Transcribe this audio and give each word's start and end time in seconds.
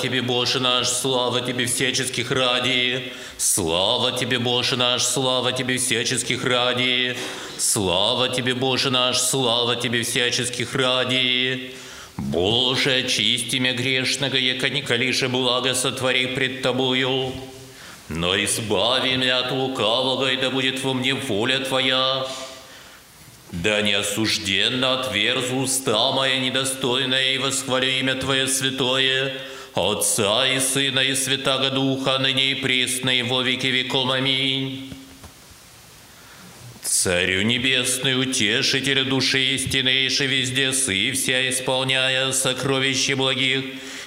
Тебе, 0.00 0.22
Боже 0.22 0.60
наш, 0.60 0.88
слава 0.88 1.40
Тебе 1.40 1.66
всяческих 1.66 2.30
ради. 2.30 3.12
Слава 3.36 4.12
Тебе, 4.12 4.38
Боже 4.38 4.76
наш, 4.76 5.02
слава 5.02 5.52
Тебе 5.52 5.78
всяческих 5.78 6.44
ради. 6.44 7.16
Слава 7.58 8.28
Тебе, 8.28 8.54
Боже 8.54 8.90
наш, 8.90 9.18
слава 9.18 9.76
Тебе 9.76 10.02
всяческих 10.02 10.74
ради. 10.74 11.74
Боже, 12.16 13.04
очисти 13.04 13.56
меня 13.56 13.74
грешного, 13.74 14.36
яко 14.36 14.68
не 14.68 14.82
калише 14.82 15.28
благо 15.28 15.74
сотвори 15.74 16.26
пред 16.26 16.62
Тобою. 16.62 17.32
Но 18.08 18.34
избави 18.36 19.16
меня 19.16 19.40
от 19.40 19.52
лукавого, 19.52 20.32
и 20.32 20.36
да 20.36 20.50
будет 20.50 20.82
во 20.82 20.94
мне 20.94 21.14
воля 21.14 21.58
Твоя. 21.60 22.26
Да 23.52 23.80
не 23.82 23.94
осужденно 23.94 25.00
отверзу 25.00 25.56
уста 25.56 26.12
моя 26.12 26.38
недостойная 26.38 27.34
и 27.34 27.38
восхвалю 27.38 27.88
имя 27.88 28.14
Твое 28.14 28.46
святое, 28.46 29.34
Отца 29.78 30.44
и 30.48 30.58
Сына 30.58 31.00
и 31.00 31.14
Святаго 31.14 31.70
Духа, 31.70 32.18
ныне 32.18 32.50
и 32.50 32.54
пресно 32.56 33.12
во 33.24 33.42
веки 33.42 33.68
веком. 33.68 34.10
Аминь. 34.10 34.92
Царю 36.82 37.42
небесный, 37.42 38.20
утешителю 38.20 39.04
души 39.04 39.54
истиннейший 39.54 40.26
везде 40.26 40.72
сы, 40.72 41.12
вся 41.12 41.48
исполняя 41.48 42.32
сокровища 42.32 43.14
благих, 43.14 43.64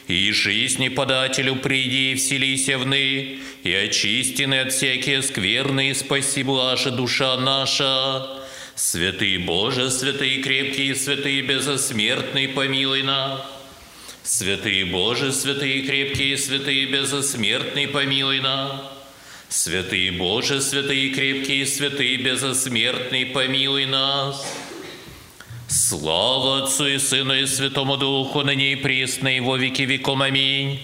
и 0.08 0.32
жизни 0.34 0.90
подателю 0.90 1.56
приди 1.56 2.12
и 2.12 2.16
вселися 2.16 2.78
вны, 2.78 3.40
и 3.64 3.74
очистины 3.74 4.56
от 4.56 4.74
всякие 4.74 5.22
скверны, 5.22 5.92
и 5.92 5.94
спаси 5.94 6.44
блажа 6.44 6.92
душа 6.92 7.38
наша. 7.38 8.28
Святый 8.76 9.38
Боже, 9.38 9.90
святый 9.90 10.42
крепкий, 10.42 10.94
святый 10.96 11.42
безосмертный, 11.42 12.50
помилуй 12.50 13.04
нас. 13.04 13.61
Святый 14.24 14.84
Боже, 14.84 15.32
святый 15.32 15.82
крепкий, 15.82 16.38
святый 16.38 16.86
безосмертный, 16.86 17.88
помилуй 17.88 18.40
нас. 18.40 18.72
Святый 19.50 20.12
Боже, 20.12 20.62
святый 20.62 21.10
крепкий, 21.10 21.66
святый 21.66 22.18
безосмертный, 22.18 23.26
помилуй 23.26 23.86
нас. 23.86 24.46
Слава 25.68 26.64
Отцу 26.64 26.86
и 26.86 27.00
Сыну 27.00 27.34
и 27.34 27.48
Святому 27.48 27.98
Духу, 27.98 28.42
ныне 28.42 28.74
и 28.74 28.76
присно, 28.76 29.36
и 29.36 29.40
во 29.40 29.58
веки 29.58 29.82
веком. 29.82 30.22
Аминь. 30.22 30.80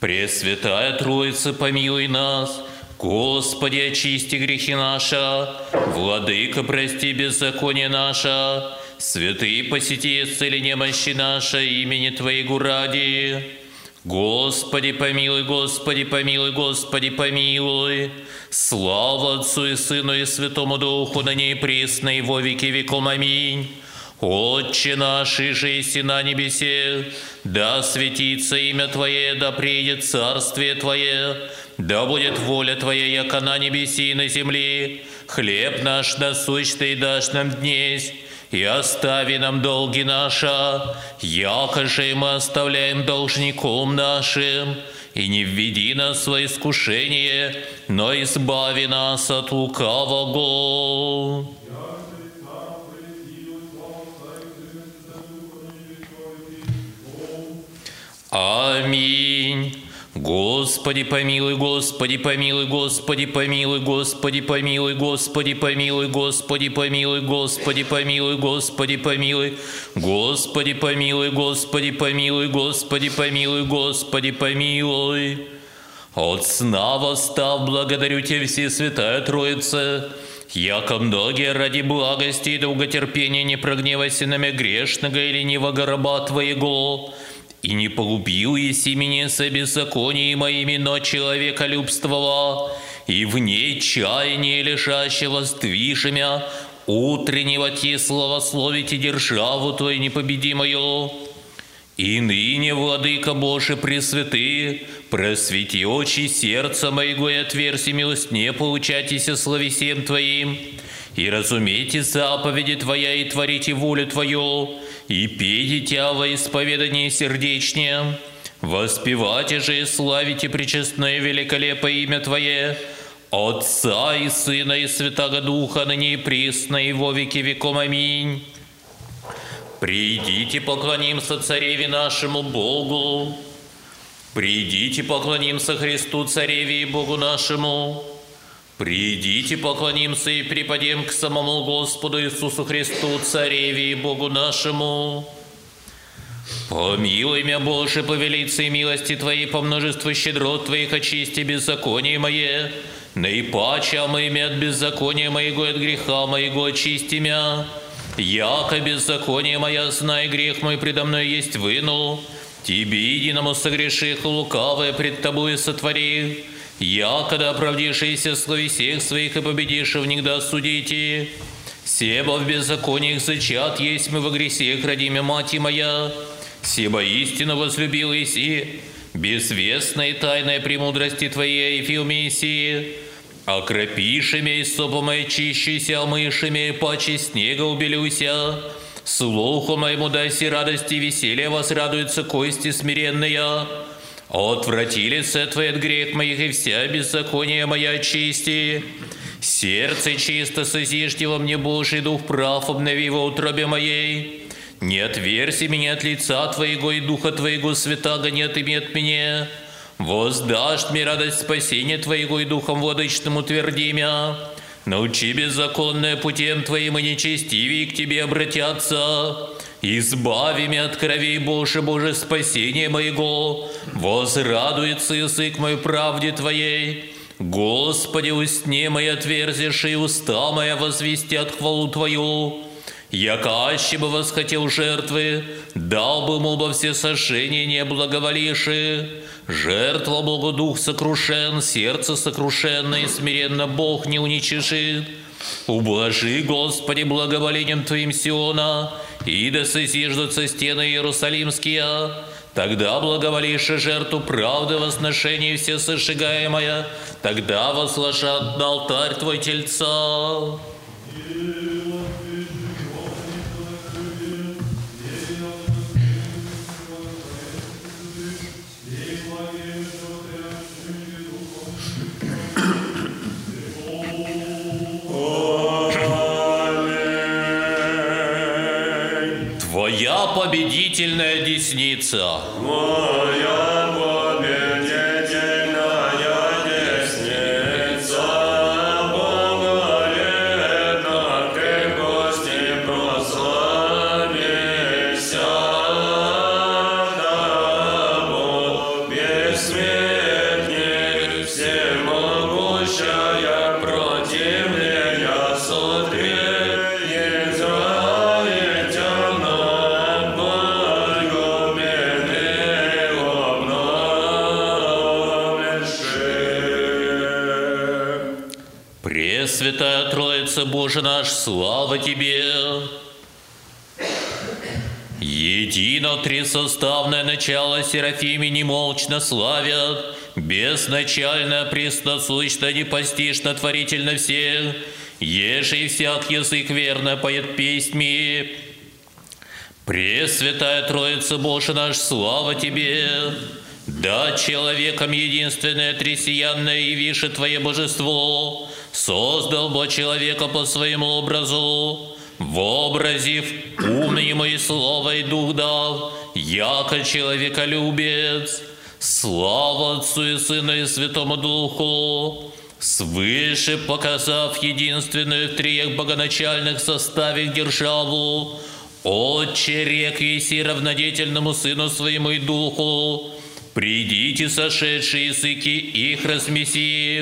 Пресвятая 0.00 0.96
Троица, 0.96 1.52
помилуй 1.52 2.08
нас. 2.08 2.62
Господи, 2.98 3.78
очисти 3.78 4.36
грехи 4.36 4.74
наши, 4.74 5.48
Владыка, 5.94 6.64
прости 6.64 7.12
беззаконие 7.12 7.88
наше, 7.88 8.62
Святые, 8.98 9.62
посети 9.62 10.24
исцели 10.24 10.58
немощи 10.58 11.10
наши, 11.10 11.64
имени 11.64 12.10
Твоего 12.10 12.58
ради. 12.58 13.44
Господи, 14.04 14.90
помилуй, 14.90 15.44
Господи, 15.44 16.02
помилуй, 16.02 16.50
Господи, 16.50 17.10
помилуй. 17.10 18.10
Слава 18.50 19.38
Отцу 19.38 19.66
и 19.66 19.76
Сыну 19.76 20.14
и 20.14 20.24
Святому 20.24 20.78
Духу, 20.78 21.22
на 21.22 21.34
ней 21.34 21.54
пресно 21.54 22.18
и 22.18 22.22
во 22.22 22.40
веки 22.40 22.66
веком. 22.66 23.06
Аминь. 23.06 23.68
Отче 24.20 24.96
наш, 24.96 25.38
и 25.38 25.52
жеси 25.52 26.02
на 26.02 26.20
небесе, 26.24 27.04
да 27.44 27.84
светится 27.84 28.56
имя 28.56 28.88
Твое, 28.88 29.34
да 29.34 29.52
приедет 29.52 30.04
царствие 30.04 30.74
Твое, 30.74 31.36
да 31.76 32.04
будет 32.04 32.36
воля 32.40 32.74
Твоя, 32.74 33.06
яко 33.06 33.40
на 33.40 33.58
небеси 33.58 34.10
и 34.10 34.14
на 34.14 34.26
земле. 34.26 35.02
Хлеб 35.28 35.84
наш 35.84 36.18
насущный 36.18 36.96
дашь 36.96 37.32
нам 37.32 37.50
днесь, 37.50 38.12
и 38.50 38.64
остави 38.64 39.38
нам 39.38 39.60
долги 39.62 40.04
наши, 40.04 40.50
яко 41.20 41.86
же 41.86 42.14
мы 42.14 42.34
оставляем 42.34 43.04
должником 43.04 43.94
нашим, 43.94 44.76
и 45.14 45.28
не 45.28 45.44
введи 45.44 45.94
нас 45.94 46.26
в 46.26 46.44
искушение, 46.44 47.64
но 47.88 48.14
избави 48.14 48.86
нас 48.86 49.30
от 49.30 49.52
лукавого. 49.52 51.46
Аминь. 58.30 59.87
Господи 60.18 61.04
помилуй, 61.04 61.54
Господи 61.54 62.18
помилуй, 62.18 62.66
Господи 62.66 63.26
помилуй, 63.26 63.78
Господи 63.78 64.40
помилуй, 64.40 64.94
Господи 64.94 65.54
помилуй, 65.54 66.08
Господи 66.08 66.68
помилуй, 66.68 67.20
Господи 67.20 67.84
помилуй, 67.84 68.36
Господи 68.36 68.96
помилуй, 68.96 69.52
Господи 69.94 70.72
помилуй, 70.74 71.30
Господи 71.30 71.92
помилуй, 71.92 72.48
Господи 72.48 73.10
помилуй, 73.10 73.64
Господи 73.64 74.32
помилуй. 74.32 75.48
От 76.16 76.44
сна 76.46 76.98
восстав, 76.98 77.64
благодарю 77.64 78.20
Тебя, 78.20 78.46
Всесвятая 78.46 79.20
Троица, 79.20 80.08
яко 80.52 80.98
многие 80.98 81.52
ради 81.52 81.82
благости 81.82 82.50
и 82.50 82.58
долготерпения 82.58 83.44
не 83.44 83.56
прогневайся 83.56 84.26
на 84.26 84.36
меня 84.38 84.50
грешного 84.50 85.16
или 85.16 85.38
ленивого 85.38 85.86
раба 85.86 86.26
Твоего, 86.26 87.14
и 87.62 87.74
не 87.74 87.88
погубил 87.88 88.56
еси 88.56 88.94
меня 88.94 89.28
со 89.28 89.50
беззаконии 89.50 90.34
моими, 90.34 90.76
но 90.76 90.98
человека 91.00 91.66
любствовала, 91.66 92.76
и 93.06 93.24
в 93.24 93.38
ней 93.38 93.80
чаяние 93.80 94.62
лежащего 94.62 95.44
сдвижемя, 95.44 96.44
утреннего 96.86 97.70
те 97.70 97.98
славословите 97.98 98.96
державу 98.96 99.72
Твою 99.72 99.98
непобедимую. 99.98 101.10
И 101.96 102.20
ныне, 102.20 102.74
Владыка 102.74 103.34
Божий 103.34 103.76
Пресвятый, 103.76 104.86
просвети 105.10 105.84
очи 105.84 106.28
сердца 106.28 106.92
моего 106.92 107.28
и 107.28 107.34
отверзи 107.34 107.90
милость 107.90 108.30
не 108.30 108.52
получайтесь 108.52 109.24
словесем 109.36 110.04
Твоим, 110.04 110.56
и 111.18 111.30
разумейте 111.30 112.04
заповеди 112.04 112.76
Твоя 112.76 113.14
и 113.14 113.24
творите 113.24 113.74
волю 113.74 114.06
Твою, 114.06 114.78
и 115.08 115.26
пейте 115.26 116.00
во 116.12 116.32
исповедании 116.32 117.08
сердечнее, 117.08 118.16
воспевайте 118.60 119.58
же 119.58 119.80
и 119.80 119.84
славите 119.84 120.48
пречестное 120.48 121.18
великолепое 121.18 121.92
имя 122.04 122.20
Твое, 122.20 122.78
Отца 123.32 124.16
и 124.16 124.28
Сына 124.28 124.74
и 124.74 124.86
Святого 124.86 125.40
Духа, 125.40 125.84
ныне 125.86 126.14
и 126.14 126.16
присно, 126.16 126.76
и 126.76 126.92
во 126.92 127.10
веки 127.10 127.38
веком. 127.38 127.78
Аминь. 127.78 128.44
Придите, 129.80 130.60
поклонимся 130.60 131.40
Цареве 131.40 131.88
нашему 131.88 132.44
Богу. 132.44 133.36
Придите, 134.34 135.02
поклонимся 135.02 135.76
Христу, 135.76 136.26
Цареве 136.26 136.82
и 136.82 136.84
Богу 136.84 137.16
нашему. 137.16 138.04
Придите, 138.78 139.56
поклонимся 139.56 140.30
и 140.30 140.44
припадем 140.44 141.04
к 141.04 141.10
самому 141.10 141.64
Господу 141.64 142.22
Иисусу 142.22 142.64
Христу, 142.64 143.18
Цареве 143.18 143.90
и 143.90 143.94
Богу 143.96 144.28
нашему. 144.28 145.28
Помилуй 146.68 147.42
меня, 147.42 147.58
Боже, 147.58 148.04
по 148.04 148.12
велице 148.12 148.68
милости 148.68 149.16
Твоей, 149.16 149.48
по 149.48 149.62
множеству 149.62 150.14
щедрот 150.14 150.66
Твоих, 150.66 150.92
очисти 150.92 151.40
беззаконие 151.40 152.20
мое, 152.20 152.70
наипаче 153.16 153.98
омыми 153.98 154.40
от 154.42 154.52
беззакония 154.52 155.28
моего 155.28 155.66
и 155.66 155.70
от 155.70 155.76
греха 155.76 156.26
моего 156.26 156.66
очисти 156.66 157.16
меня. 157.16 157.66
Яко 158.16 158.78
беззаконие 158.78 159.58
моя, 159.58 159.90
знай, 159.90 160.28
грех 160.28 160.62
мой 160.62 160.78
предо 160.78 161.04
мной 161.04 161.26
есть 161.26 161.56
выну, 161.56 162.20
Тебе 162.62 163.14
единому 163.14 163.54
согреших 163.54 164.24
лукавое 164.24 164.92
пред 164.92 165.20
Тобой 165.20 165.58
сотвори, 165.58 166.44
я, 166.78 167.26
когда 167.28 167.50
оправдившийся 167.50 168.36
слави 168.36 168.68
всех 168.68 169.02
своих 169.02 169.36
и 169.36 169.40
победишь 169.40 169.94
в 169.94 170.04
них 170.06 170.22
да 170.22 170.40
судите, 170.40 171.28
себо 171.84 172.38
в 172.38 172.46
беззакониях 172.46 173.20
зачат 173.20 173.80
есть 173.80 174.12
мы 174.12 174.20
во 174.20 174.30
гресех, 174.30 174.84
родимя 174.84 175.22
мать 175.22 175.58
моя, 175.58 176.12
себо 176.62 177.02
истину 177.02 177.56
возлюбил 177.56 178.12
Иси, 178.12 178.80
безвестная 179.12 180.10
и 180.10 180.12
тайная 180.12 180.60
премудрости 180.60 181.28
Твоей, 181.28 181.82
Филмисии, 181.82 182.94
окропишими 183.44 184.60
и 184.60 184.64
сопом 184.64 185.10
и 185.10 185.28
чищися, 185.28 186.02
омышими, 186.02 186.70
паче 186.70 187.18
снега 187.18 187.62
убелюся, 187.62 188.60
слуху 189.04 189.76
моему 189.76 190.08
дайся 190.10 190.48
радости, 190.50 190.94
веселье 190.94 191.48
вас 191.48 191.72
радуются 191.72 192.22
кости 192.22 192.70
смиренные, 192.70 193.66
Отврати 194.30 195.08
лице 195.08 195.46
Твое 195.46 195.70
от 195.70 195.76
грех 195.76 196.14
моих, 196.14 196.38
и 196.38 196.50
вся 196.50 196.86
беззакония 196.86 197.66
моя 197.66 197.92
очисти. 197.92 198.84
Сердце 199.40 200.16
чисто 200.16 200.64
созижди 200.64 201.24
во 201.24 201.38
мне, 201.38 201.56
Божий 201.56 202.00
Дух 202.00 202.26
прав, 202.26 202.68
обнови 202.68 203.08
во 203.08 203.24
утробе 203.24 203.66
моей. 203.66 204.46
Не 204.80 205.00
отверзи 205.00 205.68
меня 205.68 205.94
от 205.94 206.04
лица 206.04 206.46
Твоего 206.48 206.92
и 206.92 207.00
Духа 207.00 207.32
Твоего 207.32 207.74
святаго 207.74 208.30
не 208.30 208.42
отыми 208.42 208.74
от 208.74 208.94
меня. 208.94 209.48
Воздашь 209.96 210.90
мне 210.90 211.04
радость 211.04 211.40
спасения 211.40 211.96
Твоего 211.98 212.38
и 212.38 212.44
Духом 212.44 212.80
Владычным 212.80 213.38
утверди 213.38 213.92
меня. 213.92 214.36
Научи 214.84 215.32
беззаконное 215.32 216.16
путем 216.16 216.62
Твоим 216.62 216.98
и 216.98 217.02
нечестивее 217.02 217.86
к 217.86 217.94
Тебе 217.94 218.24
обратятся. 218.24 219.48
Избави 219.80 220.66
меня 220.66 220.86
от 220.86 220.96
крови, 220.96 221.38
Боже, 221.38 221.82
Боже, 221.82 222.14
спасение 222.14 222.88
моего, 222.88 223.70
возрадуется 223.94 225.14
язык 225.14 225.58
мой 225.58 225.76
правде 225.76 226.32
Твоей. 226.32 227.14
Господи, 227.38 228.30
усне 228.30 228.90
мои 228.90 229.06
отверзишь, 229.06 229.84
и 229.84 229.94
уста 229.94 230.50
моя 230.50 230.74
возвестят 230.74 231.56
хвалу 231.56 231.86
Твою. 231.88 232.64
Якаще 233.12 233.98
бы 233.98 234.10
восхотел 234.10 234.68
жертвы, 234.68 235.44
дал 235.74 236.26
бы 236.26 236.34
ему 236.34 236.56
бы 236.56 236.72
все 236.72 236.92
сожжения 236.92 237.64
не. 237.64 237.84
Жертва 239.46 240.22
Богу 240.22 240.52
дух 240.52 240.78
сокрушен, 240.78 241.62
сердце 241.62 242.16
сокрушенное, 242.16 243.04
и 243.04 243.06
смиренно 243.06 243.68
Бог 243.68 244.06
не 244.06 244.18
уничижит. 244.18 245.04
Ублажи, 245.66 246.42
Господи, 246.42 247.04
благоволением 247.04 247.84
Твоим 247.84 248.12
Сиона, 248.12 248.92
и 249.26 249.50
да 249.50 249.64
созиждутся 249.64 250.46
стены 250.48 250.88
Иерусалимские, 250.88 252.12
Тогда 252.54 252.98
благоволишь 252.98 253.66
жертву 253.66 254.18
правды 254.18 254.78
возношения 254.78 255.56
все 255.56 255.78
сожигаемое, 255.78 256.88
тогда 257.22 257.72
возложат 257.72 258.58
на 258.58 258.66
алтарь 258.66 259.14
Твой 259.14 259.38
тельца. 259.38 260.58
Победительная 280.38 281.44
десница. 281.44 282.42
Моя 282.60 283.27
Троица 320.58 320.72
Божия 320.72 321.02
наш, 321.02 321.28
слава 321.28 321.98
Тебе! 321.98 322.42
Едино 325.20 326.16
трисоставное 326.16 327.22
начало 327.22 327.84
Серафими 327.84 328.48
немолчно 328.48 329.20
славят, 329.20 330.16
Бесначально, 330.34 331.68
пресносущно, 331.70 332.72
непостижно, 332.72 333.54
творительно 333.54 334.16
всех, 334.16 334.74
Еже 335.20 335.78
и 335.78 335.88
всяк 335.88 336.28
язык 336.28 336.70
верно 336.70 337.16
поет 337.16 337.54
песьми. 337.54 338.56
Пресвятая 339.84 340.82
Троица 340.88 341.38
Божия 341.38 341.74
наш, 341.74 341.98
слава 341.98 342.56
Тебе! 342.56 343.08
Да 343.86 344.36
человеком 344.36 345.12
единственное 345.12 345.94
тресиянное 345.94 346.80
явише 346.80 347.28
Твое 347.28 347.60
божество, 347.60 348.68
создал 349.04 349.70
бы 349.70 349.86
человека 349.86 350.48
по 350.48 350.64
своему 350.64 351.06
образу, 351.06 352.16
вообразив 352.38 353.44
ум 353.78 354.16
ему 354.16 354.44
и 354.44 354.58
слово 354.58 355.16
и 355.16 355.22
дух 355.22 355.54
дал, 355.54 356.12
яко 356.34 357.04
человеколюбец. 357.04 358.62
Слава 358.98 359.98
Отцу 359.98 360.34
и 360.34 360.38
Сыну 360.38 360.74
и 360.74 360.84
Святому 360.84 361.36
Духу, 361.36 362.52
свыше 362.80 363.78
показав 363.78 364.60
единственную 364.60 365.50
в 365.50 365.54
триях 365.54 365.94
богоначальных 365.96 366.80
составах 366.80 367.54
державу, 367.54 368.58
Отче 369.04 369.84
рек 369.84 370.20
еси 370.20 370.60
равнодетельному 370.60 371.54
Сыну 371.54 371.88
Своему 371.88 372.30
и 372.30 372.40
Духу, 372.40 373.30
придите 373.78 374.48
сошедшие 374.48 375.26
языки 375.26 375.78
их 375.78 376.24
размеси, 376.24 377.20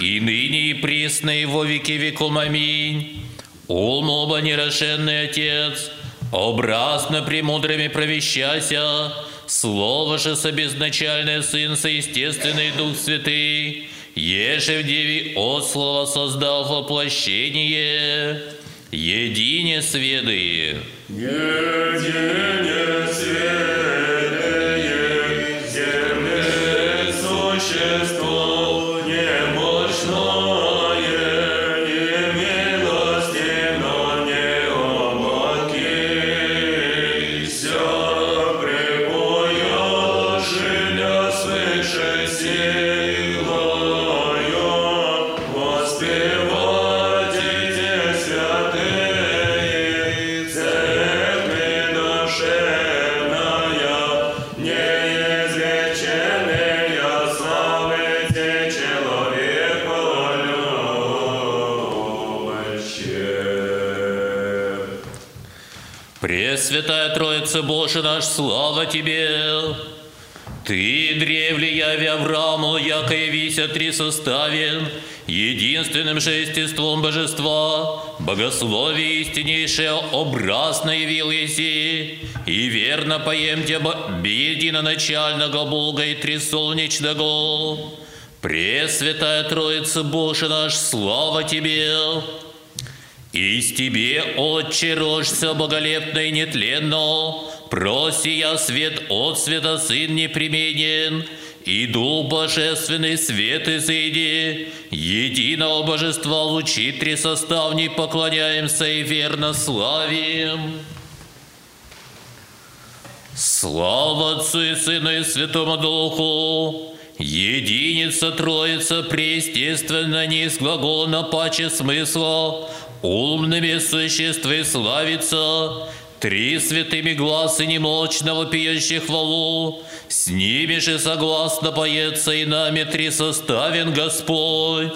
и 0.00 0.20
ныне 0.20 0.70
и 0.70 0.74
присно 0.74 1.30
и 1.42 1.46
во 1.46 1.64
веки 1.64 1.90
веком. 1.92 2.38
Аминь. 2.38 3.24
Ум 3.66 4.08
оба 4.08 4.38
нерошенный 4.38 5.22
Отец, 5.22 5.90
образно 6.30 7.22
премудрыми 7.22 7.88
провещася, 7.88 9.12
Слово 9.48 10.18
же 10.18 10.36
собезначальное 10.36 11.42
Сын, 11.42 11.76
соестественный 11.76 12.70
Дух 12.78 12.96
Святый, 12.96 13.88
еже 14.14 14.80
в 14.80 14.86
Деве 14.86 15.32
от 15.34 15.66
Слова 15.66 16.06
создав 16.06 16.70
воплощение, 16.70 18.40
едине 18.92 19.82
сведы. 19.82 20.76
Едине 21.08 22.04
святые, 23.12 24.13
существо, 27.84 28.33
Пресвятая 66.64 67.10
Троица 67.10 67.62
Божия 67.62 68.02
наш, 68.02 68.24
слава 68.24 68.86
Тебе! 68.86 69.76
Ты, 70.64 71.14
древле 71.18 71.76
яви 71.76 72.06
Аврааму, 72.06 72.78
яко 72.78 73.14
явися 73.14 73.68
три 73.68 73.92
составен, 73.92 74.86
единственным 75.26 76.20
же 76.20 76.30
естеством 76.30 77.02
божества, 77.02 78.02
богословие 78.18 79.20
истиннейшее 79.20 79.92
образно 79.92 80.90
явил 80.90 81.30
еси, 81.30 82.20
и 82.46 82.68
верно 82.68 83.18
поем 83.18 83.64
тебя 83.64 83.94
единоначального 84.24 85.66
Бога 85.66 86.02
и 86.06 86.14
трисолнечного. 86.14 87.90
Пресвятая 88.40 89.42
Троица 89.44 90.02
Божия 90.02 90.48
наш, 90.48 90.74
слава 90.76 91.44
Тебе! 91.44 91.94
Из 93.34 93.72
Тебе, 93.72 94.22
Отче, 94.36 94.94
рожься 94.94 95.54
боголепно 95.54 96.20
и 96.20 96.30
нетленно, 96.30 97.34
проси 97.68 98.38
я 98.38 98.56
свет 98.56 99.06
от 99.08 99.40
света 99.40 99.78
Сын 99.78 100.14
непременен, 100.14 101.24
и 101.64 101.86
Дух 101.86 102.28
Божественный 102.28 103.18
свет 103.18 103.66
изыди, 103.66 104.68
единого 104.92 105.84
Божества 105.84 106.44
лучи 106.44 106.92
трисоставней 106.92 107.90
поклоняемся 107.90 108.86
и 108.86 109.02
верно 109.02 109.52
славим. 109.52 110.78
Слава 113.34 114.36
Отцу 114.36 114.62
и 114.62 114.74
Сыну 114.76 115.10
и 115.10 115.24
Святому 115.24 115.76
Духу! 115.76 116.94
Единица 117.18 118.30
Троица 118.30 119.02
преестественно 119.02 120.24
не 120.26 120.44
из 120.44 120.58
глагола 120.58 121.22
паче 121.22 121.70
смысла, 121.70 122.68
умными 123.04 123.78
существы 123.78 124.64
славится, 124.64 125.88
три 126.20 126.58
святыми 126.58 127.12
глазы 127.12 127.66
немолчного 127.66 128.46
пьющих 128.46 129.04
хвалу, 129.06 129.82
с 130.08 130.28
ними 130.28 130.78
же 130.78 130.98
согласно 130.98 131.70
поется 131.70 132.32
и 132.32 132.46
нами 132.46 132.84
три 132.84 133.10
составен 133.10 133.92
Господь. 133.92 134.92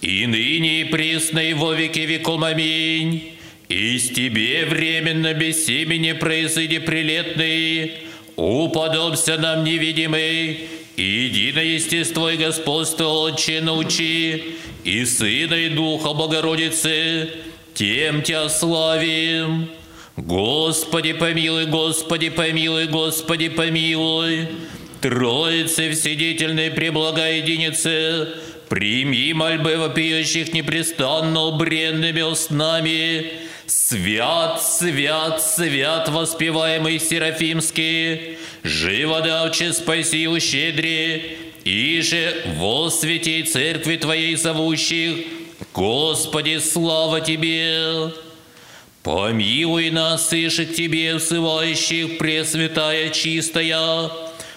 И 0.00 0.26
ныне 0.26 0.80
и 0.80 0.84
присно 0.84 1.40
и 1.40 1.52
во 1.52 1.74
веки 1.74 2.00
веком. 2.00 2.42
Аминь. 2.42 3.34
из 3.68 4.08
тебе 4.08 4.64
временно 4.64 5.34
без 5.34 5.66
семени 5.66 6.12
произойди 6.12 6.78
прилетный, 6.78 7.98
уподобься 8.36 9.36
нам 9.36 9.62
невидимый, 9.62 10.70
единое 11.00 11.64
естество 11.64 12.30
и 12.30 12.36
господство 12.36 13.06
Отче 13.06 13.60
научи, 13.60 14.56
и 14.84 15.04
Сына 15.04 15.54
и 15.54 15.68
Духа 15.68 16.12
Богородицы, 16.12 17.30
тем 17.74 18.22
Тебя 18.22 18.48
славим. 18.48 19.68
Господи 20.16 21.12
помилуй, 21.12 21.66
Господи 21.66 22.28
помилуй, 22.30 22.86
Господи 22.86 23.48
помилуй. 23.48 24.48
Троице 25.00 25.90
Вседительной 25.92 26.70
Преблагая 26.70 27.38
Единице, 27.38 28.28
прими 28.68 29.32
мольбы 29.32 29.76
вопиющих 29.78 30.52
непрестанно 30.52 31.50
бренными 31.52 32.20
устнами, 32.20 33.32
Свят, 33.70 34.60
свят, 34.60 35.40
свят, 35.40 36.08
воспеваемый 36.08 36.98
Серафимский, 36.98 38.36
живо 38.64 39.20
давче 39.20 39.72
спаси 39.72 40.26
ущедри, 40.26 41.38
и 41.62 42.00
же 42.00 42.46
во 42.56 42.90
святей 42.90 43.44
церкви 43.44 43.96
Твоей 43.96 44.34
зовущих, 44.34 45.24
Господи, 45.72 46.58
слава 46.58 47.20
Тебе! 47.20 48.12
Помилуй 49.04 49.90
нас, 49.90 50.32
иже 50.32 50.66
к 50.66 50.74
Тебе 50.74 51.14
взывающих, 51.14 52.18
Пресвятая 52.18 53.10
чистая, 53.10 54.10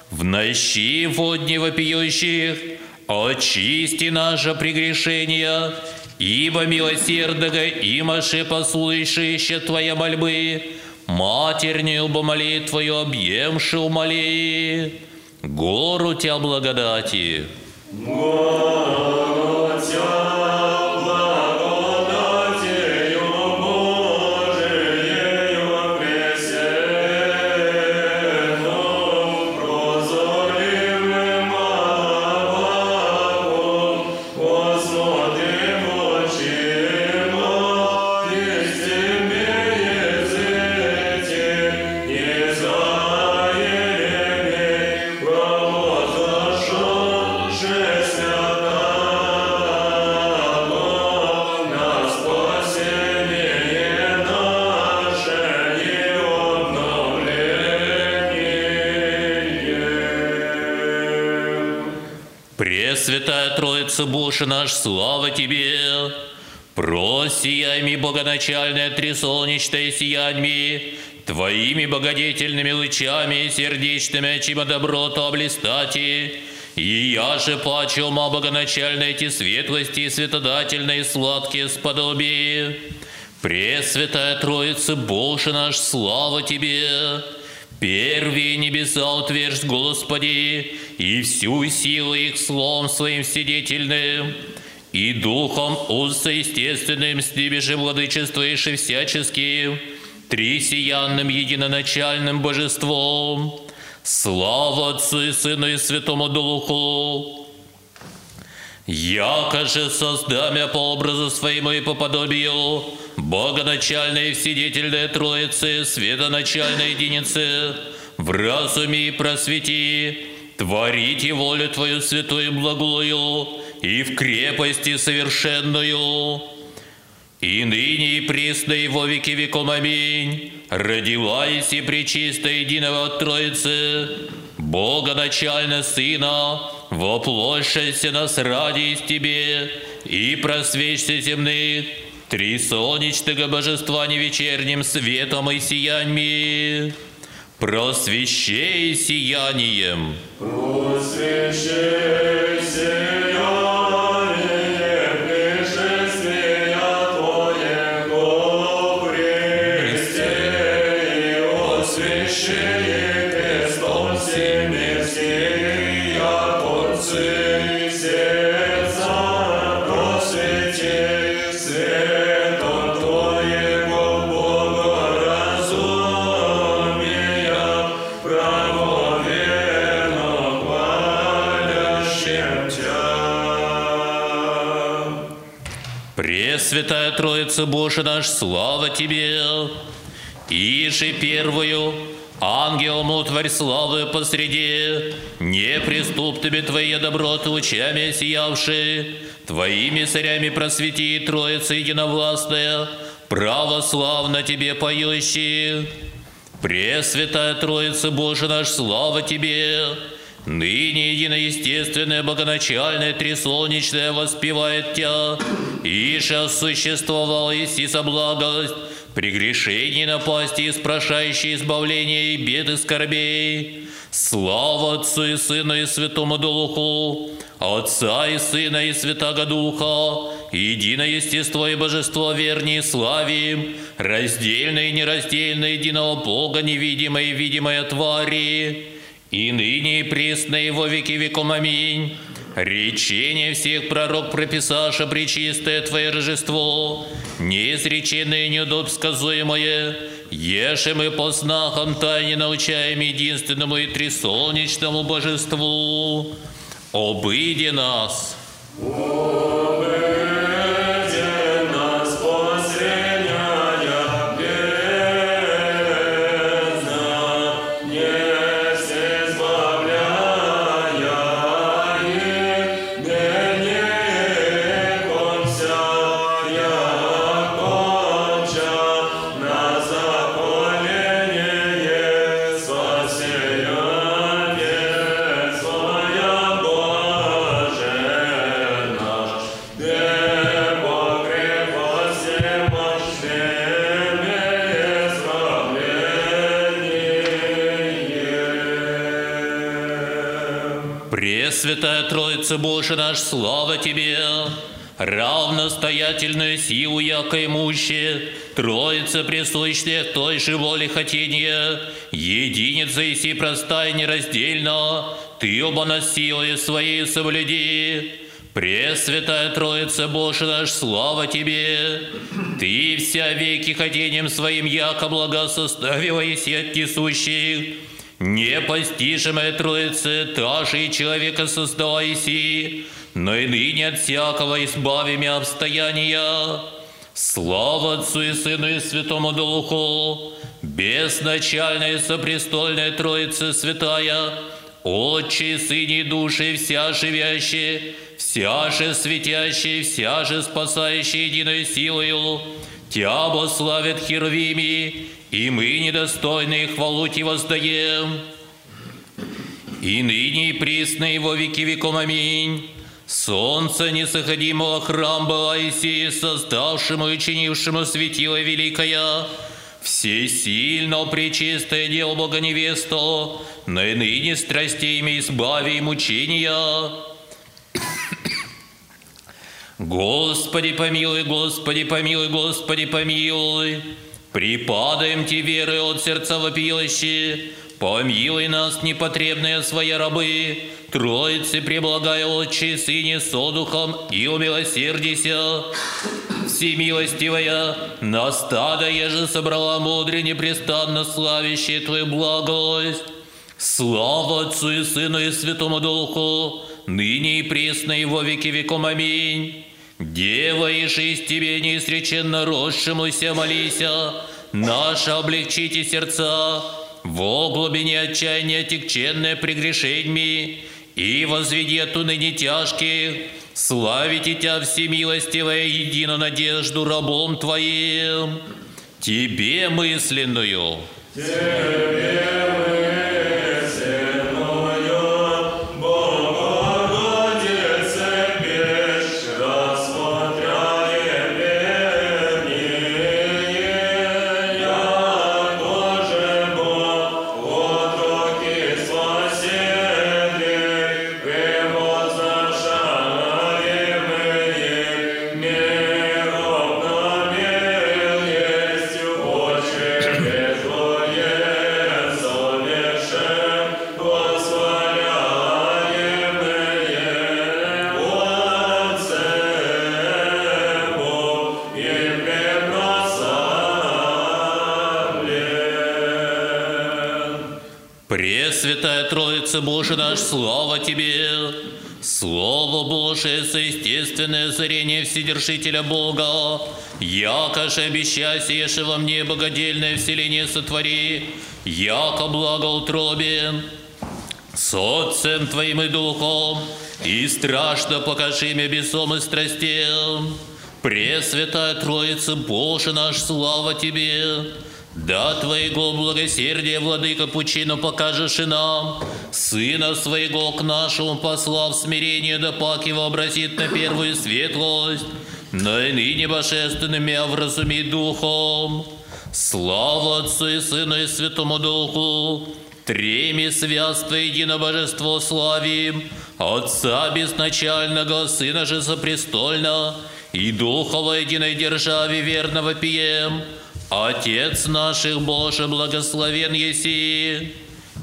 в 0.10 0.24
нощи 0.24 1.06
водни 1.06 1.58
вопиющих, 1.58 2.58
очисти 3.06 4.10
наше 4.10 4.56
прегрешения, 4.56 5.72
ибо 6.20 6.66
милосердного 6.66 7.68
имаше 7.68 8.46
послышище 8.46 9.60
Твоя 9.60 9.96
мольбы, 9.96 10.62
матерню 11.08 12.08
бы 12.08 12.24
молитвою 12.24 13.00
объемши 13.00 13.78
умоли, 13.78 14.94
гору 15.42 16.14
Тя 16.14 16.40
благодати. 16.40 17.46
Пресвятая 19.74 20.43
Троица 63.94 64.12
Боже 64.12 64.46
наш, 64.48 64.74
слава 64.74 65.30
Тебе! 65.30 66.12
Просиями 66.74 67.96
богоначальное 67.96 68.90
три 68.90 69.14
солнечное 69.14 69.92
сияньми, 69.92 70.96
Твоими 71.28 71.86
богодетельными 71.86 72.72
лучами 72.72 73.50
сердечными, 73.50 74.40
чимо 74.42 74.66
доброту 74.66 75.22
облистати, 75.22 76.40
и 76.76 77.12
я 77.14 77.38
же 77.38 77.58
плачу 77.58 78.06
ума 78.06 78.32
богоначальной 78.32 79.12
эти 79.12 79.30
светлости 79.30 80.00
и 80.00 80.10
светодательные 80.10 81.04
сладкие 81.04 81.70
сподобие. 81.70 82.80
Пресвятая 83.44 84.40
Троица 84.40 84.96
Боже 84.96 85.54
наш, 85.54 85.78
слава 85.78 86.42
Тебе! 86.42 87.22
Первые 87.84 88.56
небеса 88.56 89.14
утвержд, 89.14 89.66
Господи, 89.66 90.74
и 90.98 91.22
всю 91.22 91.70
силу 91.70 92.14
их 92.14 92.38
словом 92.38 92.88
своим 92.88 93.26
свидетельным, 93.26 94.34
и 94.94 95.12
духом 95.12 95.74
естественным 95.90 97.22
с 97.22 97.36
ними 97.36 97.60
же 97.60 97.76
владычествуешь 97.76 98.68
и 98.68 98.78
всячески, 98.78 99.82
три 100.30 100.62
сиянным 100.62 101.28
единоначальным 101.28 102.42
божеством. 102.42 103.60
Слава 104.02 104.92
Отцу 104.92 105.22
и 105.22 105.34
Сыну 105.34 105.68
и 105.68 105.76
Святому 105.76 106.30
Духу! 106.30 107.50
Яко 108.88 109.66
же 109.66 109.90
создамя 109.90 110.68
по 110.68 110.94
образу 110.94 111.30
своему 111.30 111.72
и 111.72 111.82
по 111.82 111.96
подобию, 111.96 112.86
Богоначальной 113.18 114.32
и 114.32 114.34
вседительной 114.34 115.08
Троицы, 115.08 115.86
Светоначальной 115.86 116.92
Единицы, 116.92 117.76
в 118.18 118.32
разуме 118.32 119.08
и 119.08 119.12
просвети, 119.12 120.28
творите 120.58 121.34
волю 121.34 121.70
Твою 121.70 122.02
святую 122.02 122.48
и 122.48 122.50
благую, 122.50 123.48
и 123.82 124.04
в 124.04 124.16
крепости 124.16 124.98
совершенную, 124.98 126.42
и 127.42 127.64
ныне 127.66 128.18
и 128.18 128.22
пресно 128.22 128.74
и 128.74 128.88
во 128.88 129.06
веки 129.06 129.32
веком. 129.32 129.70
Аминь. 129.70 130.54
Родилась 130.70 131.72
и 131.74 131.82
пречисто 131.82 132.50
единого 132.50 133.06
от 133.06 133.20
Троицы, 133.20 134.10
Бога 134.58 135.14
начально 135.14 135.84
Сына, 135.84 136.62
воплощайся 136.90 138.12
нас 138.12 138.38
ради 138.38 138.94
из 138.94 139.02
Тебе, 139.02 139.70
и 140.06 140.36
просвечься 140.36 141.20
земных, 141.20 141.86
три 142.30 142.58
солнечного 142.60 143.48
божества 143.48 144.08
невечерним 144.08 144.84
светом 144.84 145.52
и 145.52 145.60
сияньми, 145.60 146.94
просвещей 147.60 148.96
сиянием. 148.96 150.16
Просвещай 150.40 151.64
сияние 152.62 153.83
Пресвятая 186.84 187.12
Троица 187.12 187.66
Божия 187.66 188.04
наш, 188.04 188.28
слава 188.28 188.90
Тебе! 188.90 189.42
Иже 190.50 191.14
первую, 191.14 191.94
ангелом 192.42 193.24
тварь 193.24 193.48
славы 193.48 194.06
посреди, 194.08 195.14
неприступными 195.40 196.60
Твои 196.60 196.96
доброты 196.96 197.48
лучами 197.48 198.12
сиявшие, 198.12 199.16
Твоими 199.46 200.04
царями 200.04 200.50
просвети, 200.50 201.20
Троица 201.20 201.74
единовластная, 201.74 202.90
православно 203.30 204.44
Тебе 204.44 204.76
поющие. 204.76 205.86
Пресвятая 206.62 207.54
Троица 207.54 208.12
Божия 208.12 208.50
наш, 208.50 208.68
слава 208.68 209.22
Тебе! 209.22 209.86
Ныне 210.46 211.14
единоестественное, 211.14 212.22
богоначальное, 212.22 213.14
трисолнечное 213.14 214.12
воспевает 214.12 214.94
Тебя, 214.94 215.38
Иже 215.84 216.50
существовала 216.50 217.52
и 217.52 217.88
со 217.88 218.04
благость, 218.04 218.76
прегрешений 219.16 220.06
напасти, 220.06 220.72
спрашающие 220.72 221.56
избавления 221.56 222.34
и 222.34 222.38
беды 222.38 222.76
скорбей. 222.76 223.88
Слава 224.12 225.00
Отцу 225.00 225.24
и 225.24 225.38
Сыну 225.38 225.76
и 225.76 225.86
Святому 225.86 226.38
Духу, 226.38 227.32
Отца 227.60 228.28
и 228.28 228.38
Сына 228.38 228.86
и 228.86 228.94
Святаго 228.94 229.46
Духа, 229.46 230.36
единое 230.52 231.08
естество 231.08 231.70
и 231.70 231.76
божество 231.76 232.34
верни 232.34 232.78
и 232.78 232.82
славим, 232.82 233.76
раздельное 233.98 234.90
и 234.90 234.92
нераздельное 234.92 235.72
единого 235.72 236.22
Бога, 236.22 236.62
невидимое 236.62 237.24
и 237.24 237.32
видимое 237.32 237.84
твари, 237.84 238.93
и 239.34 239.52
ныне 239.52 240.02
и 240.02 240.04
пресно 240.04 240.56
и 240.56 240.70
во 240.70 240.88
веки 240.88 241.14
веком. 241.14 241.52
Аминь. 241.52 242.16
Речение 242.56 243.56
всех 243.56 243.90
пророк 243.90 244.30
прописаша 244.30 245.08
пречистое 245.08 245.82
Твое 245.82 246.12
Рождество, 246.12 247.08
неизреченное 247.40 248.46
и 248.46 248.50
неудобсказуемое, 248.50 249.98
ешем 250.30 251.02
и 251.02 251.10
по 251.10 251.32
снахам 251.32 251.96
тайне 251.96 252.36
научаем 252.36 253.00
единственному 253.00 253.78
и 253.78 253.88
трисолнечному 253.88 255.04
божеству. 255.04 256.36
Обыди 256.92 257.72
нас, 257.72 258.38
нас 258.78 260.03
Троица 302.54 302.58
Божия 302.58 302.98
наш, 302.98 303.18
слава 303.18 303.78
Тебе! 303.78 304.20
Равностоятельную 305.00 306.60
силу 306.60 307.00
яко 307.00 307.46
имуще, 307.46 308.30
Троица 308.56 309.24
присущая 309.24 310.04
в 310.04 310.14
той 310.14 310.38
же 310.38 310.58
воле 310.58 310.88
хотения, 310.88 311.80
Единица 312.12 313.02
и 313.02 313.16
си 313.16 313.34
проста 313.34 313.88
и 313.88 313.94
нераздельна, 313.94 315.16
Ты 315.40 315.64
оба 315.64 315.86
нас 315.86 316.14
силой 316.14 316.56
своей 316.58 317.08
соблюди. 317.08 318.12
Пресвятая 318.54 319.50
Троица 319.50 320.08
Божия 320.08 320.48
наш, 320.48 320.70
слава 320.70 321.26
Тебе! 321.26 322.02
Ты 322.60 322.98
вся 322.98 323.34
веки 323.34 323.74
хотением 323.74 324.30
своим 324.30 324.66
яко 324.66 325.10
благосоставила 325.10 326.22
и 326.22 326.54
от 326.54 326.76
несущих, 326.76 327.78
Непостижимая 328.26 329.52
Троица, 329.52 330.26
та 330.34 330.64
же 330.64 330.86
и 330.86 330.92
человека 330.92 331.46
создала 331.46 332.02
Иси, 332.06 332.86
но 333.14 333.36
и 333.36 333.48
ныне 333.48 333.90
от 333.90 334.00
всякого 334.00 334.64
избави 334.64 335.18
меня 335.18 335.36
обстояния. 335.36 336.62
Слава 337.14 338.00
Отцу 338.00 338.22
и 338.22 338.32
Сыну 338.32 338.70
и 338.70 338.80
Святому 338.80 339.34
Духу, 339.34 340.32
безначальная 340.62 342.00
сопрестольная 342.00 342.92
Троица 342.92 343.52
Святая, 343.52 344.32
Отче, 344.84 345.56
и 345.56 345.58
Сыне 345.58 346.00
и 346.00 346.04
Души, 346.04 346.56
вся 346.56 346.94
живящая, 346.94 347.82
вся 348.18 348.72
же 348.72 348.94
светящая, 348.94 349.84
вся 349.84 350.24
же 350.24 350.44
спасающая 350.44 351.26
единой 351.26 351.66
силою, 351.66 352.40
Тя 352.90 353.48
славят 353.50 354.00
Херувими, 354.00 355.08
и 355.34 355.50
мы, 355.50 355.80
недостойные, 355.80 356.68
хвалу 356.68 357.08
Ти 357.08 357.24
воздаем. 357.24 358.20
И 359.82 360.04
ныне 360.04 360.52
и 360.52 360.54
присно, 360.54 361.16
и 361.16 361.18
во 361.18 361.34
веки 361.34 361.62
веком. 361.62 361.98
Аминь. 361.98 362.70
Солнце 363.08 363.90
несоходимого 363.90 364.80
храм 364.82 365.28
была 365.28 365.58
Исии, 365.58 366.10
создавшему 366.10 367.10
и 367.10 367.18
чинившему 367.18 367.84
светило 367.84 368.40
великое, 368.40 369.26
всесильно 369.82 371.04
пречистое 371.06 371.88
дело 371.88 372.14
Бога 372.14 372.40
невесту, 372.40 373.42
но 373.66 373.84
и 373.84 373.96
ныне 373.96 374.36
страстями 374.36 375.18
избави 375.18 375.78
и 375.78 375.82
мучения. 375.82 376.92
Господи 379.80 380.74
помилуй, 380.74 381.24
Господи 381.24 381.86
помилуй, 381.86 382.30
Господи 382.30 382.86
помилуй. 382.86 383.82
Припадаем 384.34 385.26
Ти 385.26 385.42
веры 385.42 385.80
от 385.80 386.02
сердца 386.02 386.40
вопиющие, 386.40 387.52
помилуй 387.78 388.48
нас, 388.48 388.82
непотребные 388.82 389.62
свои 389.62 389.92
рабы, 389.92 390.58
Троицы 390.90 391.62
преблагая 391.62 392.26
Отче, 392.26 392.80
Сыне, 392.80 393.20
со 393.20 393.52
Духом, 393.52 393.96
и 394.10 394.26
умилосердися. 394.26 395.66
Всемилостивая, 396.48 397.76
на 398.02 398.32
стадо 398.32 398.90
еже 398.90 399.28
собрала 399.28 399.78
мудрый, 399.78 400.24
непрестанно 400.24 401.06
славящий 401.06 401.80
Твою 401.82 402.08
благость. 402.08 403.04
Слава 403.60 404.48
Отцу 404.48 404.72
и 404.72 404.84
Сыну 404.84 405.20
и 405.20 405.32
Святому 405.32 405.80
Духу, 405.80 406.64
ныне 406.88 407.40
и 407.40 407.44
пресно 407.44 407.92
и 407.92 408.06
во 408.06 408.24
веки 408.24 408.48
веком. 408.48 408.88
Аминь. 408.88 409.63
Дева, 410.04 410.70
из 410.70 411.26
Тебе 411.28 411.62
неизреченно 411.62 412.46
росшемуся 412.46 413.34
молися, 413.34 414.14
наши 414.52 415.12
облегчите 415.12 415.86
сердца, 415.86 416.62
во 417.04 417.50
глубине 417.50 418.02
отчаяния 418.02 418.64
текченное 418.64 419.38
прегрешеньми, 419.38 420.66
и 420.96 421.26
возведи 421.26 421.82
ныне 421.96 422.34
тяжких, 422.34 423.16
славите 423.54 424.36
Тя 424.36 424.60
всемилостивая 424.60 425.66
единую 425.66 426.20
надежду 426.20 426.84
рабом 426.84 427.38
Твоим, 427.38 428.42
Тебе 429.00 429.70
мысленную. 429.70 430.80
Богородице, 431.16 432.34
Троица 479.54 479.62
Божия 479.62 479.98
наш, 479.98 480.20
слава 480.20 480.80
Тебе! 480.80 481.54
Слово 482.02 482.90
Божие, 482.90 483.44
соестественное 483.44 484.50
озарение 484.50 485.04
Вседержителя 485.04 485.84
Бога, 485.84 486.60
яко 487.00 487.70
же 487.70 487.82
обещайся 487.82 488.84
во 488.84 488.98
мне 488.98 489.24
богодельное 489.24 489.96
вселение 489.98 490.48
сотвори, 490.48 491.36
яко 491.66 492.30
благоутробен, 492.30 493.62
с 494.56 494.74
Отцем 494.74 495.46
Твоим 495.46 495.84
и 495.84 495.88
Духом, 495.88 496.58
и 497.06 497.28
страшно 497.28 498.00
покажи 498.00 498.56
мне 498.56 498.68
бесом 498.68 499.14
и 499.14 499.20
страстям. 499.20 500.36
Пресвятая 500.82 501.76
Троица 501.76 502.36
Божия 502.36 502.94
наш, 502.94 503.20
слава 503.20 503.76
Тебе! 503.76 504.52
Да 504.96 505.40
Твоего 505.40 505.94
благосердия, 505.94 506.80
Владыка, 506.80 507.26
пучину 507.26 507.78
покажешь 507.78 508.40
и 508.40 508.46
нам, 508.46 509.04
Сына 509.32 509.96
Своего 509.96 510.52
к 510.52 510.62
нашему 510.62 511.16
послав 511.16 511.76
смирение, 511.76 512.38
да 512.38 512.52
пак 512.52 512.86
его 512.86 513.06
обратит 513.06 513.58
на 513.58 513.68
первую 513.68 514.16
светлость, 514.16 515.06
но 515.52 515.80
и 515.80 515.92
ныне 515.94 516.28
божественным 516.28 517.08
я 517.08 517.26
вразуми 517.26 517.82
духом. 517.82 518.86
Слава 519.32 520.20
Отцу 520.20 520.48
и 520.48 520.60
Сыну 520.60 520.96
и 520.96 521.08
Святому 521.08 521.58
Духу, 521.58 522.50
Треми 522.86 523.50
святство 523.50 524.14
едино 524.14 524.60
божество 524.60 525.20
славим, 525.20 526.04
Отца 526.38 527.10
безначального, 527.10 528.28
Сына 528.28 528.66
же 528.66 528.84
сопрестольно, 528.84 529.96
и 530.34 530.52
Духа 530.52 530.98
во 530.98 531.18
единой 531.18 531.56
державе 531.56 532.22
верного 532.22 532.76
пием, 532.76 533.42
Отец 533.96 534.66
наших 534.66 535.22
Боже, 535.22 535.68
благословен 535.68 536.54
еси, 536.54 537.54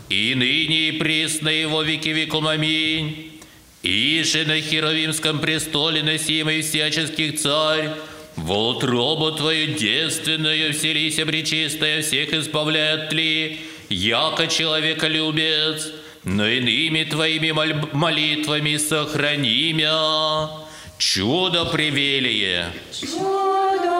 и 0.08 0.34
ныне 0.36 0.88
и 0.90 0.92
присно 0.92 1.50
во 1.66 1.82
веки 1.82 2.10
веком. 2.10 2.46
Аминь. 2.46 3.32
Иже 3.82 4.44
на 4.46 4.60
Херовимском 4.60 5.40
престоле 5.40 6.04
носимый 6.04 6.62
всяческих 6.62 7.40
царь, 7.40 7.90
В 8.36 8.52
утробу 8.52 9.32
Твою 9.32 9.74
девственную 9.74 10.72
вселися 10.72 11.26
пречистая, 11.26 12.02
всех 12.02 12.32
избавляет 12.34 13.08
тли, 13.08 13.58
яко 13.88 14.46
человека 14.46 15.08
любец, 15.08 15.88
но 16.22 16.46
иными 16.46 17.02
Твоими 17.02 17.50
молитвами 17.50 18.76
сохрани 18.76 19.72
мя. 19.72 20.50
Чудо 20.98 21.64
привелие. 21.64 22.66
Чудо 22.92 23.99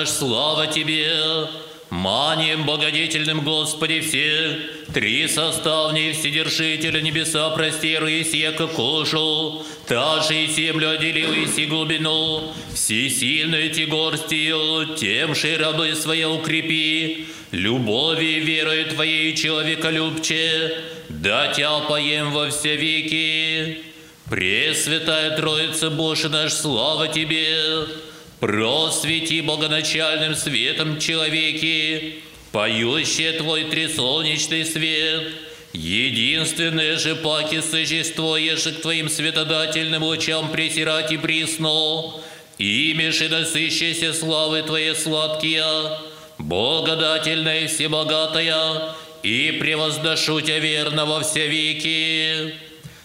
наш, 0.00 0.08
слава 0.08 0.66
Тебе! 0.66 1.46
Манием 1.90 2.64
богодительным 2.64 3.40
Господи 3.42 4.00
всех, 4.00 4.92
три 4.94 5.28
составней 5.28 6.12
Вседержителя 6.12 7.00
небеса 7.00 7.50
простеру 7.50 8.08
сека 8.08 8.66
кожу, 8.68 9.62
та 9.86 10.22
же 10.22 10.44
и 10.44 10.46
землю 10.46 10.90
отделил 10.90 11.32
и 11.32 11.66
глубину, 11.66 12.52
всесильную 12.72 13.70
ти 13.70 13.86
горстью, 13.86 14.96
тем 14.96 15.34
же 15.34 15.58
рабы 15.58 15.94
свои 15.94 16.24
укрепи, 16.24 17.26
любовью 17.50 18.36
и 18.36 18.40
верою 18.40 18.86
Твоей 18.86 19.36
человеколюбче, 19.36 20.78
да 21.08 21.52
Тя 21.52 21.80
поем 21.80 22.30
во 22.32 22.48
все 22.50 22.76
веки. 22.76 23.82
Пресвятая 24.30 25.36
Троица 25.36 25.90
Божия 25.90 26.30
наш, 26.30 26.52
слава 26.52 27.08
Тебе! 27.08 27.86
Просвети 28.40 29.42
богоначальным 29.42 30.34
светом 30.34 30.98
человеки, 30.98 32.22
поющие 32.52 33.32
Твой 33.32 33.64
трисолнечный 33.64 34.64
свет, 34.64 35.24
единственное 35.74 36.96
же 36.96 37.16
паки 37.16 37.60
существо, 37.60 38.38
еже 38.38 38.72
к 38.72 38.80
Твоим 38.80 39.10
светодательным 39.10 40.04
лучам 40.04 40.50
пресирать 40.50 41.12
и 41.12 41.18
присно, 41.18 42.14
ими 42.56 43.10
же 43.10 43.28
насыщайся 43.28 44.14
славы 44.14 44.62
Твоей 44.62 44.94
сладкие, 44.94 45.98
благодательная 46.38 47.64
и 47.64 47.66
всебогатая, 47.66 48.94
и 49.22 49.58
превозношу 49.60 50.40
Тебя 50.40 50.60
верно 50.60 51.04
во 51.04 51.20
все 51.20 51.46
веки. 51.46 52.54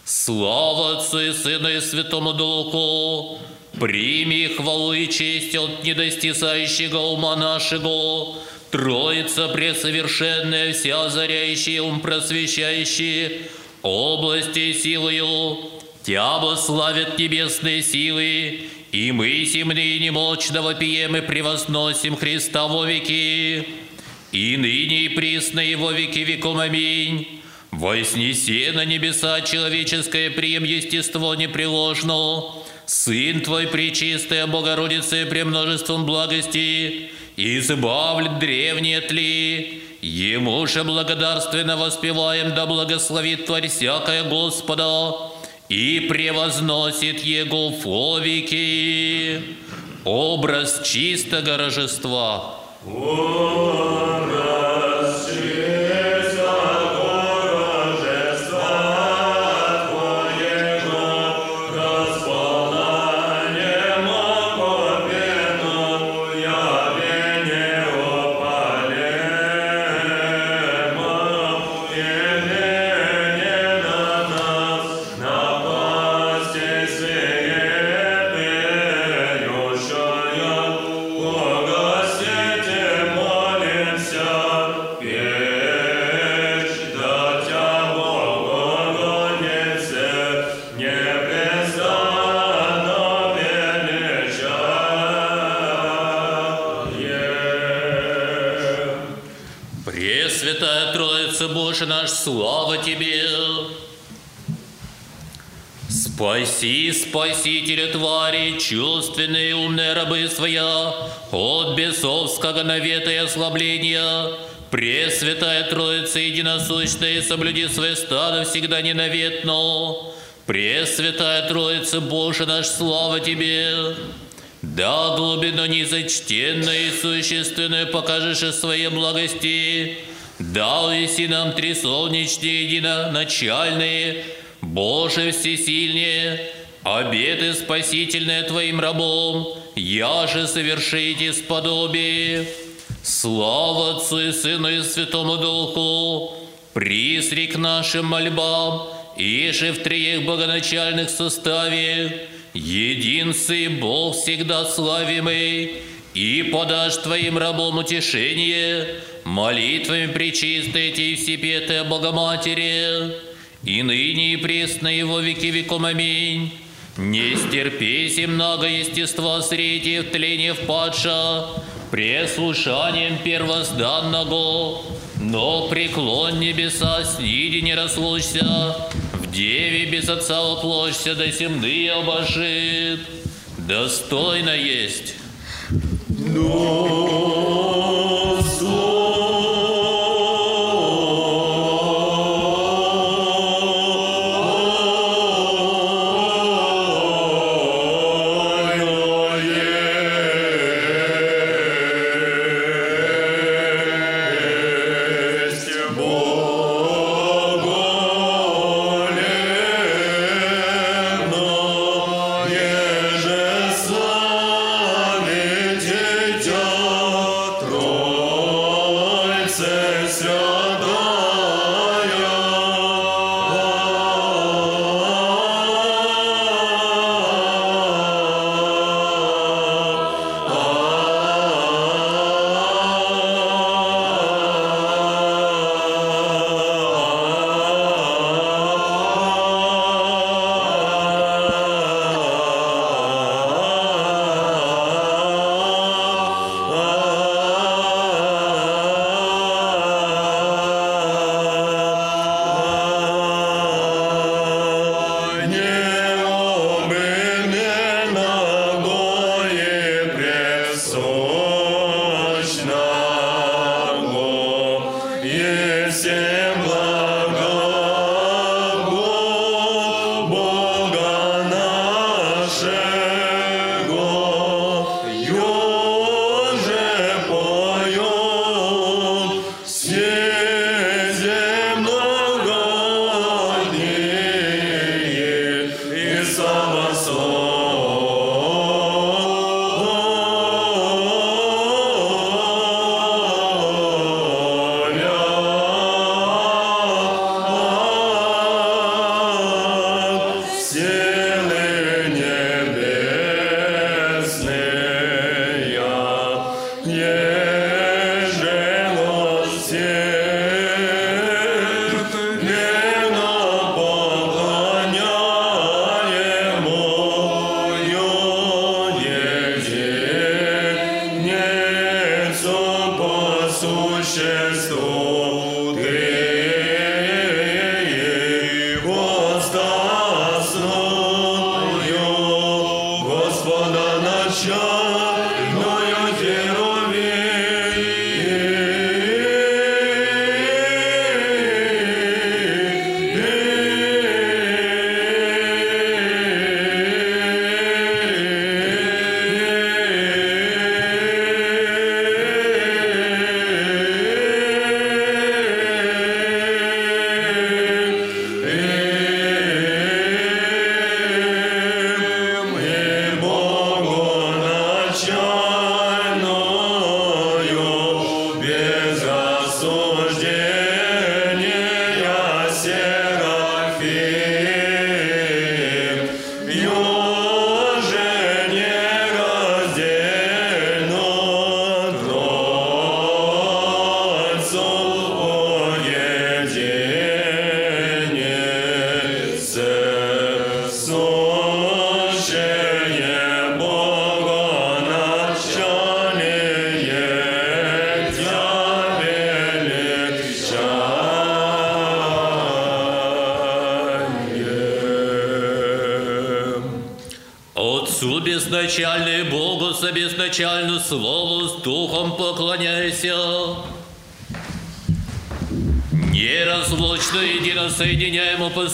Слава 0.05 0.99
Отцу 0.99 1.19
и 1.19 1.33
Сыну 1.33 1.67
и 1.67 1.81
Святому 1.81 2.31
Духу, 2.31 3.39
прими 3.79 4.47
хвалу 4.47 4.93
и 4.93 5.07
честь 5.07 5.55
от 5.55 5.83
недостисающего 5.83 6.97
ума 6.97 7.35
нашего, 7.35 8.35
Троица 8.71 9.47
пресовершенная, 9.49 10.73
вся 10.73 11.05
озаряющая 11.05 11.81
ум 11.81 12.01
просвещающий, 12.01 13.43
области 13.81 14.73
силою, 14.73 15.57
Тя 16.03 16.55
славят 16.57 17.17
небесные 17.17 17.81
силы, 17.81 18.61
и 18.91 19.11
мы 19.11 19.45
земные 19.45 19.99
немощно 19.99 20.61
вопием 20.61 21.15
и 21.15 21.21
превозносим 21.21 22.15
Христа 22.17 22.67
во 22.67 22.85
веки, 22.85 23.67
и 24.31 24.57
ныне 24.57 25.05
и 25.05 25.09
присно 25.09 25.61
его 25.61 25.91
веки 25.91 26.19
веком. 26.19 26.59
Аминь. 26.59 27.41
Вознеси 27.71 28.71
на 28.71 28.85
небеса 28.85 29.41
человеческое 29.41 30.29
прием 30.29 30.63
естество 30.63 31.35
непреложно, 31.35 32.43
Сын 32.85 33.41
Твой 33.41 33.67
пречистая 33.67 34.47
Богородица 34.47 35.25
премножеством 35.25 36.05
благости, 36.05 37.09
избавлен 37.35 38.39
древние 38.39 39.01
тли, 39.01 39.81
Ему 40.01 40.67
же 40.67 40.83
благодарственно 40.83 41.77
воспеваем, 41.77 42.53
да 42.53 42.67
благословит 42.67 43.47
Тварь 43.47 43.69
всякая 43.69 44.23
Господа, 44.23 45.31
и 45.67 46.01
превозносит 46.01 47.23
Его 47.23 47.69
во 47.69 48.19
веки. 48.19 49.41
Образ 50.03 50.81
чистого 50.83 51.57
рожества. 51.57 52.59
Пресвятая 52.85 54.74
слава 102.25 102.77
Тебе! 102.79 103.21
Спаси, 105.87 106.91
Спасителя 106.91 107.91
твари, 107.91 108.57
чувственные 108.57 109.55
умные 109.55 109.93
рабы 109.93 110.27
своя, 110.27 110.91
от 111.31 111.77
бесовского 111.77 112.63
навета 112.63 113.11
и 113.11 113.17
ослабления. 113.17 114.31
Пресвятая 114.71 115.69
Троица 115.69 116.19
единосущная, 116.19 117.21
соблюди 117.21 117.67
свое 117.67 117.95
стадо 117.95 118.43
всегда 118.43 118.81
ненаветно. 118.81 119.93
Пресвятая 120.47 121.47
Троица 121.47 122.01
Божия 122.01 122.47
наш, 122.47 122.65
слава 122.65 123.19
Тебе! 123.19 123.95
Да 124.63 125.15
глубину 125.15 125.67
незачтенную 125.67 126.87
и 126.87 126.91
существенную 126.91 127.91
покажешь 127.91 128.41
из 128.41 128.59
своей 128.59 128.87
благости, 128.87 129.99
дал 130.39 130.91
еси 130.91 131.27
нам 131.27 131.53
три 131.53 131.73
солнечные 131.73 132.65
единоначальные, 132.65 134.23
Боже 134.61 135.31
всесильнее, 135.31 136.49
обеты 136.83 137.53
спасительные 137.53 138.43
Твоим 138.43 138.79
рабом, 138.79 139.47
я 139.75 140.27
же 140.27 140.47
совершите 140.47 141.33
сподобие. 141.33 142.47
Слава 143.03 143.97
Отцу 143.97 144.19
и 144.19 144.31
Сыну 144.31 144.69
и 144.69 144.81
Святому 144.81 145.37
Духу, 145.37 146.33
присри 146.73 147.47
к 147.47 147.57
нашим 147.57 148.07
мольбам, 148.07 148.87
и 149.15 149.51
же 149.51 149.71
в 149.71 149.83
триех 149.83 150.25
богоначальных 150.25 151.09
составе, 151.09 152.27
единцы 152.53 153.69
Бог 153.69 154.15
всегда 154.15 154.65
славимый, 154.65 155.83
и 156.13 156.43
подашь 156.43 156.97
Твоим 156.97 157.37
рабам 157.37 157.77
утешение, 157.77 158.87
молитвами 159.25 160.13
причистой 160.13 160.91
и 160.91 161.15
всепетая 161.15 161.83
Богоматери, 161.83 163.11
и 163.63 163.81
ныне 163.81 164.33
и 164.33 164.37
пресно 164.37 164.87
его 164.87 165.19
веки 165.19 165.47
веком. 165.47 165.85
Аминь. 165.85 166.53
Не 166.97 167.35
стерпейся 167.35 168.27
много 168.27 168.67
естества 168.67 169.41
среди 169.41 169.99
в 169.99 170.11
тлене 170.11 170.53
впадша, 170.53 171.47
преслушанием 171.91 173.17
первозданного, 173.17 174.81
Но 175.19 175.67
преклон 175.67 176.39
небеса, 176.39 177.03
сниди 177.03 177.57
не 177.57 177.75
разлучься, 177.75 178.77
в 179.13 179.31
деве 179.31 179.85
без 179.85 180.07
отца 180.07 180.41
воплощься, 180.41 181.15
да 181.15 181.27
земны 181.27 181.89
обожит. 181.89 183.01
Достойно 183.57 184.55
есть. 184.55 185.15
Отцу 186.07 188.24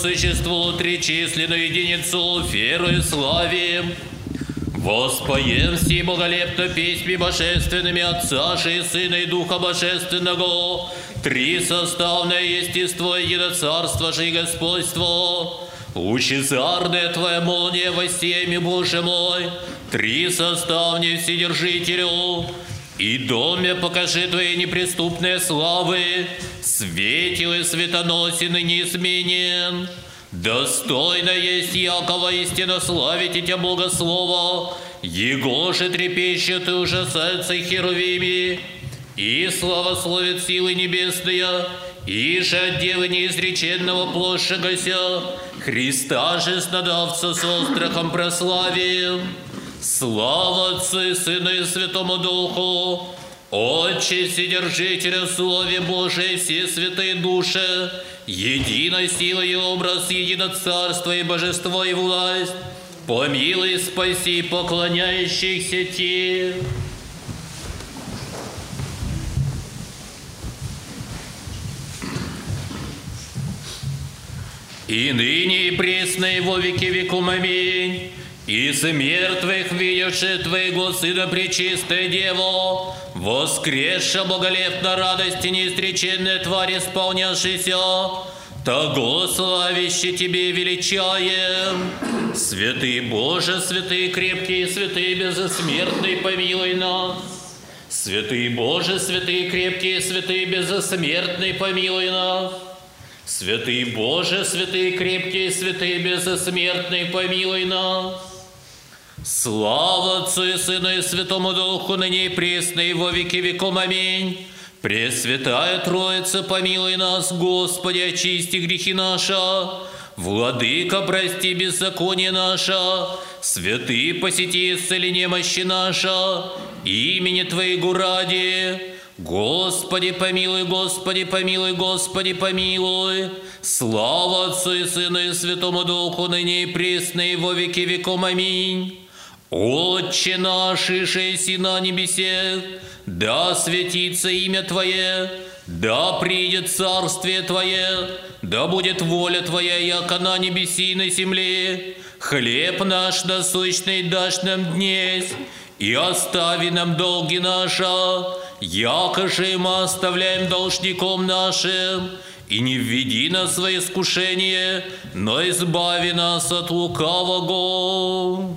существу 0.01 0.73
тричисленную 0.73 1.65
единицу 1.65 2.41
верою 2.49 3.03
славием. 3.03 3.93
Воспоем 4.77 5.77
си 5.77 6.01
боголепно 6.01 6.67
письми 6.69 7.15
божественными 7.15 8.01
Отца 8.01 8.55
и 8.65 8.81
Сына 8.81 9.15
и 9.15 9.27
Духа 9.27 9.59
Божественного, 9.59 10.89
три 11.23 11.59
составное 11.59 12.41
естество, 12.41 13.15
едино 13.15 13.51
царство 13.51 14.11
же 14.11 14.27
и 14.27 14.31
господство. 14.31 15.59
Лучезарная 15.93 17.13
Твоя 17.13 17.41
молния 17.41 17.91
во 17.91 18.07
всеми, 18.07 18.57
Боже 18.57 19.03
мой, 19.03 19.51
три 19.91 20.31
составне 20.31 21.17
Вседержителю, 21.17 22.45
и 22.97 23.19
доме 23.19 23.75
покажи 23.75 24.27
Твои 24.27 24.55
неприступные 24.55 25.39
славы, 25.39 26.27
светоносен 27.71 28.55
и 28.55 28.63
неизменен. 28.63 29.87
Достойно 30.31 31.31
есть 31.31 31.75
якого 31.75 32.31
истинно 32.31 32.79
славить 32.79 33.35
и 33.35 33.41
Тебя 33.41 33.57
Богослова, 33.57 34.77
Его 35.01 35.73
же 35.73 35.89
трепещет 35.89 36.67
и 36.67 36.71
ужасается 36.71 37.57
херувими, 37.57 38.59
и 39.17 39.49
славословит 39.49 40.43
силы 40.43 40.73
небесные, 40.73 41.65
и 42.05 42.39
же 42.41 42.57
от 42.57 42.79
Девы 42.79 43.07
неизреченного 43.07 44.11
плошегося, 44.11 45.21
Христа 45.63 46.39
же 46.39 46.61
снадавца 46.61 47.33
с 47.33 47.43
острахом 47.43 48.11
прославим. 48.11 49.21
Слава 49.81 50.77
Отцу 50.77 51.01
и 51.01 51.13
Сыну 51.13 51.49
и 51.49 51.63
Святому 51.65 52.17
Духу, 52.17 53.09
Отче, 53.51 54.29
Вседержителя, 54.29 55.27
Слове 55.27 55.81
Божие, 55.81 56.37
все 56.37 56.67
святые 56.67 57.15
души, 57.15 57.91
едино 58.25 59.05
сила 59.09 59.41
и 59.41 59.55
образ, 59.55 60.09
едино 60.09 60.47
царство 60.47 61.13
и 61.13 61.21
божество 61.23 61.83
и 61.83 61.93
власть, 61.93 62.53
помилуй, 63.07 63.77
спаси 63.77 64.41
поклоняющихся 64.41 65.83
Тебе. 65.83 66.55
И 74.87 75.11
ныне 75.11 75.67
и 75.67 75.71
пресно 75.71 76.37
и 76.37 76.39
во 76.39 76.57
веки 76.57 76.85
веком 76.85 77.29
аминь. 77.29 78.11
И 78.51 78.73
с 78.73 78.83
мертвых 78.83 79.71
видевши 79.71 80.39
Твоего 80.39 80.91
Сына 80.91 81.25
Пречистое 81.25 82.09
Дево, 82.09 82.93
воскресша 83.15 84.25
боголепно 84.25 84.97
радости 84.97 85.47
неистреченной 85.47 86.39
тварь 86.39 86.77
исполнявшейся, 86.77 87.77
того 88.65 89.27
славище 89.27 90.11
Тебе 90.17 90.51
величаем. 90.51 91.91
Святый 92.35 92.99
Боже, 92.99 93.61
святый 93.61 94.09
крепкий, 94.09 94.67
святый 94.67 95.15
безсмертный, 95.15 96.17
помилуй 96.17 96.73
нас. 96.73 97.19
Святый 97.87 98.49
Боже, 98.49 98.99
святый 98.99 99.49
крепкий, 99.49 100.01
святый 100.01 100.43
безсмертный, 100.43 101.53
помилуй 101.53 102.09
нас. 102.09 102.51
Святый 103.25 103.85
Боже, 103.95 104.43
святый 104.43 104.91
крепкий, 104.91 105.49
святый 105.49 105.99
безсмертный, 105.99 107.05
помилуй 107.05 107.63
нас. 107.63 108.30
Слава 109.23 110.23
Отцу 110.23 110.43
и 110.45 110.57
Сыну 110.57 110.89
и 110.89 111.01
Святому 111.03 111.53
Духу, 111.53 111.95
ныне 111.95 112.25
и 112.25 112.29
пресно, 112.29 112.81
и 112.81 112.93
во 112.93 113.11
веки 113.11 113.35
веком. 113.35 113.77
Аминь. 113.77 114.47
Пресвятая 114.81 115.77
Троица, 115.79 116.41
помилуй 116.41 116.95
нас, 116.95 117.31
Господи, 117.31 117.99
очисти 117.99 118.57
грехи 118.57 118.93
наши. 118.93 119.35
Владыка, 120.17 121.01
прости 121.01 121.53
беззаконие 121.53 122.31
наше, 122.31 122.75
святые 123.41 124.15
посети 124.15 124.73
исцеление 124.73 125.27
мощи 125.27 125.61
наша, 125.61 126.51
имени 126.83 127.43
Твоего 127.43 127.93
ради. 127.93 128.95
Господи, 129.19 130.13
помилуй, 130.13 130.63
Господи, 130.63 131.25
помилуй, 131.25 131.73
Господи, 131.73 132.33
помилуй. 132.33 133.29
Слава 133.61 134.47
Отцу 134.47 134.73
и 134.73 134.85
Сыну 134.85 135.19
и 135.19 135.33
Святому 135.33 135.83
Духу, 135.83 136.27
ныне 136.27 136.63
и 136.63 136.65
пресно, 136.65 137.21
и 137.21 137.35
во 137.35 137.53
веки 137.53 137.81
веком. 137.81 138.25
Аминь. 138.25 139.00
Отче 139.51 140.37
наш, 140.37 140.89
ишеси 140.89 141.57
на 141.57 141.77
небесе, 141.81 142.79
да 143.05 143.53
светится 143.53 144.29
имя 144.29 144.63
Твое, 144.63 145.29
да 145.67 146.13
придет 146.13 146.71
царствие 146.71 147.41
Твое, 147.41 148.11
да 148.41 148.67
будет 148.67 149.01
воля 149.01 149.41
Твоя, 149.41 149.75
яко 149.75 150.19
на 150.19 150.37
небеси 150.37 150.93
и 150.93 150.95
на 150.95 151.09
земле. 151.09 151.97
Хлеб 152.19 152.81
наш 152.85 153.25
насущный 153.25 154.03
дашь 154.03 154.41
нам 154.43 154.73
днесь, 154.73 155.33
и 155.79 155.93
остави 155.95 156.69
нам 156.69 156.95
долги 156.95 157.39
наши, 157.39 157.83
яко 158.61 159.27
же 159.27 159.57
мы 159.57 159.83
оставляем 159.83 160.47
должником 160.47 161.27
нашим, 161.27 162.11
и 162.47 162.61
не 162.61 162.77
введи 162.77 163.29
нас 163.29 163.57
в 163.57 163.65
искушение, 163.65 164.85
но 165.13 165.45
избави 165.49 166.13
нас 166.13 166.49
от 166.53 166.71
лукавого. 166.71 168.55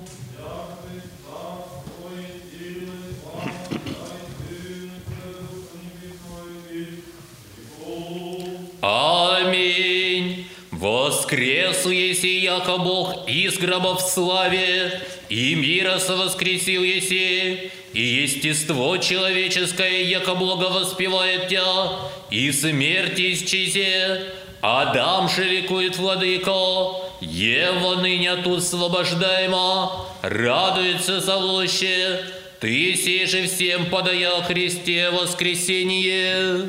Аминь. 8.86 10.46
Воскресу 10.70 11.88
еси, 11.88 12.40
яко 12.40 12.76
Бог 12.76 13.26
из 13.26 13.56
гроба 13.56 13.96
в 13.96 14.00
славе, 14.02 15.00
и 15.30 15.54
мира 15.54 15.98
совоскресил 15.98 16.82
еси, 16.82 17.70
и 17.94 18.02
естество 18.02 18.98
человеческое, 18.98 20.02
яко 20.02 20.34
Бога 20.34 20.64
воспевает 20.64 21.48
Тя, 21.48 21.98
и 22.30 22.52
смерть 22.52 23.18
исчезе. 23.18 24.20
Адам 24.60 25.30
же 25.30 25.44
ликует 25.44 25.96
владыко, 25.96 26.96
Ева 27.22 27.94
ныне 28.02 28.36
тут 28.36 28.58
освобождаема, 28.58 29.92
радуется 30.20 31.22
злоще, 31.22 32.22
ты 32.60 32.94
сей 32.96 33.24
же 33.24 33.46
всем 33.46 33.86
подая 33.86 34.42
Христе 34.42 35.10
воскресение. 35.10 36.68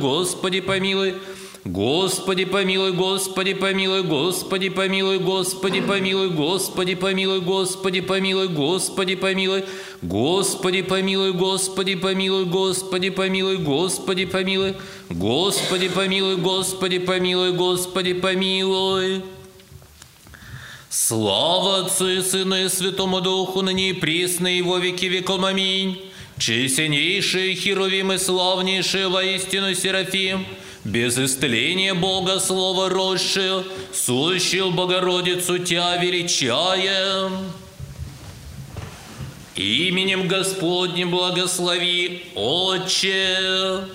Господи 0.01 0.61
помилуй, 0.61 1.13
Господи 1.63 2.45
помилуй, 2.45 2.91
Господи 2.91 3.53
помилуй, 3.53 4.01
Господи 4.01 4.69
помилуй, 4.69 5.19
Господи 5.19 5.81
помилуй, 5.81 6.29
Господи 6.29 6.95
помилуй, 6.95 7.39
Господи 7.39 7.99
помилуй, 7.99 8.47
Господи 8.47 9.15
помилуй, 9.15 9.63
Господи 10.01 10.75
помилуй, 10.75 11.31
Господи 11.31 11.95
помилуй, 11.95 12.45
Господи 12.45 13.11
помилуй, 13.11 13.57
Господи 13.57 14.25
помилуй, 14.25 14.75
Господи 15.11 15.89
помилуй, 15.89 16.35
Господи 16.37 16.99
помилуй, 16.99 17.51
Господи 17.51 18.13
помилуй. 18.13 19.21
Слава 20.89 21.85
Отцу 21.85 22.09
и 22.09 22.21
Сыну 22.21 22.55
и 22.55 22.67
Святому 22.67 23.21
Духу, 23.21 23.61
ныне 23.61 23.91
и 23.91 23.93
присно, 23.93 24.47
и 24.47 24.61
во 24.61 24.77
веки 24.77 25.05
веком. 25.05 25.45
Аминь. 25.45 26.10
Честнейшие 26.41 27.53
Херувим 27.53 28.13
и 28.13 28.17
славнейшие 28.17 29.09
воистину 29.09 29.75
Серафим, 29.75 30.47
без 30.83 31.15
исцеления 31.19 31.93
Бога 31.93 32.39
Слово 32.39 32.89
росшее, 32.89 33.63
сущил 33.93 34.71
Богородицу 34.71 35.59
Тя 35.59 35.97
величаем. 35.97 37.51
Именем 39.55 40.27
Господним 40.27 41.11
благослови, 41.11 42.23
Отче. 42.33 43.85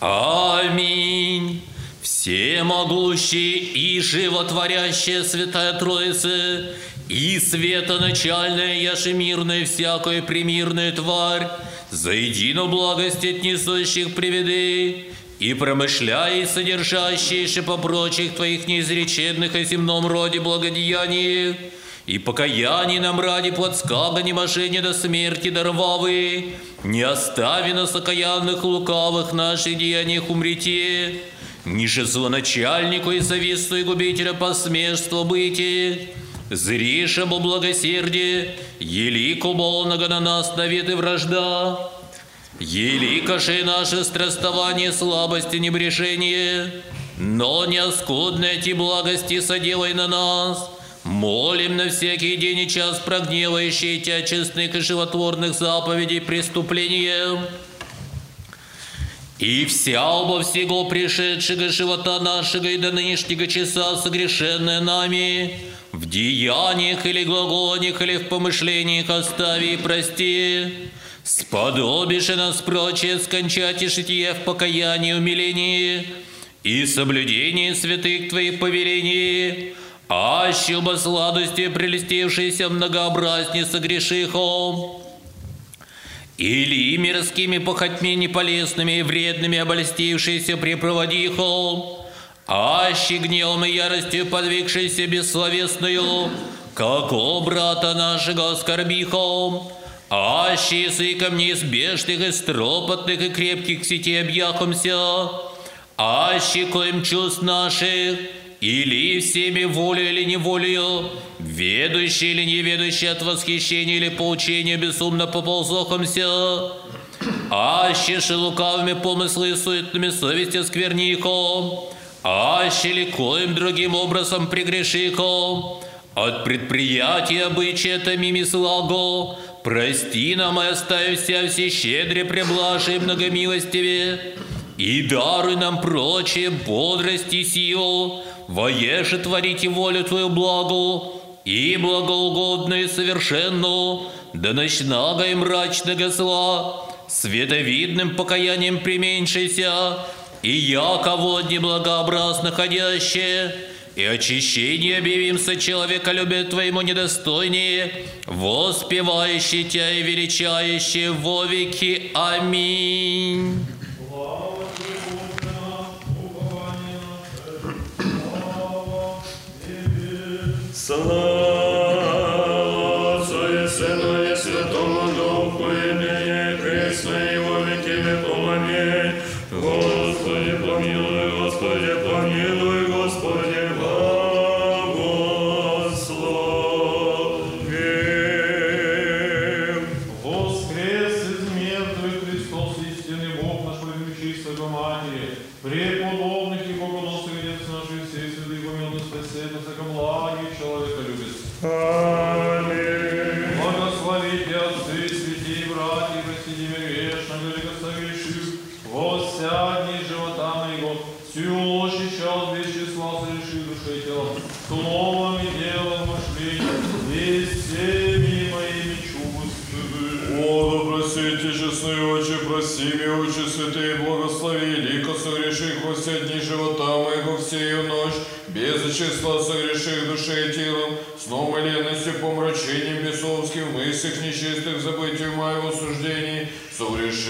Аминь. 0.00 1.62
Всемогущий 2.02 3.58
и 3.58 4.00
животворящая 4.00 5.22
Святая 5.22 5.78
Троица, 5.78 6.72
и 7.08 7.38
светоначальная, 7.38 8.74
яше 8.80 9.12
мирная 9.12 9.64
всякая 9.64 10.20
примирная 10.20 10.90
тварь, 10.90 11.46
за 11.90 12.10
едино 12.10 12.66
благость 12.66 13.24
от 13.24 13.44
несущих 13.44 14.16
приведы, 14.16 15.12
и 15.38 15.54
промышляй, 15.54 16.44
содержащиеся 16.44 17.62
по 17.62 17.76
прочих 17.76 18.34
твоих 18.34 18.66
неизреченных 18.66 19.54
о 19.54 19.62
земном 19.62 20.08
роде 20.08 20.40
благодеяниях, 20.40 21.54
и 22.06 22.18
покаяние 22.18 23.00
нам 23.00 23.20
ради 23.20 23.52
плотского 23.52 24.18
немошения 24.18 24.82
до 24.82 24.92
смерти 24.92 25.50
дарвавы, 25.50 26.54
не 26.82 27.02
остави 27.02 27.72
нас 27.72 27.94
окаянных 27.94 28.64
лукавых 28.64 29.32
наших 29.32 29.78
деяниях 29.78 30.28
умрите, 30.30 31.22
ниже 31.64 32.04
злоначальнику 32.04 33.10
и 33.12 33.20
зависту 33.20 33.76
и 33.76 33.82
губителя 33.84 34.34
посмешства 34.34 35.24
быти, 35.24 36.10
зриша 36.50 37.26
бо 37.26 37.38
благосердие, 37.38 38.54
елико 38.80 39.54
болного 39.54 40.08
на 40.08 40.20
нас 40.20 40.56
навет 40.56 40.88
и 40.90 40.94
вражда, 40.94 41.90
еликаше 42.58 43.64
наше 43.64 44.04
страстование, 44.04 44.92
слабость 44.92 45.54
и 45.54 45.60
небрешение, 45.60 46.82
но 47.18 47.66
не 47.66 47.78
оскудные 47.78 48.58
эти 48.58 48.72
благости 48.72 49.40
соделай 49.40 49.94
на 49.94 50.08
нас, 50.08 50.70
Молим 51.04 51.76
на 51.76 51.88
всякий 51.88 52.36
день 52.36 52.60
и 52.60 52.68
час 52.68 53.00
прогневающие 53.04 54.00
Тебя 54.00 54.22
честных 54.22 54.74
и 54.76 54.80
животворных 54.80 55.52
заповедей 55.54 56.20
преступлением. 56.20 57.40
И 59.42 59.64
вся 59.64 60.08
оба 60.08 60.44
всего 60.44 60.84
пришедшего 60.84 61.68
живота 61.68 62.20
нашего 62.20 62.66
и 62.66 62.76
до 62.76 62.92
нынешнего 62.92 63.48
часа 63.48 63.96
согрешенная 63.96 64.80
нами, 64.80 65.58
в 65.90 66.08
деяниях 66.08 67.04
или 67.04 67.24
глаголаниях 67.24 68.00
или 68.00 68.18
в 68.18 68.28
помышлениях 68.28 69.10
остави 69.10 69.74
и 69.74 69.76
прости, 69.76 70.90
сподобишь 71.24 72.28
нас 72.28 72.62
прочее 72.62 73.18
скончать 73.18 73.82
и 73.82 73.88
житие 73.88 74.34
в 74.34 74.44
покаянии 74.44 75.10
и 75.10 75.14
умилении 75.14 76.06
и 76.62 76.86
соблюдении 76.86 77.72
святых 77.72 78.28
Твоих 78.28 78.60
повелений, 78.60 79.74
аще 80.08 80.76
оба 80.76 80.96
сладости 80.96 81.66
прелестившиеся 81.66 82.68
многообразнее 82.68 83.66
согрешихом, 83.66 85.01
или 86.38 86.96
мирскими 86.96 87.58
похотьми 87.58 88.14
неполезными 88.16 88.98
и 88.98 89.02
вредными 89.02 89.58
обольстившиеся 89.58 90.56
препроводихом, 90.56 92.06
аще 92.46 93.18
гневом 93.18 93.64
и 93.64 93.72
яростью 93.72 94.26
подвигшийся 94.26 95.06
бессловесную, 95.06 96.30
как 96.74 97.12
о 97.12 97.40
брата 97.40 97.94
нашего 97.94 98.52
оскорбихом, 98.52 99.70
аще 100.10 100.84
языком 100.84 101.36
неизбежных 101.36 102.20
и 102.20 102.32
стропотных 102.32 103.20
и 103.20 103.28
крепких 103.28 103.84
сетей 103.84 104.20
объяхомся, 104.22 105.28
аще 105.96 106.66
коим 106.66 107.02
чувств 107.02 107.42
наших, 107.42 108.18
или 108.62 109.18
всеми 109.18 109.64
волю 109.64 110.08
или 110.08 110.22
неволею, 110.22 111.10
ведущий 111.40 112.30
или 112.30 112.44
неведущий 112.44 113.08
от 113.08 113.20
восхищения 113.20 113.96
или 113.96 114.08
поучения 114.08 114.76
безумно 114.76 115.26
поползохомся, 115.26 116.70
аще 117.50 118.20
лукавыми 118.34 118.92
помыслы 118.92 119.50
и 119.50 119.56
суетными 119.56 120.10
совести 120.10 120.62
сквернихом, 120.62 121.80
аще 122.22 122.92
ли 122.92 123.06
коим 123.06 123.56
другим 123.56 123.96
образом 123.96 124.46
прегрешихом, 124.46 125.80
от 126.14 126.44
предприятия 126.44 127.46
обычая 127.46 127.98
томими 127.98 128.44
слаго, 128.44 129.38
прости 129.64 130.36
нам 130.36 130.60
и 130.60 130.66
оставь 130.66 131.20
вся 131.20 131.48
все 131.48 131.68
щедре 131.68 132.24
преблажи 132.24 132.94
и 132.94 132.98
многомилостиве, 133.00 134.36
и 134.78 135.02
даруй 135.02 135.56
нам 135.56 135.80
прочее 135.80 136.50
бодрость 136.50 137.34
и 137.34 137.42
силу, 137.44 138.22
воеже 138.48 139.18
творите 139.18 139.68
волю 139.68 140.04
Твою 140.04 140.28
благу, 140.28 141.22
и 141.44 141.76
благоугодную 141.76 142.84
и 142.84 142.88
совершенную, 142.88 144.02
до 144.32 144.52
ночного 144.52 145.26
и 145.26 145.34
мрачного 145.34 146.08
зла, 146.08 146.86
световидным 147.08 148.16
покаянием 148.16 148.78
применьшися, 148.78 149.98
и 150.42 150.50
яко 150.50 151.16
водни 151.16 151.58
благообразно 151.58 152.50
ходящее, 152.52 153.54
и 153.94 154.04
очищение 154.04 154.98
объявимся 154.98 155.56
человека 155.56 156.12
любит 156.12 156.50
Твоему 156.50 156.80
недостойнее, 156.80 158.06
воспевающий 158.26 159.64
Тя 159.64 159.90
и 159.90 160.02
величающий 160.02 161.08
во 161.10 161.44
веки. 161.44 162.10
Аминь. 162.14 163.66
Тебе. 170.92 171.51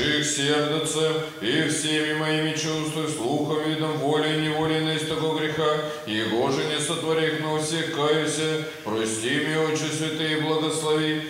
Согреших 0.03 0.26
сердцем 0.26 1.12
и 1.40 1.68
всеми 1.68 2.14
моими 2.14 2.53
чувствами, 2.53 3.07
слухом, 3.07 3.59
видом, 3.68 3.92
волей, 3.98 4.40
неволей, 4.40 4.80
на 4.80 4.98
такого 4.98 5.38
греха, 5.38 5.78
его 6.07 6.50
же 6.50 6.64
не 6.64 6.80
сотворих, 6.80 7.40
но 7.40 7.61
всех 7.61 7.94
каюся, 7.94 8.64
прости 8.84 9.40
мне, 9.40 9.59
очи 9.59 9.90
святые, 9.90 10.40
благослови, 10.40 11.22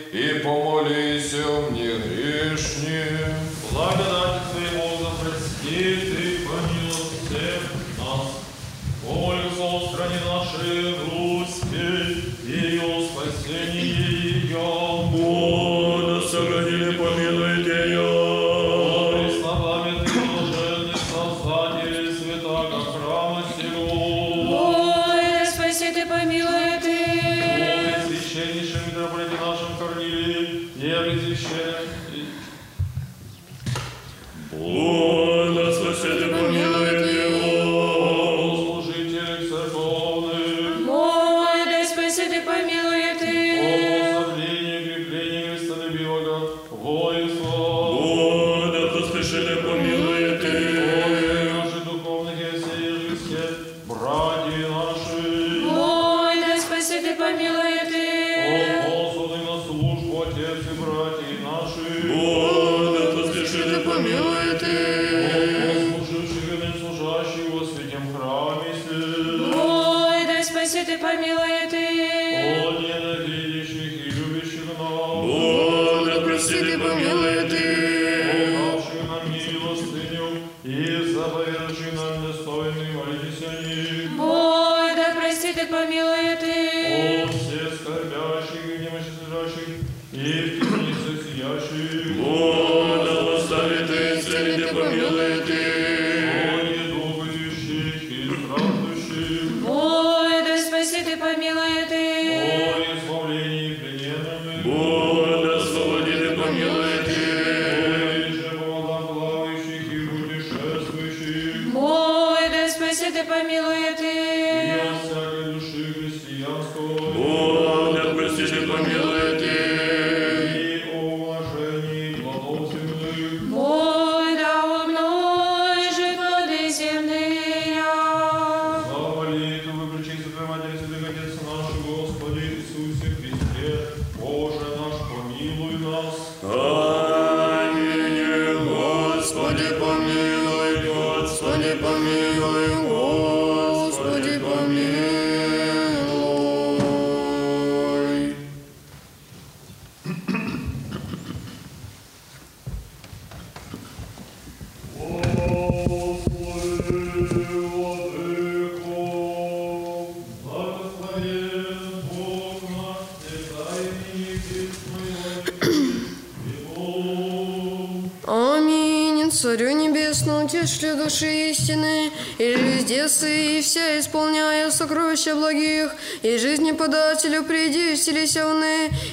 и 173.02 173.08
везде 173.08 173.08
сы, 173.08 173.58
и 173.58 173.62
вся 173.62 173.98
исполняя 173.98 174.70
сокровища 174.70 175.34
благих, 175.34 175.92
и 176.22 176.38
жизни 176.38 176.72
подателю 176.72 177.44
приди, 177.44 177.94
вселися 177.94 178.46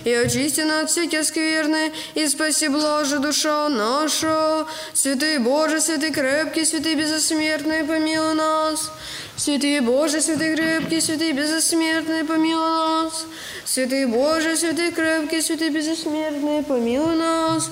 и 0.06 0.14
очисти 0.14 0.62
от 0.62 0.90
всякие 0.90 1.24
скверны, 1.24 1.92
и 2.16 2.28
спаси 2.28 2.68
блаже 2.68 3.20
душа 3.20 3.70
наша. 3.70 4.66
Святый 4.94 5.40
Боже, 5.40 5.82
святый 5.82 6.12
крепкий, 6.12 6.66
святый 6.66 6.96
безосмертный, 6.96 7.84
помилуй 7.84 8.36
нас. 8.36 8.92
Святый 9.36 9.80
Боже, 9.80 10.22
святый 10.22 10.56
крепкий, 10.56 11.02
святый 11.02 11.32
безосмертный, 11.32 12.24
помилуй 12.24 13.06
нас. 13.06 13.26
Святый 13.66 14.06
Боже, 14.06 14.56
святый 14.56 14.92
крепкий, 14.92 15.42
святый 15.42 15.70
безосмертный, 15.70 16.64
помилуй 16.64 17.16
нас. 17.16 17.70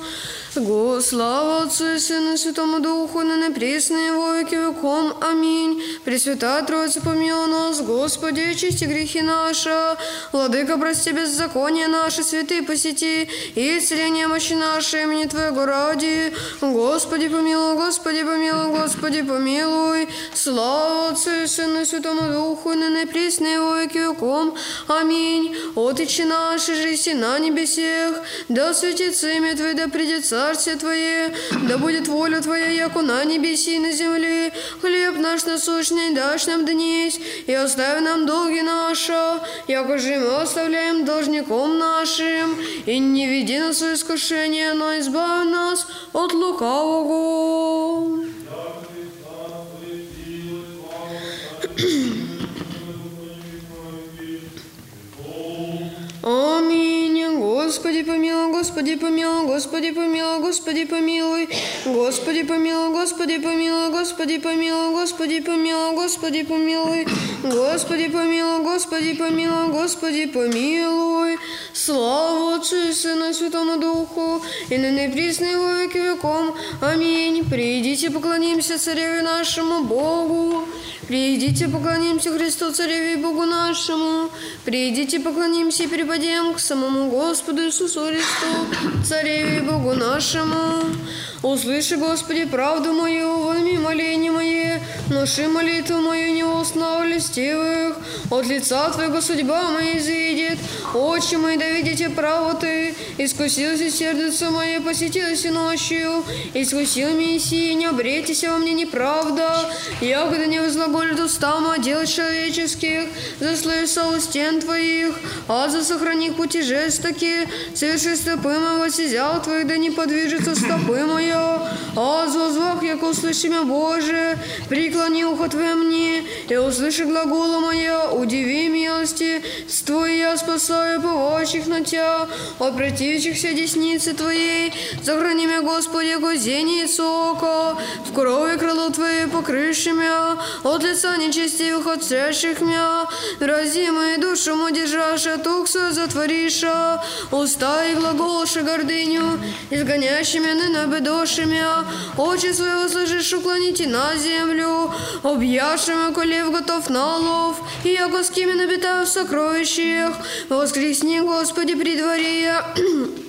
Го, 0.55 1.01
слава 1.01 1.63
Отцу 1.63 1.85
и 1.93 1.99
Сыну 1.99 2.35
Святому 2.35 2.79
Духу, 2.79 3.21
на 3.21 3.47
непресные 3.47 4.11
веки 4.11 4.55
веком. 4.55 5.13
Аминь. 5.21 5.83
Пресвятая 6.07 6.63
Троица, 6.63 7.01
помилуй 7.01 7.49
нас, 7.49 7.81
Господи, 7.81 8.39
очисти 8.39 8.85
грехи 8.85 9.21
наши. 9.21 9.97
Владыка, 10.31 10.77
прости 10.77 11.11
беззаконие 11.11 11.89
наши, 11.89 12.23
святые 12.23 12.63
посети, 12.63 13.29
и 13.55 13.77
исцеление 13.77 14.29
мощи 14.29 14.53
нашей 14.53 15.03
имени 15.03 15.25
Твоего 15.25 15.65
ради. 15.65 16.33
Господи, 16.61 17.27
помилуй, 17.27 17.75
Господи, 17.75 18.23
помилуй, 18.23 18.69
Господи, 18.69 19.21
помилуй. 19.21 20.07
Слава 20.33 21.09
Отцу 21.09 21.43
и 21.43 21.45
Сыну 21.45 21.81
и 21.81 21.85
Святому 21.85 22.31
Духу, 22.31 22.73
на 22.73 22.87
непресные 23.01 23.59
во 23.59 23.81
веки 23.81 23.97
веком. 23.97 24.55
Аминь. 24.87 25.57
Отече 25.75 26.23
наши 26.23 26.73
же 26.75 27.15
на 27.15 27.37
небесех, 27.37 28.15
да 28.47 28.73
светится 28.73 29.29
имя 29.31 29.57
Твое, 29.57 29.73
да 29.73 29.89
придет 29.89 30.25
царствие 30.25 30.77
Твое, 30.77 31.35
да 31.67 31.77
будет 31.77 32.07
воля 32.07 32.39
Твоя, 32.39 32.69
яко 32.69 33.01
на 33.01 33.25
небеси 33.25 33.75
и 33.75 33.79
на 33.79 33.91
земле. 33.91 34.53
Хлеб 34.79 35.17
наш 35.17 35.43
насущный 35.43 35.96
дашь 36.13 36.47
нам 36.47 36.65
днесь, 36.65 37.19
и 37.47 37.53
оставь 37.53 38.01
нам 38.01 38.25
долги 38.25 38.61
наши, 38.61 39.13
яко 39.67 39.97
же 39.97 40.15
мы 40.17 40.41
оставляем 40.41 41.05
должником 41.05 41.77
нашим, 41.77 42.57
и 42.85 42.99
не 42.99 43.27
веди 43.27 43.59
нас 43.59 43.81
в 43.81 43.93
искушение, 43.93 44.73
но 44.73 44.97
избавь 44.99 45.47
нас 45.49 45.87
от 46.13 46.33
лукавого. 46.33 48.25
Аминь. 56.23 57.06
Господи 57.67 58.01
помилуй, 58.03 58.49
Господи 58.53 58.95
помилуй, 58.95 59.45
Господи 59.45 59.91
помилуй, 59.91 60.39
Господи 60.39 60.85
помилуй, 60.85 61.47
Господи 61.85 62.43
помилуй, 62.43 62.89
Господи 62.93 63.39
помилуй, 63.39 63.89
Господи 63.89 64.39
помилуй, 64.39 64.91
Господи 64.93 65.41
помилуй, 65.43 65.93
Господи 65.93 66.43
помилуй, 66.43 67.05
Господи 67.43 68.07
помилуй, 68.07 68.63
Господи 68.63 69.13
помилуй, 69.15 69.67
Господи 69.67 70.25
помилуй. 70.27 71.37
Слава 71.73 72.55
Отцу 72.55 72.75
и 72.89 72.93
Сыну 72.93 73.33
Святому 73.33 73.77
Духу, 73.77 74.41
и 74.69 74.77
на 74.77 74.89
непресный 74.89 75.57
во 75.57 75.73
веки 75.73 75.97
веком. 75.97 76.55
Аминь. 76.81 77.43
Придите, 77.49 78.09
поклонимся 78.09 78.79
Цареве 78.79 79.21
нашему 79.21 79.83
Богу. 79.83 80.67
Придите, 81.07 81.67
поклонимся 81.67 82.31
Христу, 82.31 82.71
Цареве 82.71 83.13
и 83.13 83.15
Богу 83.17 83.45
нашему. 83.45 84.29
Придите, 84.65 85.19
поклонимся 85.19 85.83
и 85.83 85.87
припадем 85.87 86.53
к 86.53 86.59
самому 86.59 87.09
Господу 87.09 87.56
Иисусу 87.65 88.05
Христу, 88.05 89.03
Цареве 89.03 89.57
и 89.57 89.61
Богу 89.61 89.93
нашему. 89.93 90.83
Услыши, 91.43 91.97
Господи, 91.97 92.45
правду 92.45 92.93
мою, 92.93 93.45
возьми 93.45 93.77
моление 93.77 94.31
мое, 94.31 94.81
ноши 95.09 95.47
молитву 95.47 95.97
мою 96.01 96.33
не 96.33 96.43
устна 96.43 97.05
листивых. 97.05 97.95
От 98.31 98.47
лица 98.47 98.89
Твоего 98.89 99.21
судьба 99.21 99.71
моя 99.71 99.97
изъедет, 99.99 100.57
очи 100.93 101.35
мои 101.35 101.57
да 101.57 101.69
видите 101.69 102.09
право 102.09 102.55
Ты. 102.55 102.95
Искусилось 103.19 103.95
сердце 103.95 104.49
мое, 104.49 104.81
посетилось 104.81 105.45
ночью, 105.45 106.23
искусил 106.53 107.11
меня 107.11 107.39
сии, 107.39 107.73
не 107.73 107.85
обретись 107.85 108.43
во 108.43 108.57
мне 108.57 108.73
неправда. 108.73 109.71
Ягода 110.01 110.47
не 110.47 110.59
возглаголит 110.59 111.19
уста 111.19 111.59
моя 111.59 111.77
дел 111.77 112.05
человеческих, 112.05 113.09
заслышал 113.39 114.09
у 114.15 114.19
стен 114.19 114.59
Твоих, 114.59 115.15
а 115.47 115.69
за 115.69 115.83
сохрани 115.83 116.31
пути 116.31 116.61
соверши 117.73 118.15
стопы 118.15 118.49
моего 118.49 118.89
сизял 118.89 119.41
Твоих, 119.41 119.67
да 119.67 119.77
не 119.77 119.91
подвижется 119.91 120.55
стопы 120.55 121.05
моя. 121.05 121.71
А 121.95 122.27
звозвах, 122.27 122.83
як 122.83 123.03
услыши 123.03 123.47
меня, 123.47 123.63
Боже, 123.63 124.37
преклони 124.69 125.23
ухо 125.25 125.49
Твое 125.49 125.75
мне, 125.75 126.23
и 126.49 126.55
услыши 126.55 127.05
глагола 127.05 127.59
моя, 127.59 128.11
удиви 128.11 128.69
милости, 128.69 129.43
с 129.67 129.81
Твоей 129.81 130.19
я 130.19 130.37
спасаю 130.37 131.01
повающих 131.01 131.67
на 131.67 131.83
Тя, 131.83 132.27
от 132.59 132.77
противящихся 132.77 133.53
десницы 133.53 134.13
Твоей, 134.13 134.73
сохрани 135.03 135.45
меня, 135.45 135.61
Господи, 135.61 136.15
гузение 136.19 136.87
сока, 136.87 137.77
в 138.05 138.13
крови 138.13 138.57
крыло 138.57 138.89
Твое 138.89 139.27
покрыши 139.27 139.91
меня, 139.91 140.37
от 140.63 140.83
лица 140.83 141.17
нечестивых 141.17 141.87
отстряших 141.87 142.61
меня, 142.61 143.07
рази 143.39 143.89
мою 143.89 144.21
душу 144.21 144.55
от 145.33 145.47
укса 145.47 145.91
затвориша, 145.91 147.03
уста 147.31 147.85
и 147.85 147.95
глаголши 147.95 148.61
гордыню, 148.61 149.39
изгонящими 149.69 150.51
на 150.73 150.87
бедошими, 150.87 151.63
очи 152.17 152.53
свои 152.53 152.85
услышишь, 152.85 153.33
уклоните 153.33 153.87
на 153.87 154.15
землю, 154.15 154.91
объявшими 155.23 156.13
колев 156.13 156.51
готов 156.51 156.89
на 156.89 157.17
лов, 157.17 157.61
и 157.83 157.89
яко 157.89 158.23
с 158.23 158.29
кем 158.29 158.55
набитаю 158.57 159.05
в 159.05 159.09
сокровищах, 159.09 160.15
воскресни, 160.49 161.19
Господи, 161.19 161.75
при 161.75 161.97
дворе, 161.97 162.61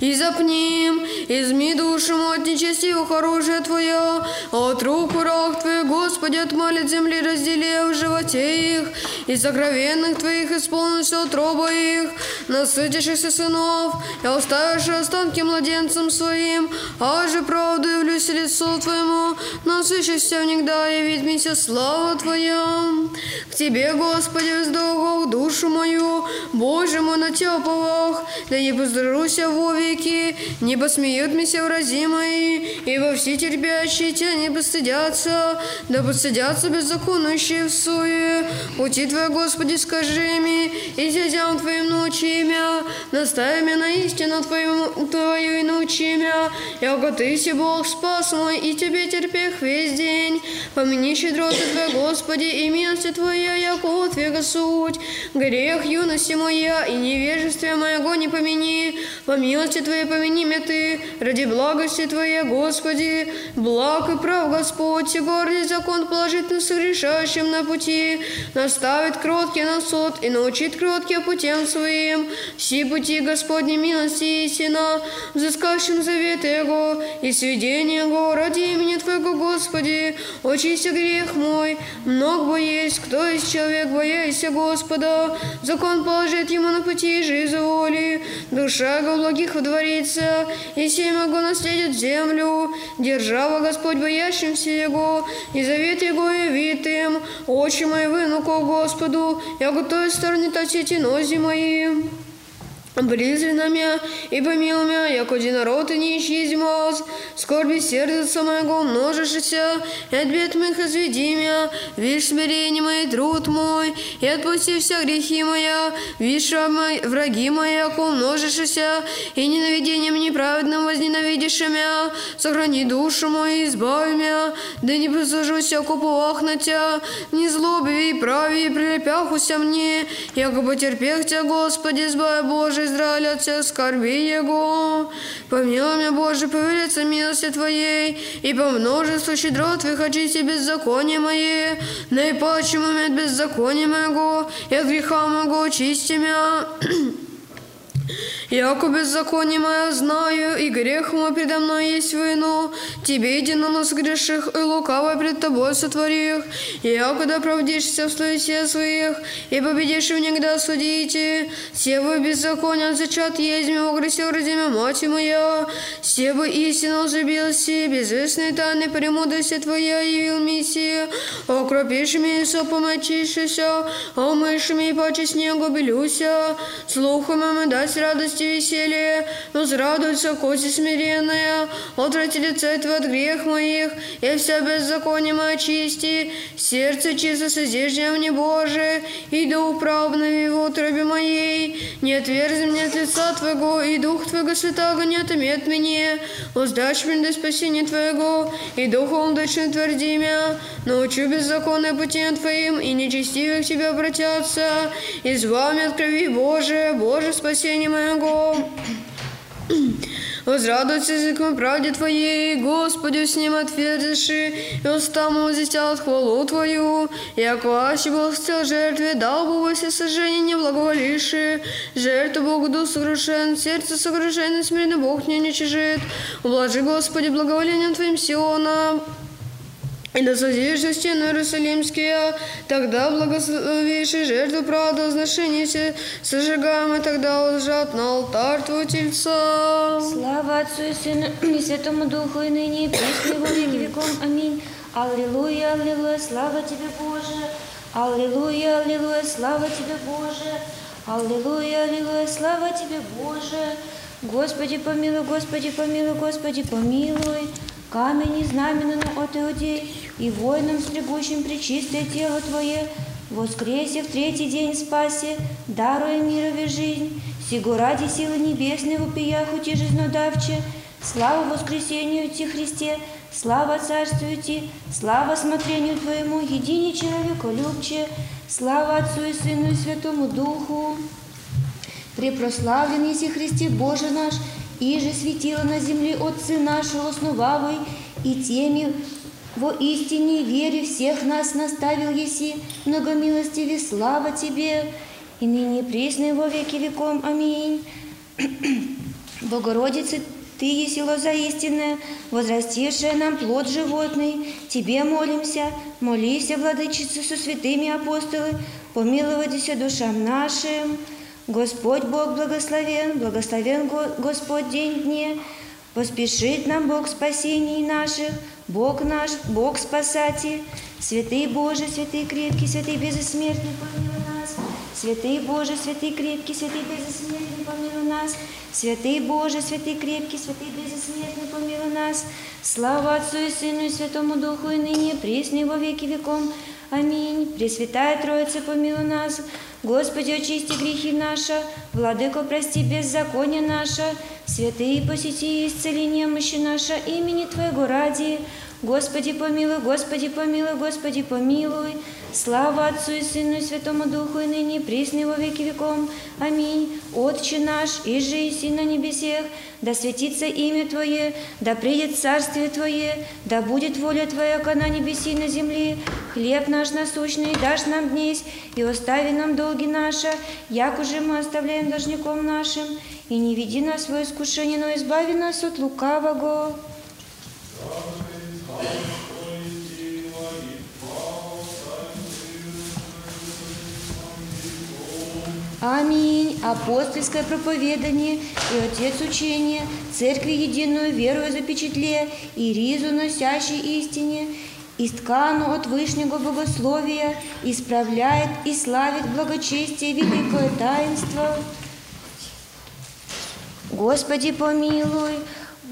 и 0.00 0.14
запним, 0.14 1.04
изми 1.28 1.74
душу 1.74 2.16
мою 2.16 2.32
от 2.32 2.46
нечестивых 2.46 3.10
оружия 3.10 3.60
Твое, 3.60 4.22
от 4.52 4.82
рук 4.82 5.14
урок 5.14 5.60
Твоих, 5.60 5.86
Господи, 5.86 6.36
отмолит 6.36 6.90
земли, 6.90 7.20
раздели 7.20 7.90
в 7.90 7.94
животе 7.94 8.80
их, 8.80 8.88
и 9.26 9.36
сокровенных 9.36 10.18
Твоих 10.18 10.50
исполнился 10.50 11.22
утроба 11.22 11.72
их, 11.72 12.10
насытишься 12.48 13.30
сынов, 13.30 13.94
и 14.22 14.26
оставишь 14.26 14.88
останки 14.88 15.40
младенцам 15.40 16.10
своим, 16.10 16.68
а 17.00 17.26
же 17.28 17.42
правду 17.42 17.88
явлюсь 17.88 18.28
лицу 18.28 18.78
Твоему, 18.80 19.36
насыщешься 19.64 20.36
всегда, 20.66 20.88
явить 20.88 21.22
мне 21.22 21.38
слава 21.54 22.16
Твоя. 22.16 22.84
К 23.50 23.54
Тебе, 23.54 23.94
Господи, 23.94 24.62
вздохов 24.62 25.30
душу 25.30 25.68
мою, 25.68 26.24
Боже 26.52 27.00
мой, 27.00 27.18
на 27.18 27.30
Тебя 27.30 27.58
повах, 27.58 28.24
да 28.50 28.58
не 28.58 28.72
поздоруся 28.72 29.48
вовеки, 29.66 30.36
не 30.60 30.76
посмеют 30.76 31.32
меня 31.32 31.64
врази 31.64 32.06
мои, 32.06 32.58
ибо 32.86 33.14
все 33.14 33.36
терпящие 33.36 34.12
Тебя 34.12 34.34
не 34.34 34.50
постыдятся, 34.50 35.60
да 35.88 36.02
постыдятся 36.02 36.68
беззаконующие 36.68 37.64
в 37.64 37.70
суе. 37.70 38.46
Пути 38.76 39.06
Твоя, 39.06 39.28
Господи, 39.28 39.76
скажи 39.76 40.40
мне, 40.40 40.66
и 40.96 41.10
сядям 41.10 41.58
Твоим 41.58 41.88
научи 41.90 42.42
меня, 42.42 42.82
наставь 43.12 43.62
меня 43.62 43.76
на 43.76 43.90
истину 43.92 44.42
Твою, 44.42 45.06
Твою 45.06 45.60
и 45.60 45.62
научи 45.62 46.16
меня, 46.16 46.50
яко 46.80 47.12
Ты 47.12 47.36
си 47.36 47.52
Бог 47.52 47.86
спас 47.86 48.32
мой, 48.32 48.58
и 48.58 48.74
Тебе 48.74 49.06
терпех 49.06 49.60
весь 49.60 49.94
день. 49.94 50.40
Помяни 50.74 51.14
щедроты 51.14 51.62
Твоя, 51.72 51.90
Господи, 51.90 52.44
и 52.44 52.68
милости 52.70 53.12
Твоя, 53.12 53.54
яко 53.54 54.04
отвега 54.04 54.42
суть. 54.42 54.98
Грех 55.34 55.84
юности 55.84 56.32
моя 56.32 56.84
и 56.86 56.94
невежествие 56.94 57.76
моего 57.76 58.14
не 58.14 58.28
помяни, 58.28 58.94
по 59.24 59.32
милости 59.56 59.80
Твоей 59.80 60.04
помяни 60.04 60.44
меня 60.44 60.60
Ты, 60.60 61.00
ради 61.20 61.44
благости 61.44 62.06
Твоей, 62.06 62.42
Господи, 62.42 63.32
благ 63.56 64.10
и 64.10 64.18
прав 64.18 64.50
Господь, 64.50 65.14
и 65.16 65.20
гордый 65.20 65.64
закон 65.64 66.06
положит 66.06 66.50
на 66.50 66.60
согрешающим 66.60 67.50
на 67.50 67.64
пути, 67.64 68.20
наставит 68.54 69.16
кроткий 69.16 69.64
на 69.64 69.80
суд 69.80 70.14
и 70.20 70.28
научит 70.28 70.76
кроткие 70.76 71.20
путем 71.20 71.66
своим. 71.66 72.26
Все 72.58 72.84
пути 72.84 73.20
Господней 73.20 73.78
милости 73.78 74.44
истина, 74.44 75.00
взыскавшим 75.34 76.02
завет 76.02 76.44
Его 76.44 77.02
и 77.22 77.32
сведение 77.32 78.02
Его 78.02 78.34
ради 78.34 78.60
имени 78.60 78.96
Твоего, 78.96 79.34
Господи, 79.34 80.16
очисти 80.42 80.88
грех 80.88 81.34
мой, 81.34 81.78
много 82.04 82.52
бы 82.52 82.60
есть, 82.60 82.98
кто 82.98 83.26
из 83.28 83.50
человек, 83.50 83.88
бояйся 83.88 84.50
Господа, 84.50 85.38
закон 85.62 86.04
положит 86.04 86.50
ему 86.50 86.68
на 86.68 86.82
пути 86.82 87.22
жизни 87.22 87.56
воли, 87.56 88.22
душа 88.50 88.98
его 88.98 89.16
благих 89.16 89.45
водворится, 89.54 90.46
и 90.74 90.88
семя 90.88 91.24
его 91.24 91.40
наследит 91.40 91.96
землю, 91.96 92.70
держава 92.98 93.60
Господь 93.60 93.98
боящимся 93.98 94.70
Его, 94.70 95.26
и 95.54 95.62
завет 95.64 96.02
Его 96.02 96.30
явит 96.30 96.86
им, 96.86 97.22
очи 97.46 97.84
мои 97.84 98.06
вынуку 98.06 98.60
Господу, 98.64 99.42
я 99.60 99.72
готовы 99.72 100.10
стороны 100.10 100.50
точить 100.50 100.92
и 100.92 100.98
нози 100.98 101.36
мои. 101.36 101.88
Призри 102.96 103.52
на 103.52 103.68
меня 103.68 104.00
и 104.30 104.40
помилуй 104.40 104.86
меня, 104.86 105.06
як 105.06 105.30
один 105.30 105.54
народ 105.54 105.90
и 105.90 105.98
не 105.98 106.18
исчезни 106.18 106.56
вас. 106.56 107.04
Скорби 107.36 107.78
сердца 107.78 108.42
моего 108.42 108.82
множишься, 108.82 109.82
и 110.10 110.16
от 110.16 110.28
бед 110.28 110.54
моих 110.54 110.78
изведи 110.78 111.36
меня. 111.36 111.70
Вишь 111.98 112.28
смирение 112.28 112.82
мой, 112.82 113.06
труд 113.06 113.48
мой, 113.48 113.94
и 114.20 114.26
отпусти 114.26 114.80
все 114.80 115.04
грехи 115.04 115.44
моя. 115.44 115.92
Вишь 116.18 116.50
враги 116.50 117.50
мои, 117.50 117.74
яко 117.74 118.00
умножишься, 118.00 119.04
и 119.34 119.46
ненавидением 119.46 120.14
неправедным 120.14 120.86
возненавидишь 120.86 121.60
меня. 121.60 122.10
Сохрани 122.38 122.84
душу 122.84 123.28
мою, 123.28 123.66
избави 123.66 124.14
меня, 124.14 124.54
да 124.80 124.96
не 124.96 125.10
прислужусь, 125.10 125.70
яко 125.70 125.96
повах 125.98 126.40
на 126.40 126.56
тебя. 126.56 127.00
Не 127.30 127.50
злоби 127.50 128.08
и 128.08 128.14
прави, 128.14 128.66
и 128.66 128.70
прилепяхуся 128.70 129.58
мне, 129.58 130.06
яко 130.34 130.62
потерпех 130.62 131.26
тебя, 131.26 131.42
Господи, 131.42 132.06
избави 132.06 132.48
Боже, 132.48 132.85
Израиля 132.86 133.32
от 133.32 133.42
всех 133.42 133.62
скорби 133.64 134.28
Его. 134.38 135.12
Помилуй 135.50 135.96
меня, 135.98 136.12
Боже, 136.12 136.48
повелится 136.48 137.04
милости 137.04 137.50
Твоей, 137.50 138.18
и 138.42 138.54
по 138.54 138.70
множеству 138.70 139.36
щедрот 139.36 139.80
Твоих 139.80 140.00
очисти 140.00 140.38
беззаконие 140.38 141.18
мои, 141.20 141.76
наипаче 142.10 142.78
момент 142.78 143.14
беззакония 143.16 143.86
моего, 143.86 144.50
и 144.70 144.74
от 144.74 144.86
греха 144.86 145.26
моего 145.26 145.62
очисти 145.62 146.14
меня. 146.14 146.66
Яко 148.50 148.88
беззаконие 148.88 149.58
мое 149.58 149.90
знаю, 149.90 150.56
и 150.56 150.68
грех 150.68 151.12
мой 151.12 151.34
предо 151.34 151.58
мной 151.58 151.90
есть 151.94 152.12
вину, 152.12 152.70
тебе 153.04 153.38
единому 153.38 153.82
сгреших, 153.82 154.48
и 154.54 154.58
лукаво 154.58 155.18
пред 155.18 155.40
тобой 155.40 155.74
сотворих, 155.74 156.44
и 156.82 156.88
яко 156.88 157.26
да 157.26 157.40
правдишься 157.40 158.06
в 158.06 158.12
словесе 158.12 158.66
своих, 158.68 159.16
и 159.50 159.60
победишь 159.60 160.10
в 160.10 160.18
негда 160.18 160.58
судите, 160.60 161.50
сего 161.74 162.18
беззакония 162.18 162.94
зачат 162.94 163.38
меня, 163.40 163.90
огресил 163.90 164.30
ради 164.30 164.50
меня 164.50 164.68
мать 164.68 165.02
моя, 165.02 165.66
сего 166.00 166.44
истину 166.44 167.02
возлюбился, 167.02 167.88
безвестные 167.88 168.52
тайны 168.52 168.88
премудрости 168.88 169.58
твоя 169.58 170.00
явил 170.00 170.38
миссия, 170.38 171.08
окропишь 171.48 172.14
меня 172.14 172.46
сопом 172.46 172.86
очищися, 172.86 173.88
омышь 174.14 174.70
меня 174.70 174.94
паче 174.94 175.26
снегу 175.26 175.68
белюся, 175.68 176.56
слухом 176.86 177.42
им 177.42 177.68
даст 177.68 177.95
радость 177.96 178.40
и 178.40 178.56
веселье, 178.56 179.26
но 179.52 179.64
зрадуется 179.64 180.34
кость 180.34 180.74
смиренная, 180.74 181.68
отврати 181.96 182.38
лице 182.38 182.78
Твое 182.78 182.96
от 182.96 183.06
грех 183.06 183.44
моих, 183.44 183.92
и 184.20 184.36
вся 184.36 184.60
беззаконие 184.60 185.34
моя 185.34 185.54
очисти, 185.54 186.32
сердце 186.56 187.14
чисто 187.14 187.50
созиждя 187.50 188.12
мне 188.12 188.32
Боже, 188.32 189.02
и 189.30 189.46
дух 189.46 189.80
правный 189.80 190.50
в 190.50 190.60
утробе 190.60 191.04
моей, 191.04 191.96
не 192.02 192.14
отверзи 192.14 192.66
мне 192.66 192.84
от 192.84 192.94
лица 192.94 193.34
Твоего, 193.38 193.82
и 193.82 193.98
дух 193.98 194.28
Твоего 194.28 194.54
святаго 194.54 195.04
не 195.04 195.16
отымет 195.16 195.66
мне, 195.66 196.18
воздашь 196.54 197.04
мне 197.04 197.26
до 197.26 197.32
спасения 197.32 197.84
Твоего, 197.84 198.52
и 198.76 198.86
духом 198.86 199.34
дочно 199.34 199.70
тверди 199.70 200.16
меня, 200.16 200.58
научу 200.84 201.28
беззаконные 201.28 201.94
путем 201.94 202.36
Твоим, 202.36 202.80
и 202.80 202.92
нечестивых 202.92 203.64
к 203.64 203.68
Тебе 203.68 203.88
обратятся, 203.88 204.92
и 205.22 205.36
с 205.36 205.44
вами 205.44 205.86
от 205.86 205.96
крови 205.96 206.28
Боже, 206.28 206.94
Боже, 206.94 207.32
спасение 207.32 207.85
моего. 207.88 208.56
Возрадуйся 210.46 211.14
языком 211.14 211.56
правде 211.56 211.90
Твоей, 211.90 212.54
Господи, 212.62 213.24
с 213.24 213.34
ним 213.34 213.56
отвердиши, 213.56 214.54
и 214.84 214.88
уста 214.88 215.28
му 215.28 215.42
возвестят 215.42 215.98
хвалу 215.98 216.44
Твою, 216.44 217.08
яко 217.34 217.90
аще 217.90 218.10
Бог 218.12 218.32
хотел 218.32 218.64
жертве, 218.64 219.14
дал 219.14 219.46
бы 219.46 219.74
все 219.74 219.90
сожжение 219.90 220.40
не 220.42 220.54
благоволивши, 220.54 221.62
жертву 221.96 222.44
Богу 222.44 222.68
дух 222.68 222.88
согрушен, 222.88 223.56
сердце 223.56 223.96
согрушено, 223.96 224.62
смиренно 224.62 224.98
Бог 224.98 225.26
не 225.26 225.40
уничижит, 225.40 226.00
ублажи, 226.44 226.80
Господи, 226.82 227.28
благоволением 227.28 227.94
Твоим 227.94 228.16
Сиона, 228.16 229.00
и 230.16 230.22
да 230.22 230.34
созижься 230.34 230.94
стены 230.94 231.24
Иерусалимские, 231.24 232.34
тогда 232.68 233.10
благословишь 233.10 234.14
и 234.14 234.24
жертву 234.24 234.62
правды 234.62 235.02
возношения 235.02 235.66
се 235.66 235.94
сожигаем, 236.22 236.94
и 236.94 237.00
тогда 237.00 237.52
лжат 237.52 237.92
на 237.92 238.16
алтарь 238.16 238.62
Твой 238.62 238.86
Тельца. 238.86 240.00
Слава 240.00 240.60
Отцу 240.60 240.84
и 240.84 240.94
Сыну 240.94 241.26
и 241.42 241.60
Святому 241.60 242.06
Духу, 242.06 242.40
и 242.40 242.48
ныне, 242.48 242.86
и 242.86 242.88
и 242.88 243.32
во 243.32 243.46
веки 243.46 243.76
веком. 243.76 244.04
Аминь. 244.22 244.62
Аллилуйя, 244.94 245.74
аллилуйя, 245.74 246.18
слава 246.18 246.62
Тебе, 246.62 246.88
Боже. 246.98 247.36
Аллилуйя, 247.92 248.78
аллилуйя, 248.80 249.22
слава 249.22 249.66
Тебе, 249.66 249.96
Боже. 250.06 250.52
Аллилуйя, 251.06 251.84
аллилуйя, 251.84 252.26
слава 252.26 252.70
Тебе, 252.70 253.00
Боже. 253.20 253.76
Господи, 254.22 254.78
помилуй, 254.78 255.24
Господи, 255.24 255.70
помилуй, 255.70 256.14
Господи, 256.14 256.62
помилуй. 256.62 257.50
Камень 257.96 258.40
и 258.40 258.44
знаменным 258.44 259.00
от 259.16 259.34
Иудей, 259.36 259.90
и 260.18 260.28
воинам, 260.28 260.80
стригущим 260.80 261.42
причистое 261.42 262.04
тело 262.04 262.42
Твое, 262.42 262.86
воскресе 263.30 264.02
в 264.02 264.08
третий 264.08 264.50
день 264.50 264.74
спасе, 264.74 265.38
даруя 265.66 266.20
мирове 266.20 266.68
жизнь, 266.68 267.22
сего 267.48 267.78
ради 267.78 268.06
силы 268.06 268.36
небесной 268.36 268.98
вопиях 268.98 269.48
ути 269.54 269.74
жизнодавче, 269.74 270.60
слава 271.00 271.50
воскресению 271.50 272.28
Ти 272.28 272.44
Христе, 272.44 272.98
слава 273.32 273.78
царствию 273.78 274.42
Ти, 274.42 274.68
слава 274.92 275.34
смотрению 275.34 275.96
Твоему, 275.96 276.40
едине 276.40 276.92
человеку 276.92 277.48
любче, 277.48 278.06
слава 278.46 278.98
Отцу 278.98 279.24
и 279.24 279.32
Сыну 279.32 279.70
и 279.70 279.74
Святому 279.74 280.28
Духу. 280.28 280.98
Препрославлен 282.14 283.08
еси 283.08 283.28
Христе 283.28 283.70
Боже 283.70 284.10
наш, 284.10 284.34
и 284.80 285.00
же 285.00 285.12
светило 285.12 285.62
на 285.62 285.80
земле 285.80 286.16
Отцы 286.16 286.58
нашего 286.58 287.08
основавой, 287.08 287.76
и 288.24 288.42
теми 288.42 288.92
во 289.56 289.72
истине 289.72 290.42
вере 290.42 290.84
всех 290.84 291.22
нас 291.22 291.54
наставил 291.54 292.10
еси, 292.10 292.56
многомилостиве 292.84 293.78
слава 293.78 294.32
Тебе, 294.32 294.92
и 295.40 295.46
ныне 295.46 295.82
пресный 295.82 296.32
во 296.32 296.48
веки 296.48 296.76
веком. 296.76 297.22
Аминь. 297.24 297.84
Богородица, 299.42 300.16
Ты 300.58 300.66
еси 300.66 301.02
лоза 301.02 301.32
истинная, 301.32 301.98
возрастившая 302.30 303.16
нам 303.16 303.38
плод 303.38 303.68
животный, 303.68 304.54
Тебе 304.68 305.04
молимся, 305.04 305.70
молись, 306.00 306.50
Владычица, 306.50 307.22
со 307.22 307.36
святыми 307.36 307.88
апостолы, 307.88 308.52
помиловаться 308.92 309.74
душам 309.74 310.24
нашим. 310.24 310.98
Господь 311.48 312.02
Бог 312.02 312.34
благословен, 312.34 313.18
благословен 313.18 313.88
Господь 314.18 314.68
день 314.68 315.02
дне, 315.02 315.38
поспешит 315.94 316.66
нам 316.66 316.88
Бог 316.88 317.06
спасений 317.06 317.86
наших, 317.86 318.32
Бог 318.66 319.04
наш, 319.04 319.30
Бог 319.44 319.78
спасатель, 319.78 320.64
святый 320.98 321.46
Боже, 321.46 321.86
святый 321.86 322.26
крепкий, 322.26 322.66
святый 322.66 322.96
безсмертный, 322.96 323.70
помилуй 323.78 324.24
нас, 324.26 324.56
святый 324.92 325.38
Боже, 325.38 325.76
святый 325.76 326.10
крепкий, 326.10 326.52
святый 326.52 326.82
безсмертный, 326.82 327.64
помилуй 327.64 328.08
нас, 328.08 328.34
святый 328.72 329.20
Боже, 329.20 329.62
святый 329.62 329.94
крепкий, 329.94 330.38
святый 330.38 330.66
безсмертный, 330.76 331.46
помилуй 331.46 331.94
нас, 331.94 332.24
слава 332.60 333.14
Отцу 333.14 333.38
и 333.38 333.50
Сыну 333.50 333.82
и 333.82 333.88
Святому 333.88 334.34
Духу, 334.34 334.70
и 334.70 334.78
ныне, 334.78 335.14
пресный 335.14 335.64
во 335.64 335.76
веки 335.76 336.06
веком. 336.06 336.52
Аминь. 336.90 337.52
Пресвятая 337.58 338.22
Троица, 338.22 338.60
помилуй 338.60 339.04
нас, 339.04 339.40
Господи, 339.82 340.30
очисти 340.30 340.72
грехи 340.78 341.10
наши, 341.10 341.60
Владыко, 341.92 342.44
прости 342.44 342.84
беззаконие 342.84 343.62
наше, 343.62 344.04
святые 344.46 345.02
посети 345.02 345.64
и 345.64 345.68
исцели 345.68 346.06
немощи 346.06 346.56
наши, 346.56 346.92
имени 347.06 347.44
Твоего 347.46 347.86
ради. 347.86 348.38
Господи, 348.82 349.32
помилуй, 349.32 349.78
Господи, 349.78 350.28
помилуй, 350.28 350.74
Господи, 350.74 351.22
помилуй. 351.22 351.94
Слава 352.36 352.88
Отцу 352.88 353.12
и 353.12 353.22
Сыну 353.22 353.56
и 353.56 353.60
Святому 353.62 354.04
Духу, 354.04 354.40
и 354.40 354.46
ныне, 354.46 354.78
присно 354.78 355.26
во 355.26 355.36
веки 355.36 355.62
веком. 355.62 356.10
Аминь. 356.38 357.00
Отче 357.14 357.58
наш, 357.60 358.02
и 358.04 358.20
же 358.20 358.36
и 358.36 358.70
на 358.70 358.82
небесех, 358.82 359.46
да 359.80 359.94
светится 359.94 360.44
имя 360.44 360.86
Твое, 360.86 361.34
да 361.60 361.74
придет 361.74 362.18
царствие 362.18 362.68
Твое, 362.68 363.26
да 363.46 363.62
будет 363.62 363.96
воля 363.96 364.26
Твоя, 364.26 364.58
как 364.58 364.74
на 364.74 364.86
небеси 364.86 365.34
на 365.34 365.48
земле. 365.48 365.96
Хлеб 366.34 366.68
наш 366.68 366.90
насущный 366.90 367.56
дашь 367.58 367.86
нам 367.86 368.10
днесь, 368.10 368.44
и 368.74 368.82
остави 368.82 369.30
нам 369.30 369.56
долги 369.56 369.86
наши, 369.86 370.28
як 370.68 370.98
уже 370.98 371.20
мы 371.20 371.38
оставляем 371.38 371.88
должником 371.88 372.44
нашим, 372.44 372.84
и 373.30 373.38
не 373.38 373.54
веди 373.54 373.80
нас 373.80 374.10
в 374.10 374.22
искушение, 374.22 374.78
но 374.78 374.94
избави 374.94 375.32
нас 375.32 375.64
от 375.64 375.78
лукавого. 375.78 376.76
Аминь. 385.80 386.58
Апостольское 386.64 387.42
проповедание 387.42 388.36
и 388.36 388.78
Отец 388.86 389.20
учения, 389.20 389.82
Церкви 390.12 390.52
единую 390.52 391.12
верою 391.12 391.52
запечатле, 391.52 392.30
и 392.54 392.72
ризу 392.72 393.12
носящей 393.14 394.00
истине, 394.00 394.48
и 394.96 395.08
ткану 395.10 395.72
от 395.72 395.86
вышнего 395.86 396.38
богословия, 396.38 397.36
исправляет 397.62 398.48
и 398.64 398.74
славит 398.74 399.28
благочестие 399.34 400.14
великое 400.14 400.70
таинство. 400.78 401.56
Господи 403.90 404.52
помилуй, 404.52 405.34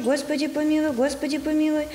Господи 0.00 0.48
помилуй, 0.48 0.92
Господи 0.92 1.38
помилуй, 1.38 1.86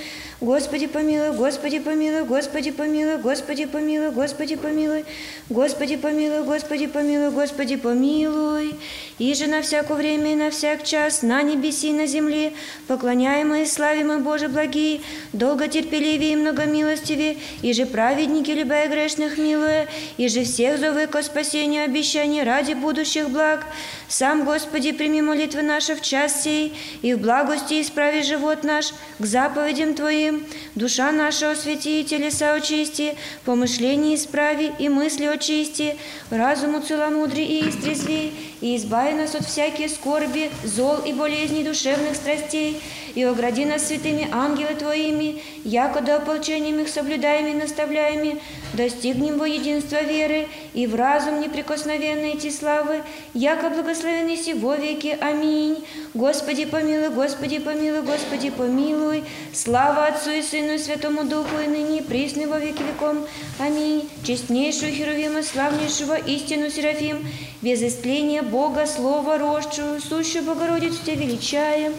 Господи 0.42 0.88
помилуй, 0.88 1.36
Господи 1.36 1.80
помилуй, 1.80 2.24
Господи 2.24 2.72
помилуй, 2.72 3.18
Господи 3.18 3.66
помилуй, 3.66 4.12
Господи 4.12 4.56
помилуй, 4.56 5.04
Господи 5.50 5.98
помилуй, 5.98 6.44
Господи 6.44 6.88
помилуй, 6.88 7.32
Господи 7.32 7.76
помилуй. 7.76 8.76
И 9.18 9.34
же 9.34 9.48
на 9.48 9.62
всякое 9.62 9.98
время 9.98 10.32
и 10.32 10.36
на 10.36 10.50
всяк 10.50 10.84
час, 10.84 11.22
на 11.22 11.42
небеси 11.42 11.90
и 11.90 11.94
на 11.94 12.08
земле, 12.08 12.54
поклоняемые 12.88 13.66
славимый 13.66 14.20
Боже 14.20 14.48
благий, 14.48 15.02
долго 15.34 15.68
терпеливее 15.68 16.34
и 16.34 16.36
многомилостивее, 16.36 17.38
и 17.62 17.74
же 17.74 17.86
праведники, 17.86 18.52
любя 18.52 18.88
грешных 18.88 19.38
милуя, 19.38 19.88
и 20.18 20.28
же 20.28 20.44
всех 20.44 20.80
зовы 20.80 21.08
ко 21.08 21.22
спасению 21.22 21.84
обещаний 21.84 22.44
ради 22.44 22.74
будущих 22.74 23.30
благ. 23.30 23.66
Сам, 24.08 24.46
Господи, 24.46 24.92
прими 24.92 25.22
молитвы 25.22 25.62
наши 25.62 25.96
в 25.96 26.02
час 26.02 26.44
сей, 26.44 26.74
и 27.02 27.14
в 27.14 27.20
благости 27.20 27.82
исправи 27.90 28.22
живот 28.22 28.64
наш 28.64 28.94
к 29.20 29.26
заповедям 29.26 29.96
Твоим. 29.96 30.46
Душа 30.76 31.12
наша 31.12 31.52
освети, 31.52 32.02
и 32.02 32.04
телеса 32.04 32.54
очисти, 32.54 33.16
помышления 33.46 34.16
исправи, 34.16 34.72
и 34.78 34.90
мысли 34.90 35.26
очисти, 35.26 35.98
разуму 36.30 36.82
целомудри 36.82 37.42
и 37.42 37.70
истрезвей, 37.70 38.34
и 38.62 38.76
избави 38.76 39.14
нас 39.14 39.36
от 39.36 39.46
всякие 39.46 39.90
скорби, 39.90 40.52
зол 40.64 40.98
и 41.06 41.14
болезней 41.14 41.64
душевных 41.64 42.16
страстей, 42.16 42.82
и 43.16 43.24
огради 43.24 43.66
нас 43.66 43.88
святыми 43.88 44.28
ангелы 44.32 44.76
Твоими, 44.76 45.42
якода 45.64 46.18
ополчением 46.18 46.80
их 46.80 46.90
соблюдаеми 46.90 47.52
и 47.52 47.54
наставляеми, 47.54 48.40
достигнем 48.74 49.40
во 49.40 49.48
единства 49.48 50.04
веры 50.04 50.48
и 50.74 50.86
в 50.86 50.96
разум 50.96 51.42
неприкосновенной 51.42 52.36
идти 52.36 52.52
славы, 52.52 53.02
яко 53.34 53.70
благословенный 53.70 54.38
си 54.38 54.54
во 54.54 54.76
веки. 54.76 55.18
Аминь. 55.20 55.84
Господи 56.14 56.66
помилуй, 56.66 57.10
Господи 57.10 57.60
помилуй, 57.60 57.79
Господи 57.80 58.50
помилуй. 58.50 59.24
Слава 59.54 60.08
Отцу 60.08 60.32
и 60.32 60.42
Сыну 60.42 60.74
и 60.74 60.78
Святому 60.78 61.24
Духу, 61.24 61.60
и 61.64 61.68
ныне, 61.68 62.02
присно, 62.02 62.48
во 62.48 62.60
веки 62.60 62.84
веком. 62.84 63.26
Аминь. 63.58 64.10
Честнейшую 64.24 64.94
Херувима, 64.94 65.44
славнейшего 65.44 66.16
истину 66.16 66.70
Серафим, 66.70 67.26
без 67.62 67.82
истления 67.82 68.42
Бога, 68.42 68.86
Слова 68.86 69.38
росшую, 69.38 70.02
сущую 70.02 70.44
Богородицу 70.44 70.98
Тебя 71.06 71.16
величаем, 71.16 71.94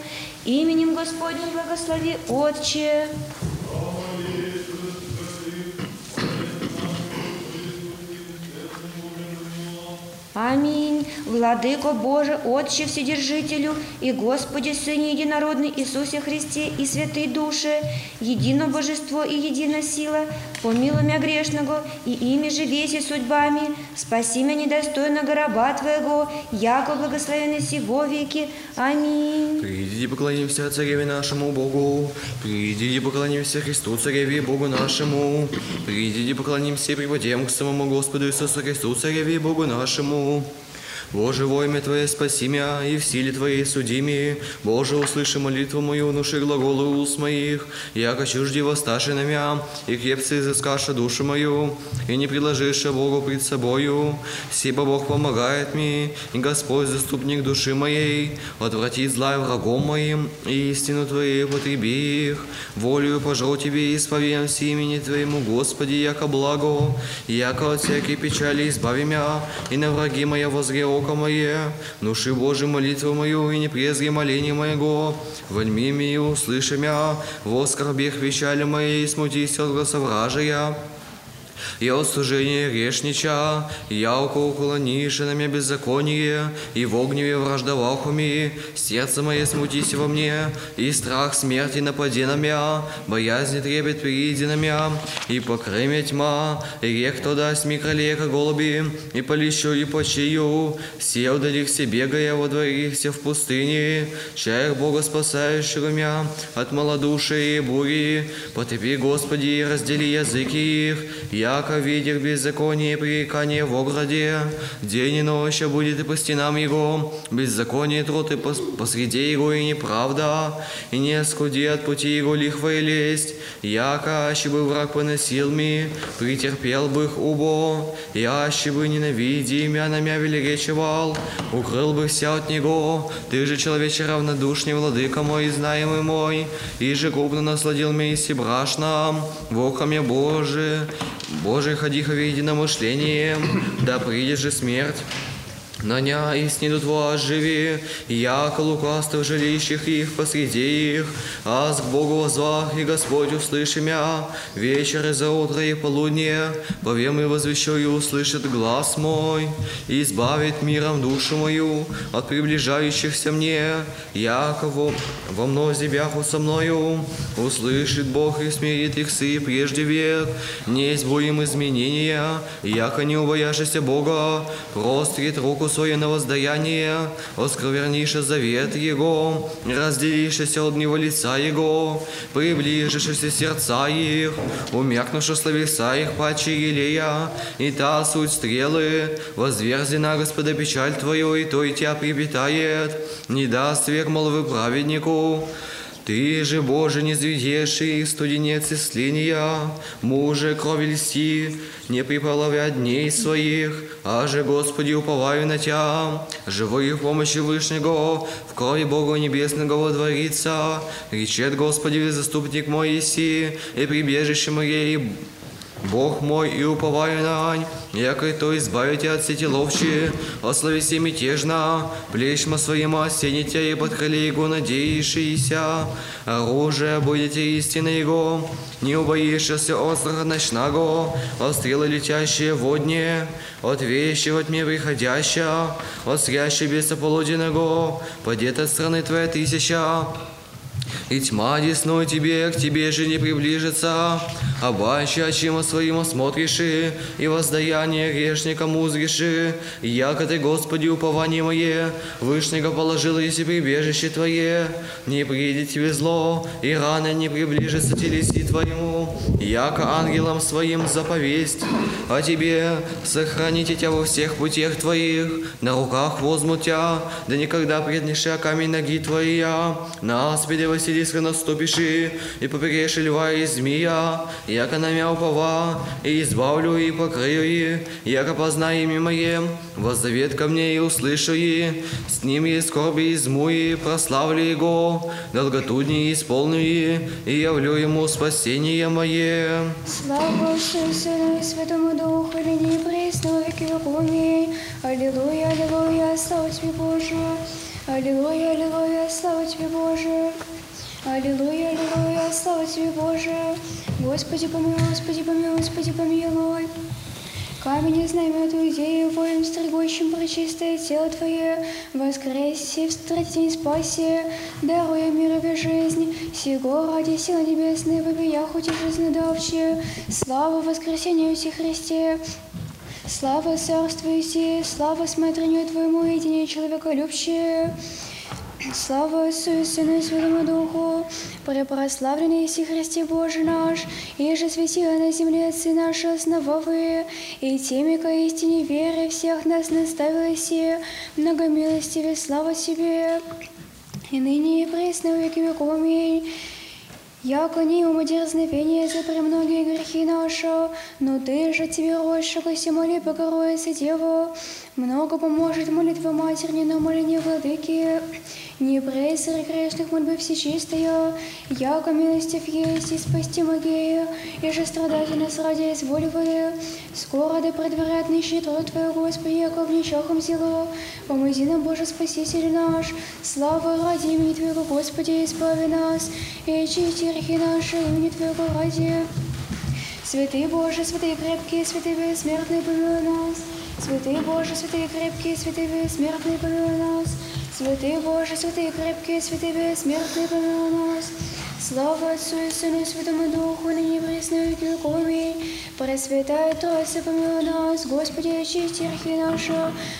именем 0.45 0.93
Господним 0.93 1.49
благослови, 1.51 2.17
Отче. 2.29 3.07
Аминь. 10.33 11.05
Владыко 11.25 11.91
Боже, 11.91 12.39
Отче 12.45 12.85
Вседержителю 12.85 13.75
и 13.99 14.13
Господи 14.13 14.71
Сыне 14.71 15.11
Единородный 15.11 15.73
Иисусе 15.75 16.21
Христе 16.21 16.67
и 16.67 16.85
Святой 16.85 17.27
Душе, 17.27 17.81
едино 18.21 18.67
Божество 18.67 19.23
и 19.23 19.35
едина 19.35 19.81
сила, 19.81 20.25
помилуй 20.61 21.03
меня 21.03 21.19
грешного, 21.19 21.83
и 22.05 22.11
ими 22.13 22.49
же 22.49 22.65
веси 22.65 23.01
судьбами, 23.01 23.75
спаси 23.95 24.43
меня 24.43 24.65
недостойного 24.65 25.33
раба 25.33 25.73
Твоего, 25.73 26.31
яко 26.51 26.95
благословенный 26.95 27.61
сего 27.61 28.05
веки. 28.05 28.49
Аминь. 28.75 29.61
Придите 29.61 30.07
поклонимся 30.07 30.69
Цареве 30.71 31.05
нашему 31.05 31.51
Богу, 31.51 32.11
придите 32.43 33.01
поклонимся 33.01 33.61
Христу 33.61 33.97
Цареве 33.97 34.37
и 34.37 34.41
Богу 34.41 34.67
нашему, 34.67 35.47
придите 35.85 36.35
поклонимся 36.35 36.91
и 36.91 36.95
припадем 36.95 37.45
к 37.45 37.49
самому 37.49 37.89
Господу 37.89 38.27
Иисусу 38.27 38.61
Христу 38.61 38.93
Цареве 38.95 39.35
и 39.35 39.39
Богу 39.39 39.65
нашему. 39.65 40.43
Боже, 41.13 41.45
во 41.45 41.65
имя 41.65 41.81
Твое 41.81 42.07
спаси 42.07 42.47
меня, 42.47 42.85
и 42.85 42.97
в 42.97 43.03
силе 43.03 43.33
Твоей 43.33 43.65
суди 43.65 43.99
меня. 43.99 44.35
Боже, 44.63 44.95
услыши 44.95 45.39
молитву 45.39 45.81
мою, 45.81 46.07
внуши 46.07 46.39
глаголы 46.39 46.87
уст 46.97 47.19
моих, 47.19 47.67
яко 47.93 48.25
чужди 48.25 48.61
воссташи 48.61 49.13
на 49.13 49.23
меня, 49.23 49.61
и 49.87 49.97
крепцы 49.97 50.39
изыскаша 50.39 50.93
душу 50.93 51.25
мою, 51.25 51.75
и 52.07 52.15
не 52.15 52.27
предложишь 52.27 52.85
Богу 52.85 53.21
пред 53.21 53.43
собою. 53.43 54.17
Сибо 54.51 54.85
Бог 54.85 55.07
помогает 55.07 55.75
мне, 55.75 56.11
и 56.31 56.39
Господь 56.39 56.87
заступник 56.87 57.43
души 57.43 57.75
моей, 57.75 58.37
отврати 58.59 59.07
зла 59.09 59.37
врагом 59.37 59.81
моим, 59.81 60.29
и 60.45 60.71
истину 60.71 61.05
Твою 61.05 61.49
потреби 61.49 62.29
их. 62.31 62.45
Волею 62.77 63.19
пожал 63.19 63.57
Тебе 63.57 63.91
и 63.91 63.97
исповем 63.97 64.47
все 64.47 64.71
имени 64.71 64.99
Твоему, 64.99 65.41
Господи, 65.41 65.93
яко 65.93 66.27
благо, 66.27 66.95
яко 67.27 67.73
от 67.73 67.81
всякой 67.81 68.15
печали 68.15 68.69
избави 68.69 69.03
меня, 69.03 69.41
и 69.69 69.75
на 69.75 69.91
враги 69.91 70.23
моя 70.23 70.49
возре 70.49 70.85
око 71.01 71.15
мое, 71.15 71.71
души 72.01 72.33
Божий 72.33 72.67
молитву 72.67 73.13
мою, 73.13 73.51
и 73.51 73.59
не 73.59 73.67
презри 73.67 74.09
моление 74.09 74.53
моего, 74.53 75.15
вольми 75.49 75.91
ми 75.91 76.17
услыши 76.17 76.77
мя, 76.77 77.15
во 77.43 77.65
скорбех 77.65 78.15
вещали 78.15 78.63
моей, 78.63 79.07
смутись 79.07 79.59
от 79.59 79.71
гласа 79.71 79.99
вражия, 79.99 80.77
и 81.79 81.89
от 81.89 82.07
служения 82.07 82.69
грешнича, 82.69 83.69
яко 83.89 84.37
уклонишь 84.37 85.19
на 85.19 85.33
меня 85.33 85.47
беззаконие, 85.47 86.49
и 86.73 86.85
в 86.85 86.95
огневе 86.95 87.37
враждовах 87.37 88.05
уми, 88.05 88.51
сердце 88.75 89.21
мое 89.21 89.45
смутись 89.45 89.93
во 89.93 90.07
мне, 90.07 90.49
и 90.77 90.91
страх 90.91 91.33
смерти 91.33 91.79
напади 91.79 92.25
на 92.25 92.35
меня, 92.35 92.83
боязнь 93.07 93.61
трепет 93.61 94.01
приди 94.01 94.45
на 94.45 94.55
меня, 94.55 94.91
и 95.27 95.39
покрыме 95.39 96.03
тьма, 96.03 96.63
и 96.81 96.87
рек 96.87 97.19
кто 97.19 97.35
даст 97.35 97.65
микролека 97.65 98.27
голуби, 98.27 98.83
и 99.13 99.21
полищу 99.21 99.73
и 99.73 99.85
почию, 99.85 100.77
все 100.97 101.31
удалих 101.31 101.67
все 101.67 101.85
бегая 101.85 102.35
во 102.35 102.47
дворихся 102.47 103.11
в 103.11 103.19
пустыне, 103.19 104.07
чаях 104.35 104.77
Бога 104.77 105.01
спасающего 105.01 105.89
меня 105.89 106.25
от 106.55 106.71
малодушия 106.71 107.57
и 107.57 107.59
бури, 107.59 108.29
потопи, 108.53 108.95
Господи, 108.95 109.65
раздели 109.69 110.05
языки 110.05 110.89
их, 110.89 110.97
яко 111.57 111.79
видях 111.79 112.21
беззаконие 112.21 112.93
и 112.93 112.95
пререкание 112.95 113.65
в 113.65 113.75
ограде, 113.75 114.39
день 114.81 115.15
и 115.15 115.21
ночь 115.21 115.61
будет 115.63 115.99
и 115.99 116.03
по 116.03 116.15
стенам 116.15 116.55
его, 116.55 117.13
беззаконие 117.29 118.03
труд 118.03 118.31
и 118.31 118.35
пос- 118.35 118.77
посреди 118.77 119.31
его 119.31 119.51
и 119.51 119.65
неправда, 119.65 120.53
и 120.91 120.97
не 120.97 121.23
скуди 121.25 121.65
от 121.65 121.85
пути 121.85 122.09
его 122.15 122.35
лихва 122.35 122.73
и 122.73 122.81
лесть, 122.81 123.33
яко 123.61 124.27
аще 124.27 124.49
бы 124.49 124.63
враг 124.63 124.93
поносил 124.93 125.49
ми, 125.51 125.89
претерпел 126.19 126.87
бы 126.87 127.05
их 127.05 127.17
убо, 127.17 127.95
и 128.13 128.23
аще 128.23 128.71
бы 128.71 128.87
ненавиди 128.87 129.65
имя 129.65 129.87
на 129.89 129.99
мя 129.99 130.17
велеречевал, 130.17 131.17
укрыл 131.51 131.93
бы 131.93 132.07
вся 132.07 132.35
от 132.35 132.49
него, 132.49 133.11
ты 133.29 133.45
же 133.45 133.57
человече 133.57 134.05
равнодушный, 134.05 134.73
владыка 134.73 135.21
мой, 135.23 135.49
знаемый 135.49 136.01
мой, 136.01 136.47
и 136.79 136.93
же 136.93 137.11
крупно 137.11 137.41
насладил 137.41 137.91
меня 137.91 138.15
и 138.29 138.33
брашно, 138.33 139.15
в 139.49 140.01
Боже, 140.01 140.87
Боже, 141.43 141.75
ходи 141.75 142.03
во 142.03 142.13
единомышлением, 142.13 143.63
да 143.81 143.97
придет 143.97 144.37
же 144.37 144.51
смерть. 144.51 145.01
На 145.83 145.99
ня 145.99 146.35
и 146.35 146.47
снидут 146.47 146.83
вас 146.83 147.21
живи, 147.21 147.79
яко 148.07 148.61
лукавство 148.61 149.23
жилищах 149.23 149.87
их 149.87 150.13
посреди 150.13 150.97
их, 150.97 151.07
аз 151.43 151.81
к 151.81 151.85
Богу 151.85 152.21
возвах, 152.21 152.77
и 152.77 152.83
Господь 152.83 153.33
услыши 153.33 153.81
мя, 153.81 154.27
вечер 154.53 155.03
и 155.07 155.13
за 155.13 155.31
утро 155.31 155.63
и 155.63 155.73
полудне, 155.73 156.49
повем 156.83 157.19
и 157.19 157.25
возвещу 157.25 157.77
и 157.77 157.85
услышит 157.85 158.49
глаз 158.51 158.97
мой, 158.97 159.49
и 159.87 160.03
избавит 160.03 160.61
миром 160.61 161.01
душу 161.01 161.37
мою 161.37 161.87
от 162.11 162.27
приближающихся 162.27 163.31
мне, 163.31 163.73
яко 164.13 164.67
во, 164.67 164.93
мнозе 165.47 165.87
бяху 165.87 166.23
со 166.23 166.37
мною, 166.37 167.03
услышит 167.37 168.05
Бог 168.05 168.39
и 168.39 168.51
смирит 168.51 168.99
их 168.99 169.09
сы 169.09 169.39
прежде 169.39 169.81
век, 169.81 170.29
не 170.67 170.95
будем 171.05 171.43
изменения, 171.43 172.23
яко 172.61 173.03
не 173.03 173.17
убояшься 173.17 173.81
Бога, 173.81 174.45
прострит 174.73 175.39
руку 175.39 175.70
свое 175.71 175.97
на 175.97 176.09
воздаяние, 176.09 177.09
осквернишь 177.37 178.13
завет 178.13 178.75
Его, 178.75 179.49
разделишься 179.65 180.63
от 180.63 180.75
Него 180.75 180.97
лица 180.97 181.37
Его, 181.37 182.05
приближишься 182.33 183.31
сердца 183.31 183.87
их, 183.87 184.33
умякнувши 184.71 185.35
словеса 185.35 185.95
их 185.95 186.11
паче 186.13 186.55
елея, 186.55 187.31
и 187.57 187.71
та 187.71 188.03
суть 188.05 188.31
стрелы, 188.31 189.19
возверзи 189.35 189.97
на 189.97 190.17
Господа 190.17 190.53
печаль 190.53 190.93
Твою, 190.93 191.35
и 191.35 191.45
то 191.45 191.63
и 191.63 191.73
тебя 191.73 191.95
прибитает, 191.95 192.91
не 193.29 193.47
даст 193.47 193.87
век 193.87 194.07
молвы 194.07 194.43
праведнику, 194.43 195.47
ты 196.11 196.43
же, 196.43 196.61
Боже, 196.61 197.03
не 197.03 197.13
зведеший, 197.13 198.05
студенец 198.05 198.69
исцеления, 198.69 199.49
муже 200.01 200.55
крови 200.55 200.95
льсти, 200.95 201.55
не 201.87 202.03
приполовя 202.03 202.69
дней 202.69 203.09
своих, 203.09 203.71
а 204.03 204.27
же, 204.27 204.43
Господи, 204.43 204.91
уповаю 204.91 205.47
на 205.47 205.57
Тя, 205.57 206.27
живой 206.47 206.91
в 206.91 206.97
помощи 206.97 207.37
Вышнего, 207.37 208.27
в 208.49 208.53
крови 208.53 208.83
Бога 208.83 209.19
Небесного 209.19 209.77
водворится, 209.77 210.81
речет 211.11 211.55
Господи, 211.55 212.09
заступник 212.09 212.67
мой 212.67 212.99
Иси, 212.99 213.57
и 213.77 213.85
прибежище 213.85 214.51
моей, 214.51 215.13
Бог 215.83 216.21
мой, 216.21 216.49
и 216.49 216.63
уповаю 216.63 217.23
нань, 217.23 217.65
якой 217.93 218.33
то 218.33 218.55
избавите 218.57 219.09
от 219.09 219.25
сети 219.25 219.45
ловчи, 219.45 220.11
ословиси 220.43 220.99
мятежно, 220.99 221.89
плечма 222.11 222.57
своим 222.57 222.95
осените 222.95 223.71
и 223.71 223.75
подхали 223.75 224.15
его 224.15 224.47
надеющиеся, 224.47 225.87
оружие 226.25 226.99
будете 226.99 227.41
истины 227.57 227.89
его, 227.89 228.47
не 228.81 228.95
убоишься 228.95 229.75
острого 229.75 230.23
ночного, 230.23 231.15
от 231.39 231.55
стрелы 231.55 231.87
летящие 231.87 232.53
водне, 232.53 233.27
от 233.63 233.81
вещего 233.81 234.43
тьме 234.43 234.63
приходящая, 234.63 235.75
от 236.05 236.21
срящей 236.21 236.67
беса 236.67 236.95
полуденного, 236.95 238.01
падет 238.23 238.59
от 238.59 238.69
страны 238.69 239.01
твоя 239.01 239.27
тысяча, 239.27 240.05
и 241.09 241.19
тьма 241.19 241.59
десной 241.59 242.05
тебе, 242.05 242.49
к 242.51 242.55
тебе 242.57 242.91
же 242.91 243.07
не 243.07 243.17
приближится, 243.17 244.21
а 244.61 244.71
бача, 244.71 245.31
чем 245.31 245.61
своим 245.63 245.99
осмотришь, 245.99 246.61
и 247.17 247.27
воздаяние 247.27 248.13
грешникам 248.13 248.75
узришь, 248.77 249.21
яко 249.81 250.25
ты, 250.25 250.37
Господи, 250.37 250.87
упование 250.87 251.43
мое, 251.43 251.91
Вышнего 252.19 252.71
положил, 252.71 253.17
если 253.19 253.43
прибежище 253.43 254.09
Твое, 254.09 254.67
не 255.07 255.25
придет 255.25 255.69
тебе 255.69 255.93
зло, 255.93 256.47
и 256.61 256.73
рано 256.73 257.13
не 257.13 257.29
приближится 257.29 257.97
телеси 257.97 258.43
Твоему, 258.43 259.19
яко 259.39 259.83
ангелам 259.97 260.39
своим 260.39 260.87
заповесть, 260.87 261.61
а 262.09 262.21
тебе 262.21 262.77
сохраните 263.03 263.75
тебя 263.75 263.91
во 263.91 264.03
всех 264.05 264.35
путях 264.35 264.75
Твоих, 264.75 265.51
на 265.61 265.73
руках 265.73 266.21
возьмут 266.21 266.63
тебя, 266.63 266.99
да 267.27 267.35
никогда 267.35 267.81
преднеши 267.81 268.37
камень 268.41 268.69
ноги 268.69 268.99
Твоя, 268.99 269.75
на 270.01 270.33
аспиде 270.33 270.67
Василиска 270.81 271.21
наступишь, 271.21 271.77
и 271.77 272.47
поперешь 272.47 272.97
льва 272.97 273.31
и 273.31 273.45
змея, 273.45 274.21
яко 274.47 274.79
намя 274.79 275.11
упова, 275.11 275.79
и 276.03 276.23
избавлю 276.23 276.75
и 276.75 276.89
покрою 276.89 277.43
и, 277.45 277.85
яко 278.03 278.33
познай 278.33 278.81
имя 278.81 278.99
мое, 278.99 279.41
воззовет 279.77 280.33
ко 280.33 280.47
мне 280.47 280.75
и 280.75 280.79
услышу 280.79 281.33
и, 281.35 281.83
с 282.09 282.23
ним 282.23 282.47
и 282.47 282.59
скорби 282.61 283.13
изму 283.13 283.49
и 283.49 283.75
прославлю 283.75 284.41
его, 284.41 285.11
долготу 285.33 285.83
дни 285.83 286.11
исполню 286.13 286.59
и, 286.59 286.99
и 287.27 287.39
явлю 287.39 287.73
ему 287.73 288.07
спасение 288.07 288.89
мое. 288.89 289.71
Слава 289.85 290.57
Сыну 290.57 291.39
и 291.39 291.43
Святому 291.43 291.95
Духу, 291.95 292.39
и 292.39 292.43
ныне 292.43 292.77
и 292.77 292.79
пресно, 292.79 293.43
веки 293.45 293.65
веков. 293.71 293.99
Аминь. 293.99 294.55
Аллилуйя, 294.81 295.49
аллилуйя, 295.49 296.17
слава 296.17 296.49
Тебе, 296.49 296.71
Боже. 296.71 297.13
Аллилуйя, 297.85 298.51
аллилуйя, 298.51 299.07
слава 299.09 299.45
Тебе, 299.45 299.67
Боже. 299.67 300.31
Аллилуйя, 301.03 301.69
аллилуйя, 301.69 302.31
слава 302.31 302.63
Тебе, 302.63 302.91
Боже. 302.91 303.33
Господи, 304.01 304.47
помилуй, 304.47 304.77
Господи, 304.87 305.23
помилуй, 305.23 305.57
Господи, 305.57 305.91
помилуй. 305.91 306.67
Камень 307.63 308.03
и 308.03 308.07
знамя 308.07 308.47
идею, 308.47 309.09
воем 309.09 309.43
стригущим 309.43 310.11
прочистое 310.11 310.77
тело 310.77 311.09
Твое, 311.09 311.65
воскресе 311.95 312.87
в 312.87 312.91
страте 312.91 313.47
и 313.47 313.49
спасе, 313.49 314.31
даруя 314.61 315.09
мирове 315.09 315.55
жизнь, 315.55 316.15
сего 316.35 316.95
ради 316.95 317.17
силы 317.17 317.45
небесной, 317.45 318.03
вопия 318.03 318.45
хоть 318.45 318.67
и 318.67 318.71
жизнедавче, 318.71 319.83
слава 320.07 320.61
воскресению 320.61 321.35
Си 321.35 321.49
Христе, 321.49 322.19
слава 323.07 323.57
царству 323.57 324.21
Си, 324.21 324.61
слава 324.63 325.07
смотрению 325.07 325.65
Твоему, 325.65 326.03
едине 326.03 326.45
человеколюбче, 326.45 327.73
Слава 328.69 329.27
Отцу 329.27 329.65
Сыну 329.65 329.97
и 329.97 330.01
Святому 330.01 330.45
Духу, 330.45 331.07
препрославленный 331.45 332.45
Иси 332.45 332.63
Христе 332.63 333.05
Боже 333.05 333.43
наш, 333.43 333.79
и 334.19 334.35
же 334.35 334.49
светила 334.49 334.99
на 334.99 335.11
земле 335.11 335.47
Отцы 335.47 335.73
наши 335.73 336.07
основовые, 336.07 337.07
и 337.41 337.57
теми, 337.57 337.97
ко 337.97 338.07
истине 338.07 338.63
веры 338.63 339.09
всех 339.09 339.45
нас 339.45 339.71
наставила 339.71 340.35
се, 340.37 340.79
многомилостиве 341.17 342.15
слава 342.15 342.53
Тебе, 342.53 343.19
и 344.11 344.19
ныне 344.19 344.63
и 344.63 344.65
пресно 344.67 345.17
веки 345.17 345.39
веков. 345.39 345.73
Аминь. 345.73 346.31
Яко 347.23 347.63
не 347.63 347.85
ум 347.85 348.03
дерзновение 348.03 348.87
за 348.87 349.03
премногие 349.03 349.63
грехи 349.63 350.05
наши, 350.05 350.69
но 350.99 351.19
ты 351.19 351.53
же 351.53 351.67
тебе 351.67 351.97
рощего 351.97 352.51
моли 352.71 352.99
покроется 352.99 353.73
Деву, 353.73 354.35
много 354.77 355.17
поможет 355.17 355.69
молитва 355.69 356.11
матерни, 356.11 356.63
но 356.63 356.79
моление 356.79 357.19
владыки, 357.19 357.99
не 358.61 358.79
пресер 358.79 359.43
грешных 359.45 359.91
мольбы 359.91 360.15
всечистая, 360.15 361.13
яко 361.49 361.91
милостив 361.91 362.47
есть 362.47 362.91
и 362.93 362.97
спасти 362.97 363.43
могея, 363.43 364.07
и 364.41 364.51
же 364.51 364.65
страдать 364.65 365.13
нас 365.15 365.39
ради 365.39 365.73
изволивая, 365.73 366.53
скоро 366.93 367.41
да 367.41 367.51
предварят 367.51 368.09
нищий 368.09 368.39
труд 368.39 368.67
Твой, 368.67 368.93
Господи, 368.93 369.33
яко 369.33 369.65
в 369.65 369.71
ничахом 369.71 370.21
зело, 370.21 370.67
помози 371.07 371.43
нам, 371.43 371.63
Боже, 371.63 371.85
Спаситель 371.85 372.53
наш, 372.53 372.93
слава 373.23 373.77
ради 373.83 374.07
имени 374.07 374.33
Твоего, 374.33 374.63
Господи, 374.63 375.25
избави 375.25 375.67
нас, 375.67 376.09
и 376.45 376.51
очисти 376.51 377.11
грехи 377.11 377.37
наши 377.37 377.75
имени 377.75 378.07
Твоего 378.07 378.45
ради. 378.57 379.05
Святый 380.05 380.47
Боже, 380.47 380.85
святые 380.85 381.15
крепкие, 381.17 381.65
святые 381.65 381.95
бессмертные, 381.95 382.61
помилуй 382.61 383.01
нас. 383.01 383.37
Святый 383.83 384.21
Боже, 384.21 384.55
святые 384.55 384.87
крепкие, 384.87 385.35
святые 385.35 385.67
бессмертные, 385.67 386.37
помилуй 386.37 386.77
нас. 386.77 387.07
Святый 387.57 387.99
Боже, 387.99 388.37
святые 388.37 388.71
крепкие, 388.71 389.19
святые 389.19 389.53
бессмертные, 389.53 390.27
помилуй 390.27 390.69
нас. 390.71 391.05
Слава 391.59 392.11
Отцу 392.11 392.37
и 392.37 392.51
Сыну 392.51 392.81
и 392.81 392.85
Святому 392.85 393.31
Духу, 393.31 393.69
ныне 393.69 393.97
и 393.97 393.99
присно 393.99 394.35
и 394.35 394.49
веков. 394.49 395.01
Пресвятая 395.79 396.53
Троица, 396.53 397.01
помилуй 397.01 397.43
нас, 397.43 397.87
Господи, 397.87 398.27
очисти 398.29 398.83
грехи 398.83 399.17
наши, 399.17 399.53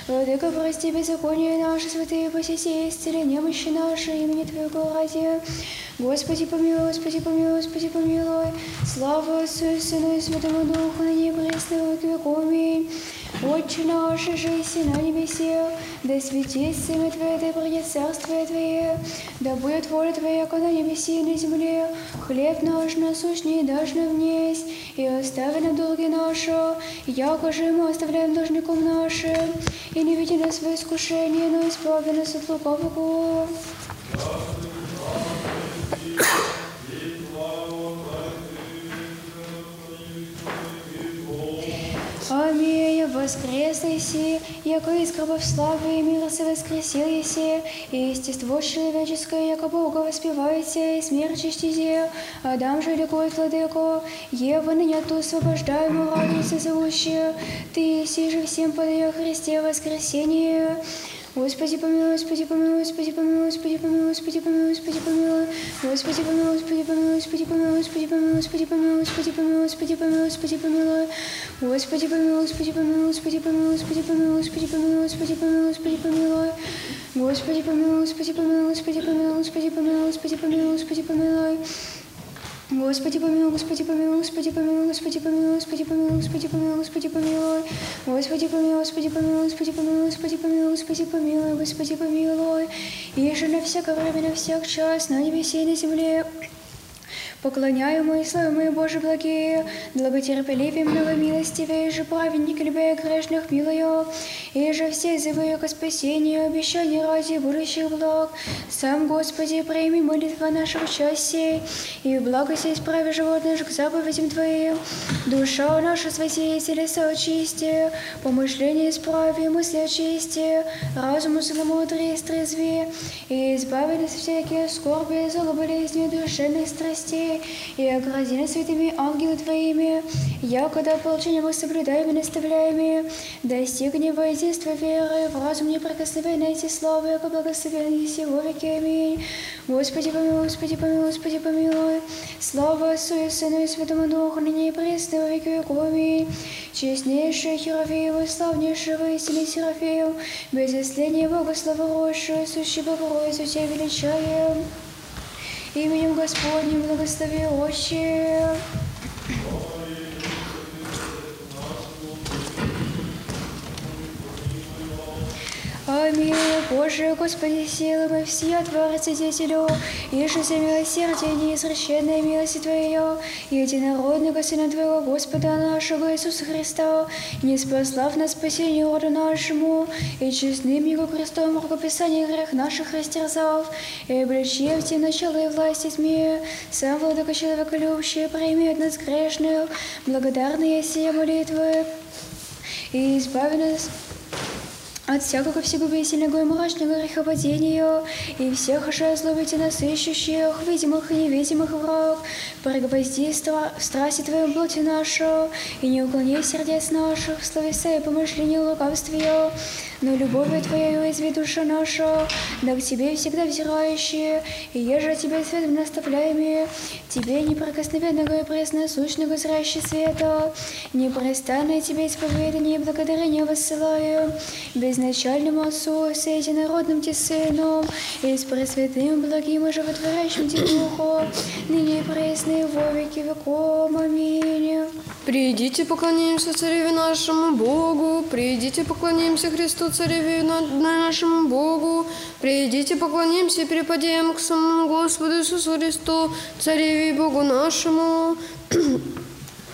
Владыка, 0.08 0.52
прости 0.52 0.92
беззаконие 0.92 1.64
наши, 1.64 1.90
святые 1.90 2.30
посети, 2.30 2.88
исцели 2.88 3.24
немощи 3.24 3.70
наши, 3.70 4.12
имени 4.12 4.44
Твоего 4.44 4.94
ради. 4.94 5.42
Господи, 5.98 6.46
помилуй, 6.46 6.88
Господи, 6.88 7.20
помилуй, 7.20 7.62
Господи, 7.62 7.90
помилуй. 7.90 8.46
Слава 8.86 9.42
Отцу 9.42 9.66
и 9.66 9.80
Сыну 9.80 10.16
и 10.16 10.22
Святому 10.22 10.66
Духу, 10.66 11.02
ныне 11.02 11.30
и 11.30 11.32
присно 11.32 11.76
и. 11.76 12.90
Отче 13.44 13.84
наш, 13.86 14.22
жиси 14.22 14.84
на 14.84 15.02
небесе, 15.02 15.66
да 16.04 16.20
светится 16.20 16.94
имя 16.94 17.10
Твое, 17.10 17.40
да 17.40 17.60
придет 17.60 17.86
царствие 17.86 18.46
Твое, 18.46 19.00
да 19.40 19.56
будет 19.56 19.90
воля 19.90 20.14
Твоя, 20.14 20.46
как 20.46 20.60
на 20.60 20.72
небесе 20.72 21.22
и 21.22 21.24
на 21.24 21.36
земле. 21.36 21.88
Хлеб 22.28 22.62
наш 22.62 22.98
насущный 22.98 23.64
дашь 23.64 23.94
нам 23.96 24.10
вниз, 24.10 24.66
и 24.96 25.08
остави 25.08 25.60
нам 25.60 25.76
долги 25.76 26.08
наши, 26.08 26.76
яко 27.08 27.52
же 27.52 27.72
мы 27.72 27.90
оставляем 27.90 28.36
должником 28.36 28.86
нашим, 28.86 29.54
и 29.96 30.04
не 30.04 30.16
веди 30.16 30.38
нас 30.38 30.60
в 30.60 30.76
искушение, 30.76 31.50
но 31.50 31.68
избави 31.68 32.12
нас 32.12 32.36
от 32.36 32.48
лукавого. 32.48 33.48
Аминь, 42.32 43.06
воскресный 43.08 44.00
си, 44.00 44.40
яко 44.64 44.92
из 44.92 45.12
гробов 45.12 45.44
славы 45.44 46.00
и 46.00 46.02
мира 46.02 46.30
се 46.30 46.46
воскресил 46.46 47.06
еси, 47.06 47.60
и 47.92 47.98
естество 48.12 48.62
человеческое, 48.62 49.50
яко 49.50 49.68
Бога 49.68 49.98
воспеваете, 49.98 50.98
и 50.98 51.02
смерть 51.02 51.42
чистизе, 51.42 52.10
Адам 52.42 52.82
же 52.82 52.96
ликует 52.96 53.36
владыко, 53.36 54.02
Ева 54.32 54.72
ныне 54.72 55.02
ту 55.02 55.18
освобождаемую 55.18 56.10
радуется 56.10 56.58
зовущую, 56.58 57.34
ты 57.74 57.82
еси 58.02 58.32
же 58.32 58.46
всем 58.46 58.72
подай 58.72 59.10
о 59.10 59.12
Христе 59.12 59.62
воскресение, 59.62 60.78
Господи 61.34 61.78
помилуй, 61.78 62.12
Господи 62.12 62.44
помилуй, 62.44 62.80
Господи 62.80 63.12
помилуй, 63.14 63.46
Господи 63.46 63.78
помилуй, 63.78 64.10
Господи 64.10 64.40
помилуй, 64.42 64.70
Господи 64.70 65.00
помилуй. 65.00 65.48
Господи 65.82 66.24
помилуй, 66.24 66.56
Господи 66.56 66.84
помилуй, 66.84 67.16
Господи 67.16 67.46
помилуй, 67.46 67.76
Господи 67.78 68.06
помилуй, 68.06 68.36
Господи 68.36 68.66
помилуй, 68.66 69.00
Господи 69.00 69.32
помилуй, 69.32 69.64
Господи 69.64 69.96
помилуй, 69.96 70.28
Господи 70.28 70.58
помилуй. 70.58 71.08
Господи 71.62 72.08
помилуй, 72.08 72.42
Господи 72.42 72.72
помилуй, 72.74 73.08
Господи 73.08 73.40
помилуй, 73.40 73.72
Господи 73.72 74.02
помилуй, 74.02 74.38
Господи 74.42 74.68
помилуй, 74.68 75.04
Господи 75.08 75.36
помилуй, 75.36 75.68
Господи 75.70 75.98
помилуй. 76.04 76.50
Господи 77.16 77.62
помилуй, 77.62 78.00
Господи 78.02 78.34
помилуй, 78.34 78.70
Господи 78.70 79.02
помилуй, 79.02 79.38
Господи 79.38 79.70
помилуй, 79.70 80.08
Господи 80.08 80.36
помилуй, 80.36 80.72
Господи 80.74 81.04
помилуй. 81.04 81.58
Господи 82.72 83.20
помилуй, 83.20 83.52
Господи 83.52 83.84
помилуй, 83.84 84.18
Господи 84.20 84.50
помилуй, 84.50 84.88
Господи 84.88 85.20
помилуй, 85.20 85.56
Господи 85.56 85.84
помилуй, 85.84 86.16
Господи 86.18 86.48
помилуй, 86.48 86.78
Господи 86.78 87.10
помилуй. 87.10 87.64
Господи 88.06 88.48
помилуй, 88.48 88.80
Господи 88.80 89.10
помилуй, 89.10 89.44
Господи 89.44 89.72
помилуй, 89.72 90.06
Господи 90.06 90.38
помилуй, 90.38 90.72
Господи 90.72 91.06
помилуй, 91.06 91.58
Господи 91.58 91.96
помилуй. 91.98 92.68
И 93.18 93.36
же 93.36 93.50
на 93.50 93.62
всякое 93.62 93.96
время, 93.96 94.30
на 94.30 94.36
всяк 94.36 94.66
час, 94.66 95.10
на 95.10 95.22
небесе 95.22 95.64
и 95.64 95.66
на 95.66 95.76
земле, 95.76 96.26
Поклоняем 97.42 98.14
и 98.14 98.24
славим 98.24 98.54
мы, 98.54 98.70
Боже, 98.70 99.00
благие, 99.00 99.66
благотерпеливым, 99.96 100.92
многомилостивее 100.92 101.90
же 101.90 102.04
праведник, 102.04 102.60
любя 102.60 102.94
грешных 102.94 103.50
милую, 103.50 104.06
и 104.54 104.72
же 104.74 104.92
все 104.92 105.18
зовы 105.18 105.58
ко 105.58 105.68
спасению, 105.68 106.46
обещания 106.46 107.04
ради 107.04 107.40
будущих 107.40 107.90
благ. 107.90 108.30
Сам, 108.70 109.08
Господи, 109.08 109.64
прими 109.64 110.02
молитва 110.02 110.52
нашего 110.52 110.86
счастья, 110.86 111.60
и 112.04 112.20
в 112.20 112.24
благости 112.24 112.74
исправи 112.74 113.12
животных 113.12 113.66
к 113.66 113.72
заповедям 113.72 114.30
Твоим. 114.30 114.78
Душа 115.26 115.82
наша 115.82 116.12
святее, 116.12 116.60
телеса 116.60 117.10
очисти, 117.10 117.90
помышления 118.22 118.92
исправи, 118.92 119.48
мысли 119.48 119.78
очисти, 119.78 120.64
разуму 120.96 121.42
целомудрие 121.42 122.14
истрезви, 122.14 122.84
и 123.30 123.56
избави 123.56 123.98
нас 123.98 124.12
всякие 124.12 124.70
скорби, 124.70 125.28
зло 125.28 125.54
болезни, 125.54 126.08
душевных 126.08 126.68
страстей, 126.68 127.31
и 127.78 127.88
огради 127.88 128.46
святыми 128.48 128.94
ангелы 128.98 129.38
Твоими, 129.38 130.04
якогда 130.42 130.96
ополчением 130.96 131.44
мы 131.44 131.54
соблюдаем 131.54 132.10
и 132.10 132.14
наставляем, 132.14 133.10
достигнем 133.44 134.16
во 134.16 134.28
единство 134.28 134.72
веры, 134.72 135.30
в 135.30 135.44
разум 135.44 135.70
неприкосновенной 135.70 136.54
эти 136.54 136.68
славы, 136.68 137.10
яко 137.10 137.30
благословен 137.30 137.94
еси 137.94 138.26
во 138.26 138.42
веки. 138.42 138.66
Аминь. 138.66 139.24
Господи 139.68 140.12
помилуй, 140.12 140.44
Господи 140.44 140.76
помилуй, 140.76 141.06
Господи 141.08 141.40
помилуй. 141.40 142.02
Слава 142.40 142.92
Отцу 142.92 143.26
и 143.26 143.30
Сыну 143.30 143.64
и 143.64 143.68
Святому 143.68 144.08
Духу, 144.08 144.40
ныне 144.40 144.70
и 144.70 144.72
пресно 144.72 145.22
во 145.22 145.30
веки 145.30 145.50
веков. 145.50 145.78
Аминь. 145.80 146.28
Честнейший 146.74 147.58
Херофеева, 147.58 148.26
славнейшего 148.26 149.12
истины 149.12 149.46
Серафеев, 149.46 150.16
без 150.52 150.74
исления 150.74 151.30
Бога 151.30 151.54
славоросшего, 151.54 152.46
сущий 152.46 152.82
Богородицу 152.82 153.46
Тебя 153.46 153.66
величаем. 153.68 154.66
Именем 155.74 156.16
Господним 156.16 156.82
благослови 156.82 157.46
Отче. 157.46 158.58
Аминь. 165.88 166.36
Боже, 166.70 167.16
Господи, 167.18 167.66
силы 167.66 168.08
мы 168.08 168.24
все 168.24 168.62
Творцы 168.64 169.16
Деятелю, 169.16 169.68
и 170.12 170.28
же 170.28 170.44
за 170.44 170.58
милосердие 170.58 171.34
неизреченной 171.34 172.22
милости 172.22 172.60
Твоей, 172.60 173.00
единородного 173.50 174.44
Сына 174.44 174.70
Твоего 174.70 175.02
Господа 175.02 175.58
нашего 175.58 176.12
Иисуса 176.12 176.46
Христа, 176.46 177.08
не 177.42 177.58
спаслав 177.58 178.16
на 178.16 178.28
спасение 178.28 178.86
роду 178.86 179.10
нашему, 179.10 179.88
и 180.20 180.32
честным 180.32 180.86
Его 180.86 181.08
крестом 181.08 181.56
рукописание 181.60 182.28
грех 182.28 182.54
наших 182.54 182.94
растерзав, 182.94 183.66
и 184.08 184.22
обличив 184.22 184.84
те 184.86 185.00
начала 185.00 185.46
и 185.46 185.50
власти 185.50 185.90
тьме, 185.90 186.44
сам 186.70 187.00
владыка 187.00 187.34
человеколюбящий, 187.34 188.30
прими 188.30 188.68
от 188.68 188.78
нас 188.78 188.98
грешных, 188.98 189.72
благодарные 190.06 190.84
сие 190.84 191.12
молитвы, 191.12 191.86
и 192.94 193.18
избави 193.18 193.58
нас 193.58 193.90
от 195.16 195.24
всякого 195.24 195.62
всегубительного 195.62 196.42
и 196.42 196.44
мрачного 196.44 197.00
грехопадения 197.00 198.04
и 198.40 198.54
всех 198.54 198.92
же 198.94 199.16
злобите 199.18 199.58
нас 199.58 199.82
видимых 200.66 201.12
и 201.12 201.16
невидимых 201.16 201.72
враг, 201.72 202.20
пригвозди 202.64 203.30
стра- 203.32 203.72
страсти 203.80 204.22
Твою 204.22 204.54
плоти 204.54 204.80
нашу, 204.80 205.50
и 205.82 205.88
не 205.88 206.04
уклони 206.04 206.42
сердец 206.42 206.92
наших, 206.92 207.44
словеса 207.44 207.98
и 207.98 208.02
помышления 208.02 208.62
лукавствия, 208.62 209.52
но 210.02 210.16
любовью 210.16 210.62
Твоей 210.62 210.98
уязви 210.98 211.32
душа 211.32 211.64
наша, 211.64 212.28
да 212.62 212.76
к 212.76 212.82
Тебе 212.82 213.16
всегда 213.16 213.46
взирающие, 213.46 214.44
и 214.74 214.80
еже 214.80 215.16
Тебе 215.16 215.44
свет 215.44 215.70
наставляемые, 215.70 216.68
Тебе 217.10 217.42
неприкосновенного 217.42 218.42
и 218.42 218.44
пресного 218.44 218.88
сущного 218.88 219.38
зрящего 219.38 219.86
света, 219.88 220.54
непрестанное 220.94 221.82
Тебе 221.82 222.08
исповедание 222.08 222.76
и 222.76 222.80
благодарение 222.80 223.46
воссылаю, 223.46 224.34
безначальному 224.76 225.62
Отцу, 225.62 226.14
с 226.14 226.26
единородным 226.26 227.02
Ти 227.02 227.14
Сыном, 227.14 227.86
и 228.24 228.38
с 228.38 228.44
Пресвятым, 228.44 229.22
благим 229.22 229.68
и 229.68 229.72
животворящим 229.72 230.50
Ти 230.50 230.58
Духом, 230.58 231.28
ныне 231.70 232.00
и 232.00 232.64
во 232.64 232.92
веки 232.92 233.20
веков. 233.20 233.92
Аминь. 233.96 234.42
Придите, 235.26 235.86
поклонимся 235.86 236.52
Цареве 236.52 236.92
нашему 236.92 237.56
Богу, 237.56 238.26
придите, 238.30 238.84
поклонимся 238.84 239.52
Христу 239.52 239.91
Цареве 239.92 240.44
на- 240.44 240.62
нашему 240.62 241.48
Богу, 241.50 242.08
придите, 242.42 242.96
поклонимся 242.96 243.62
и 243.62 243.66
преподем 243.66 244.34
к 244.34 244.40
самому 244.40 244.88
Господу 244.88 245.40
Иисусу 245.40 245.78
Христу, 245.78 246.32
Цареве 246.60 247.10
и 247.10 247.14
Богу 247.14 247.42
нашему. 247.42 248.38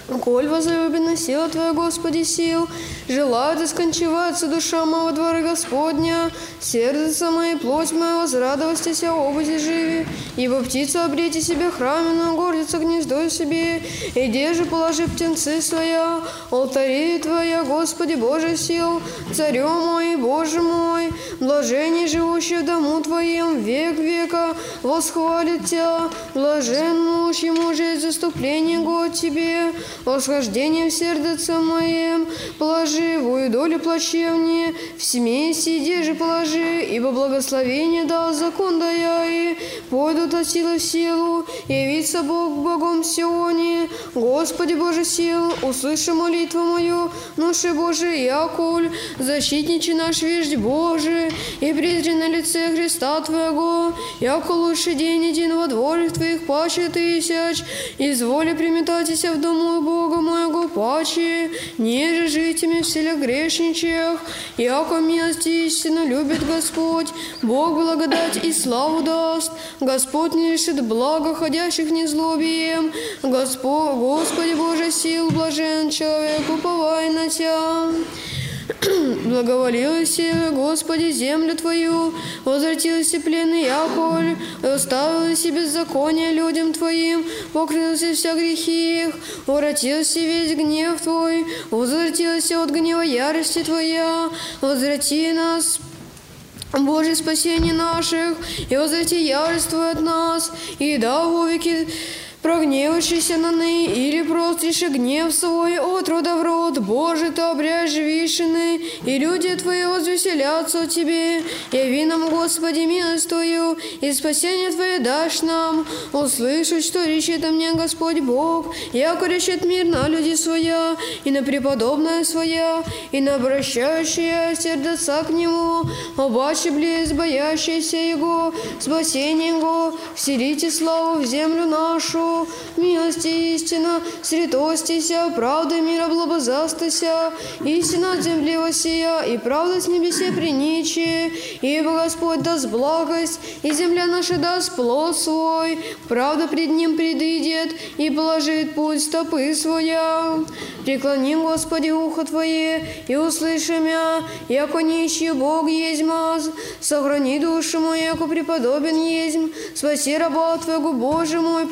Коль 0.07 0.47
возлюбена 0.47 1.17
сила 1.17 1.49
Твоя, 1.49 1.73
Господи, 1.73 2.23
сил, 2.23 2.69
желает 3.09 3.61
искончиваться 3.61 4.47
душа 4.47 4.85
моего 4.85 5.11
двора 5.11 5.41
Господня, 5.41 6.31
сердце 6.61 7.29
мое, 7.29 7.57
плоть 7.57 7.91
моя, 7.91 8.15
возрадовастися 8.15 9.11
обузи 9.11 9.57
живи, 9.57 10.05
ибо 10.37 10.63
птица 10.63 11.03
обрети 11.03 11.41
себе 11.41 11.69
храме, 11.71 12.11
но 12.13 12.37
гордится 12.37 12.77
гнездо 12.77 13.27
себе, 13.27 13.83
иди 14.15 14.53
же 14.53 14.63
положи 14.65 15.07
птенцы 15.07 15.61
своя, 15.61 16.21
алтари 16.51 17.19
Твоя, 17.19 17.65
Господи 17.65 18.13
Боже 18.13 18.55
сил, 18.55 19.01
Царю 19.33 19.67
мой, 19.67 20.15
Боже 20.15 20.61
мой, 20.61 21.09
блажение 21.41 22.07
живущий 22.07 22.59
в 22.59 22.65
дому 22.65 23.01
Твоем 23.01 23.61
век 23.61 23.97
века, 23.97 24.55
восхвалит 24.83 25.65
Тебя, 25.65 26.09
блажен 26.33 26.97
муж 26.97 27.39
ему 27.39 27.73
же 27.73 27.99
заступление 27.99 28.79
год 28.79 29.13
Тебе, 29.13 29.73
восхождение 30.07 30.89
в 30.89 30.93
сердце 30.93 31.59
моем, 31.59 32.27
положи 32.57 33.19
вою 33.19 33.49
долю 33.49 33.77
плачевнее, 33.77 34.73
в 34.97 35.03
семье 35.03 35.53
сиди 35.53 36.01
же 36.01 36.15
положи, 36.15 36.85
ибо 36.89 37.11
благословение 37.11 38.05
дал 38.05 38.33
закон 38.33 38.79
да 38.79 38.89
я 38.89 39.25
и 39.25 39.57
пойдут 39.89 40.33
от 40.33 40.47
силы 40.47 40.77
в 40.77 40.81
силу, 40.81 41.45
явится 41.67 42.23
Бог 42.23 42.53
Богом 42.57 43.03
Сионе, 43.03 43.89
Господи 44.15 44.75
Боже 44.75 45.03
сил, 45.03 45.53
услыши 45.61 46.13
молитву 46.13 46.61
мою, 46.61 47.11
ноши 47.35 47.73
Боже, 47.73 48.15
якуль, 48.15 48.89
защитничи 49.19 49.91
наш 49.91 50.21
веждь 50.21 50.55
Божий, 50.55 51.33
и 51.59 51.73
презри 51.73 52.13
на 52.15 52.29
лице 52.29 52.73
Христа 52.73 53.19
Твоего, 53.19 53.93
яко 54.21 54.51
лучший 54.51 54.95
день 54.95 55.29
один 55.31 55.57
во 55.57 55.67
дворах 55.67 56.13
Твоих 56.13 56.45
паче 56.45 56.87
тысяч, 56.87 57.63
изволи 57.97 58.53
приметайтеся 58.53 59.33
в 59.33 59.41
дому 59.41 59.81
Бога 59.81 59.96
моего 60.21 60.67
паче, 60.67 61.51
неже 61.77 62.27
житями 62.27 62.81
в 62.81 62.87
селе 62.87 63.15
грешничах, 63.15 64.19
яко 64.57 64.99
милости 64.99 65.67
истину 65.67 66.05
любит 66.05 66.45
Господь, 66.45 67.07
Бог 67.41 67.75
благодать 67.75 68.43
и 68.43 68.53
славу 68.53 69.01
даст, 69.01 69.51
Господь 69.79 70.33
не 70.33 70.51
лишит 70.51 70.83
блага 70.85 71.33
ходящих 71.35 71.89
незлобием, 71.91 72.91
Господь, 73.23 73.95
Господи 73.95 74.53
Боже 74.53 74.91
сил, 74.91 75.29
блажен 75.31 75.89
человек, 75.89 76.41
уповай 76.49 77.09
на 77.09 77.29
Тебя. 77.29 77.89
Благоволилась, 79.25 80.19
Господи, 80.51 81.11
землю 81.11 81.55
Твою, 81.55 82.13
возвратилась 82.43 83.11
пленный 83.23 83.63
Яковль, 83.63 84.35
оставилась 84.61 85.45
беззаконие 85.45 86.33
людям 86.33 86.73
Твоим, 86.73 87.25
покрылся 87.53 88.13
вся 88.13 88.33
грехи 88.33 89.03
их, 89.03 89.15
воротился 89.45 90.19
весь 90.19 90.53
гнев 90.53 90.99
Твой, 91.01 91.45
возвратилась 91.71 92.51
от 92.51 92.69
гнева 92.71 93.01
ярости 93.01 93.63
Твоя, 93.63 94.29
возврати 94.59 95.31
нас, 95.31 95.79
Боже, 96.73 97.15
спасение 97.15 97.73
наших, 97.73 98.35
и 98.69 98.75
возврати 98.75 99.23
ярость 99.23 99.69
Твою 99.69 99.91
от 99.91 100.01
нас, 100.01 100.51
и 100.79 100.97
да 100.97 101.25
во 101.25 101.47
веки 101.47 101.87
прогневавшийся 102.41 103.37
на 103.37 103.51
ны, 103.51 103.85
или 103.85 104.21
прострише 104.21 104.87
гнев 104.89 105.33
свой 105.33 105.79
от 105.79 106.07
рода 106.09 106.35
в 106.35 106.43
род, 106.43 106.79
Боже, 106.79 107.31
ты 107.31 107.41
обряжь 107.41 107.95
вишины, 107.95 108.81
и 109.05 109.17
люди 109.17 109.55
Твои 109.55 109.85
возвеселятся 109.85 110.83
от 110.83 110.89
Тебе, 110.89 111.43
яви 111.71 112.05
нам, 112.05 112.29
Господи, 112.29 112.81
милость 112.81 113.29
Твою, 113.29 113.77
и 114.01 114.13
спасение 114.13 114.71
Твое 114.71 114.99
дашь 114.99 115.41
нам, 115.41 115.85
услышать, 116.13 116.85
что 116.85 117.05
речет 117.05 117.43
о 117.43 117.51
мне 117.51 117.73
Господь 117.73 118.19
Бог, 118.19 118.73
яко 118.93 119.25
речет 119.25 119.65
мир 119.65 119.85
на 119.85 120.07
люди 120.07 120.35
своя, 120.35 120.95
и 121.23 121.31
на 121.31 121.43
преподобное 121.43 122.23
своя, 122.23 122.83
и 123.11 123.19
на 123.19 123.35
обращающие 123.35 124.55
сердца 124.55 125.23
к 125.23 125.31
Нему, 125.31 125.83
обаче 126.15 126.71
близ 126.71 127.11
боящиеся 127.11 127.97
Его, 127.97 128.53
спасение 128.79 129.49
Его, 129.49 129.97
вселите 130.15 130.69
славу 130.69 131.21
в 131.21 131.25
землю 131.25 131.65
нашу, 131.65 132.36
милости 132.77 133.53
истина, 133.55 134.01
святостися, 134.21 135.31
правда 135.35 135.81
мира 135.81 136.07
блабозастася, 136.07 137.31
истина 137.65 138.13
от 138.13 138.23
земли 138.23 138.57
восия, 138.57 139.21
и 139.21 139.37
правда 139.37 139.81
с 139.81 139.87
небесе 139.87 140.31
приничи, 140.31 141.31
ибо 141.61 142.03
Господь 142.03 142.41
даст 142.41 142.69
благость, 142.69 143.39
и 143.63 143.71
земля 143.71 144.05
наша 144.05 144.37
даст 144.37 144.75
плод 144.75 145.17
свой, 145.17 145.79
правда 146.07 146.47
пред 146.47 146.69
Ним 146.69 146.97
предыдет, 146.97 147.75
и 147.97 148.09
положит 148.09 148.75
путь 148.75 149.03
стопы 149.03 149.53
своя. 149.55 150.39
Преклоним, 150.85 151.43
Господи, 151.43 151.89
ухо 151.89 152.23
Твое, 152.23 152.85
и 153.07 153.15
услышим 153.15 153.85
я, 153.85 154.23
яко 154.49 154.79
нищий 154.79 155.31
Бог 155.31 155.67
есть 155.69 156.03
маз, 156.03 156.49
сохрани 156.79 157.39
душу 157.39 157.79
мою, 157.79 158.03
яко 158.03 158.27
преподобен 158.27 158.95
есть, 159.03 159.37
спаси 159.75 160.17
раба 160.17 160.57
Твоего, 160.57 160.93
Боже 160.93 161.41
мой, 161.41 161.65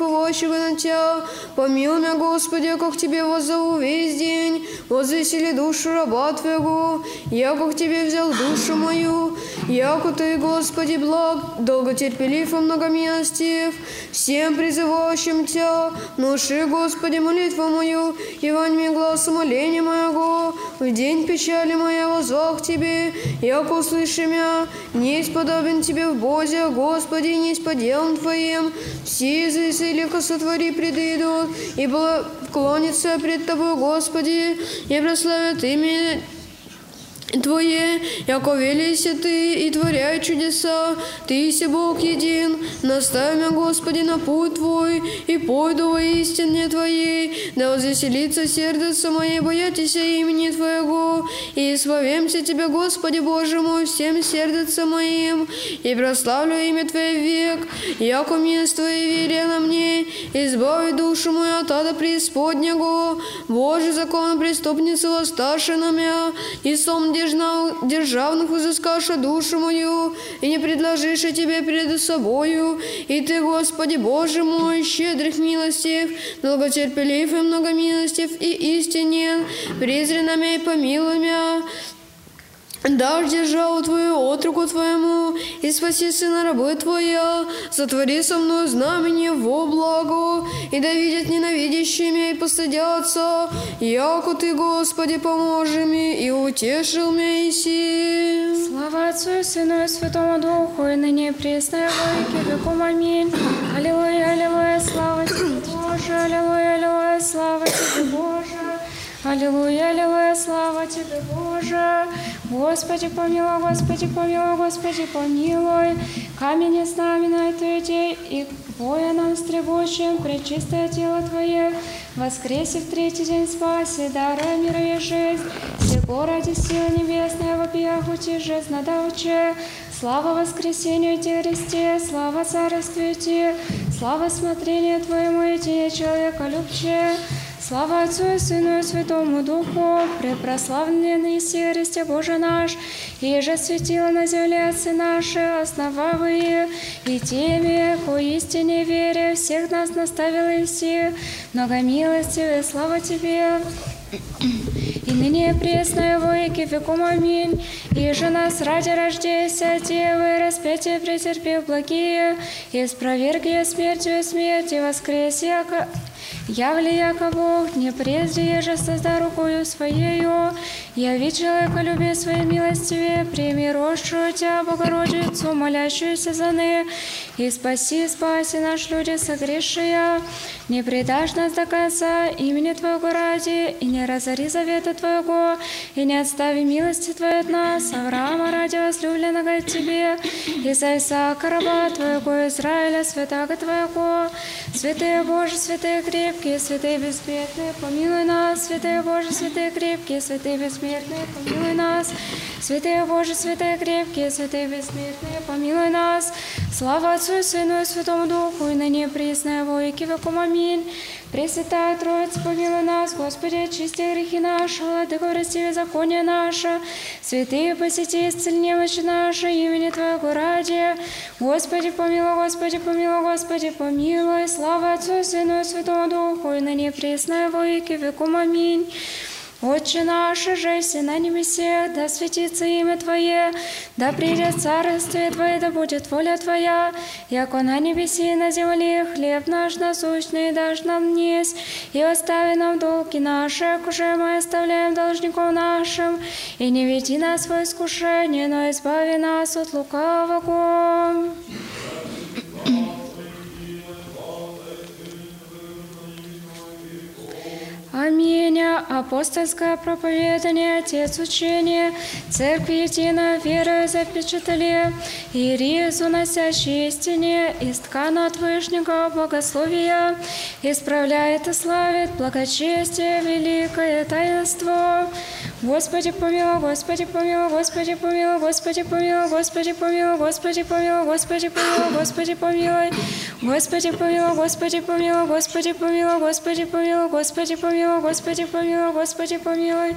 повощего 0.46 0.70
на 0.70 0.76
Тебя, 0.76 1.24
меня, 1.68 2.14
Господи, 2.14 2.66
яко 2.66 2.90
к 2.90 2.96
Тебе 2.96 3.24
воззову 3.24 3.78
весь 3.78 4.16
день, 4.16 4.66
возвесели 4.88 5.52
душу 5.52 5.92
раба 5.92 6.32
Твоего, 6.32 7.02
яко 7.30 7.70
к 7.72 7.76
Тебе 7.76 8.06
взял 8.06 8.30
душу 8.30 8.76
мою, 8.76 9.36
яко 9.68 10.12
Ты, 10.12 10.36
Господи, 10.36 10.96
благ, 10.96 11.64
долготерпелив 11.64 12.52
и 12.52 12.56
многомилостив, 12.56 13.74
всем 14.12 14.56
призывающим 14.56 15.46
Тебя, 15.46 15.92
внуши, 16.16 16.66
Господи, 16.66 17.18
молитву 17.18 17.68
мою, 17.68 18.14
и 18.40 18.50
вань 18.50 18.72
мне 18.72 18.90
глаз 18.90 19.28
моления 19.28 19.82
моего, 19.82 20.54
в 20.78 20.90
день 20.90 21.26
печали 21.26 21.74
моя 21.74 22.08
возвал 22.08 22.56
к 22.56 22.62
Тебе, 22.62 23.12
яко 23.42 23.72
услыши 23.72 24.26
меня, 24.26 24.66
не 24.94 25.22
подобен 25.24 25.82
Тебе 25.82 26.08
в 26.08 26.16
Бозе, 26.16 26.68
Господи, 26.68 27.28
не 27.28 27.54
делам 27.74 28.16
Твоим, 28.16 28.72
все 29.04 29.46
языцы 29.46 29.92
легко 29.92 30.20
сотвори 30.36 30.72
предыдут, 30.72 31.56
и 31.76 31.88
клонится 32.52 33.18
пред 33.20 33.46
Тобой, 33.46 33.76
Господи, 33.76 34.56
и 34.88 35.00
прославят 35.00 35.62
имя 35.64 36.20
Твое, 37.32 38.00
яко 38.26 38.56
велися 38.56 39.14
Ты 39.14 39.66
и 39.66 39.70
творяй 39.70 40.20
чудеса, 40.20 40.96
Ты 41.28 41.50
си 41.50 41.66
Бог 41.66 42.00
един, 42.00 42.58
наставь 42.82 43.34
меня, 43.34 43.50
Господи, 43.50 44.00
на 44.00 44.18
путь 44.18 44.54
Твой, 44.54 45.02
и 45.26 45.36
пойду 45.38 45.90
во 45.90 46.00
истине 46.00 46.68
Твоей, 46.68 47.52
да 47.56 47.70
возвеселится 47.70 48.46
сердце 48.46 49.10
мое, 49.10 49.42
боятися 49.42 49.98
имени 49.98 50.50
Твоего, 50.50 51.28
и 51.56 51.74
исповемся 51.74 52.42
Тебя, 52.42 52.68
Господи 52.68 53.18
Боже 53.18 53.60
мой, 53.60 53.86
всем 53.86 54.22
сердцем 54.22 54.90
моим, 54.90 55.48
и 55.82 55.94
прославлю 55.96 56.54
имя 56.54 56.86
Твое 56.86 57.18
век, 57.18 57.68
яко 57.98 58.36
место 58.36 58.76
Твое 58.76 59.04
вере 59.06 59.44
на 59.46 59.58
мне, 59.58 60.06
избави 60.32 60.92
душу 60.92 61.32
мою 61.32 61.56
от 61.56 61.70
ада 61.72 61.92
преисподнего, 61.92 63.20
Боже, 63.48 63.92
закон 63.92 64.38
преступницы 64.38 65.08
воссташи 65.08 65.76
на 65.76 65.90
меня, 65.90 66.32
и 66.62 66.76
сом 66.76 67.15
державных 67.82 68.50
взыскаша 68.50 69.16
душу 69.16 69.58
мою, 69.58 70.14
и 70.40 70.48
не 70.48 70.58
предложишь 70.58 71.20
тебе 71.20 71.62
перед 71.62 72.00
собою, 72.00 72.80
и 73.08 73.20
ты, 73.20 73.40
Господи 73.40 73.96
Боже 73.96 74.44
мой, 74.44 74.84
щедрых 74.84 75.38
милостив, 75.38 76.10
долготерпелив 76.42 77.32
и 77.32 77.36
многомилостив, 77.36 78.30
и 78.40 78.78
истинен, 78.78 79.44
презри 79.80 80.20
и 80.54 80.58
помилуй 80.58 81.18
меня, 81.18 81.62
Дашь 82.88 83.30
державу 83.30 83.82
Твою, 83.82 84.16
отруку 84.30 84.66
Твоему, 84.66 85.36
и 85.60 85.72
спаси 85.72 86.12
сына 86.12 86.44
рабы 86.44 86.74
Твоя, 86.76 87.44
затвори 87.72 88.22
со 88.22 88.38
мной 88.38 88.68
знамение 88.68 89.32
во 89.32 89.66
благо, 89.66 90.46
и 90.70 90.78
да 90.78 90.92
видят 90.92 91.28
ненавидящие 91.28 92.12
меня 92.12 92.30
и 92.30 92.34
постыдятся, 92.34 93.50
яко 93.80 94.34
Ты, 94.34 94.54
Господи, 94.54 95.18
поможи 95.18 95.84
мне, 95.84 96.24
и 96.24 96.30
утешил 96.30 97.10
меня 97.10 97.48
Иси. 97.48 98.68
Слава 98.68 99.08
Отцу 99.08 99.30
и 99.30 99.42
Сыну 99.42 99.84
и 99.84 99.88
Святому 99.88 100.38
Духу, 100.40 100.86
и 100.86 100.94
ныне 100.94 101.32
во 101.32 101.38
веки 101.40 102.48
веком. 102.48 102.82
Аминь. 102.82 103.32
Аллилуйя, 103.76 104.32
аллилуйя, 104.32 104.80
слава 104.80 105.26
Тебе, 105.26 105.60
Боже, 105.72 106.12
аллилуйя, 106.12 106.74
аллилуйя, 106.76 107.20
слава 107.20 107.66
Тебе, 107.66 108.04
Боже. 108.12 108.75
Аллилуйя, 109.28 109.88
аллилуйя, 109.88 110.36
слава 110.36 110.86
Тебе, 110.86 111.20
Боже. 111.34 112.06
Господи, 112.48 113.08
помилуй, 113.08 113.58
Господи, 113.60 114.06
помилуй, 114.06 114.56
Господи, 114.56 115.04
помилуй. 115.06 115.98
Камень 116.38 116.86
с 116.86 116.94
нами 116.94 117.26
на 117.26 117.48
эту 117.48 117.64
идею, 117.80 118.16
и 118.30 118.46
воинам 118.78 119.36
стребущим, 119.36 120.18
пречистое 120.18 120.86
тело 120.86 121.22
Твое, 121.22 121.72
воскресе 122.14 122.78
в 122.78 122.88
третий 122.88 123.24
день 123.24 123.48
спаси, 123.48 124.08
даруя 124.10 124.58
мира 124.58 124.94
и 124.94 125.00
жизнь. 125.00 125.42
Всего 125.80 126.24
ради 126.24 126.54
силы 126.54 126.90
небесной, 126.96 127.56
вопиях 127.56 128.06
утиже, 128.08 128.62
знадоуче, 128.68 129.56
Слава 129.98 130.38
воскресению 130.38 131.18
Тебе, 131.18 131.42
Христе, 131.42 131.98
слава 131.98 132.44
царствию 132.44 133.14
Тебе, 133.14 133.56
слава 133.98 134.28
смотрению 134.28 135.00
Твоему 135.00 135.42
и 135.42 135.58
Тебе, 135.58 135.90
человека 135.90 136.46
любче. 136.48 137.16
Слава 137.68 138.04
Отцу 138.04 138.34
и 138.36 138.38
Сыну 138.38 138.78
и 138.78 138.82
Святому 138.84 139.42
Духу, 139.42 139.98
препрославленный 140.20 141.38
Иси 141.38 141.72
Христе 141.72 142.04
Боже 142.04 142.38
наш, 142.38 142.76
и 143.20 143.40
же 143.40 143.56
светило 143.56 144.10
на 144.10 144.24
земле 144.24 144.68
Отцы 144.68 144.92
наши, 144.92 145.40
основавые, 145.40 146.68
и 147.06 147.18
теми, 147.18 147.98
ко 148.06 148.18
истине 148.18 148.84
вере, 148.84 149.34
всех 149.34 149.68
нас 149.72 149.90
наставил 149.96 150.62
Иси, 150.64 151.12
много 151.54 151.80
милостивый, 151.80 152.62
слава 152.62 153.00
Тебе. 153.00 153.58
И 154.12 155.10
ныне 155.10 155.52
пресная 155.52 156.20
во 156.20 156.36
веки 156.36 156.68
веком 156.70 157.02
аминь. 157.02 157.60
И 157.96 158.12
же 158.12 158.30
нас 158.30 158.60
ради 158.60 158.90
рождения 158.90 159.80
Девы, 159.80 160.38
распятие 160.38 161.00
претерпев 161.00 161.66
благие, 161.66 162.36
и 162.70 162.86
спроверги 162.86 163.64
смертью 163.64 164.22
смерти 164.22 164.80
воскрес 164.80 165.42
яко... 165.42 165.88
Явли 166.48 166.92
яко 166.92 167.30
Бог, 167.34 167.76
не 167.76 167.92
прежде 167.92 168.60
же 168.62 168.76
созда 168.76 169.18
рукою 169.18 169.64
Своею, 169.64 170.50
яви 170.96 171.30
люби 171.82 172.14
своей 172.14 172.44
милостиве, 172.44 173.26
прими 173.30 173.72
росшую 173.72 174.32
Тебя, 174.32 174.62
Богородицу, 174.64 175.54
молящуюся 175.54 176.32
за 176.32 176.52
ны, 176.52 176.86
и 177.36 177.50
спаси, 177.50 178.08
спаси 178.08 178.58
наш 178.58 178.90
люди 178.90 179.16
согрешия, 179.16 180.20
не 180.68 180.82
предашь 180.82 181.34
нас 181.34 181.52
до 181.52 181.66
конца 181.66 182.26
имени 182.26 182.72
Твоего 182.72 183.10
ради, 183.10 183.76
и 183.80 183.86
не 183.86 184.06
разори 184.06 184.48
завета 184.48 184.94
Твоего, 184.94 185.58
и 185.94 186.04
не 186.04 186.18
отстави 186.18 186.64
милости 186.64 187.12
Твоей 187.12 187.40
от 187.40 187.48
нас, 187.48 187.92
Авраама 187.92 188.50
ради 188.50 188.76
возлюбленного 188.76 189.60
Тебе, 189.60 190.16
и 190.64 190.72
за 190.72 190.96
Исаака 190.96 191.50
раба 191.50 191.90
Твоего, 191.90 192.48
Израиля, 192.48 193.04
святаго 193.04 193.56
Твоего, 193.56 194.30
святые 194.74 195.22
Боже, 195.24 195.56
святые 195.56 196.02
крепкие, 196.02 196.58
святые 196.58 196.98
бессмертные, 196.98 197.74
помилуй 197.80 198.24
нас, 198.24 198.66
святые 198.66 199.02
Боже, 199.02 199.32
святые 199.32 199.70
крепкие, 199.70 200.20
святые 200.20 200.56
бессмертные, 200.85 201.25
помилуй 201.33 201.73
нас, 201.73 202.11
святые 202.61 203.05
Боже, 203.05 203.33
святые 203.33 203.77
крепкие, 203.77 204.29
святые 204.29 204.67
бессмертные, 204.67 205.41
помилуй 205.47 205.89
нас, 205.89 206.33
слава 206.71 207.13
Отцу 207.13 207.39
и 207.39 207.41
Сыну 207.41 207.81
и 207.81 207.85
Святому 207.85 208.27
Духу, 208.27 208.67
и 208.67 208.75
ныне 208.75 209.07
пресная 209.07 209.65
во 209.65 209.81
веки 209.81 210.03
веком. 210.03 210.37
Аминь. 210.37 210.85
Пресвятая 211.31 211.97
Троица, 211.97 212.41
помилуй 212.41 212.83
нас, 212.83 213.13
Господи, 213.13 213.55
очисти 213.55 214.01
грехи 214.01 214.39
наши, 214.39 214.83
Владыка, 214.83 215.29
прости 215.31 215.71
законие 215.71 216.23
наше, 216.23 216.79
святые 217.21 217.75
посети, 217.75 218.27
исцель 218.27 218.59
немощи 218.59 218.99
наши, 218.99 219.49
имени 219.49 219.89
Твоего 219.89 220.33
ради. 220.33 220.95
Господи, 221.39 221.89
помилуй, 221.89 222.35
Господи, 222.35 222.77
помилуй, 222.77 223.23
Господи, 223.23 223.69
помилуй, 223.69 224.47
слава 224.47 224.93
Отцу 224.93 225.19
и 225.19 225.23
Сыну 225.23 225.61
и 225.61 225.63
Святому 225.63 226.09
Духу, 226.09 226.51
и 226.51 226.59
ныне 226.59 226.91
пресная 226.91 227.49
во 227.49 227.65
веки 227.65 227.93
веком. 227.93 228.35
Аминь. 228.35 228.91
Отче 229.62 230.04
наш, 230.04 230.44
жесть 230.44 231.00
на 231.02 231.18
небесе, 231.18 231.90
да 231.94 232.10
светится 232.10 232.66
имя 232.66 232.98
Твое, 232.98 233.52
да 233.96 234.12
придет 234.12 234.60
царствие 234.60 235.30
Твое, 235.30 235.58
да 235.58 235.70
будет 235.70 236.10
воля 236.10 236.36
Твоя, 236.36 236.92
яко 237.30 237.62
на 237.62 237.78
небесе 237.78 238.32
и 238.32 238.34
на 238.34 238.50
земле, 238.50 239.06
хлеб 239.06 239.46
наш 239.46 239.76
насущный 239.76 240.52
дашь 240.52 240.82
нам 240.82 241.14
днесь, 241.14 241.54
и 241.94 242.02
остави 242.02 242.54
нам 242.54 242.78
долги 242.78 243.18
наши, 243.18 243.80
уже 243.88 244.14
мы 244.16 244.36
оставляем 244.36 244.92
должников 244.92 245.50
нашим, 245.52 246.20
и 246.58 246.68
не 246.68 246.84
веди 246.84 247.16
нас 247.16 247.46
в 247.46 247.62
искушение, 247.62 248.48
но 248.48 248.68
избави 248.68 249.16
нас 249.16 249.56
от 249.56 249.72
лукавого. 249.72 251.32
Аминь. 257.96 258.36
Апостольское 258.60 259.76
проповедание, 259.78 260.78
Отец 260.80 261.18
учения, 261.18 261.92
Церкви 262.28 262.82
едино 262.82 263.38
верою 263.42 263.88
запечатали, 263.88 264.92
Иерис, 265.32 266.02
уносящий 266.02 266.88
истине, 266.88 267.54
из 267.60 267.78
ткана 267.78 268.26
от 268.26 268.36
Вышнего 268.36 269.10
богословия, 269.14 270.16
исправляет 270.62 271.48
и 271.48 271.54
славит 271.54 272.10
благочестие, 272.12 273.22
великое 273.22 274.04
таинство. 274.04 275.08
Господи 275.62 276.12
помилуй, 276.12 276.60
Господи 276.60 277.06
помилуй, 277.06 277.48
Господи 277.48 277.94
помилуй, 277.94 278.38
Господи 278.38 278.82
помилуй, 278.82 279.28
Господи 279.30 279.72
помилуй, 279.72 280.18
Господи 280.18 280.62
помилуй, 280.68 281.06
Господи 281.06 281.48
помилуй, 281.48 281.94
Господи 281.94 282.34
помилуй, 282.34 282.92
Господи 283.48 283.90
помилуй, 283.90 284.36
Господи 284.36 284.82
помилуй, 284.82 285.26
Господи 285.26 285.72
помилуй, 285.72 286.18
Господи 286.18 286.64
помилуй, 286.66 287.08
Господи 287.08 287.54
помилуй, 287.56 288.00
Господи 288.02 288.44
помилуй, 288.44 288.92
Господи 288.92 289.38
помилуй, 289.38 289.96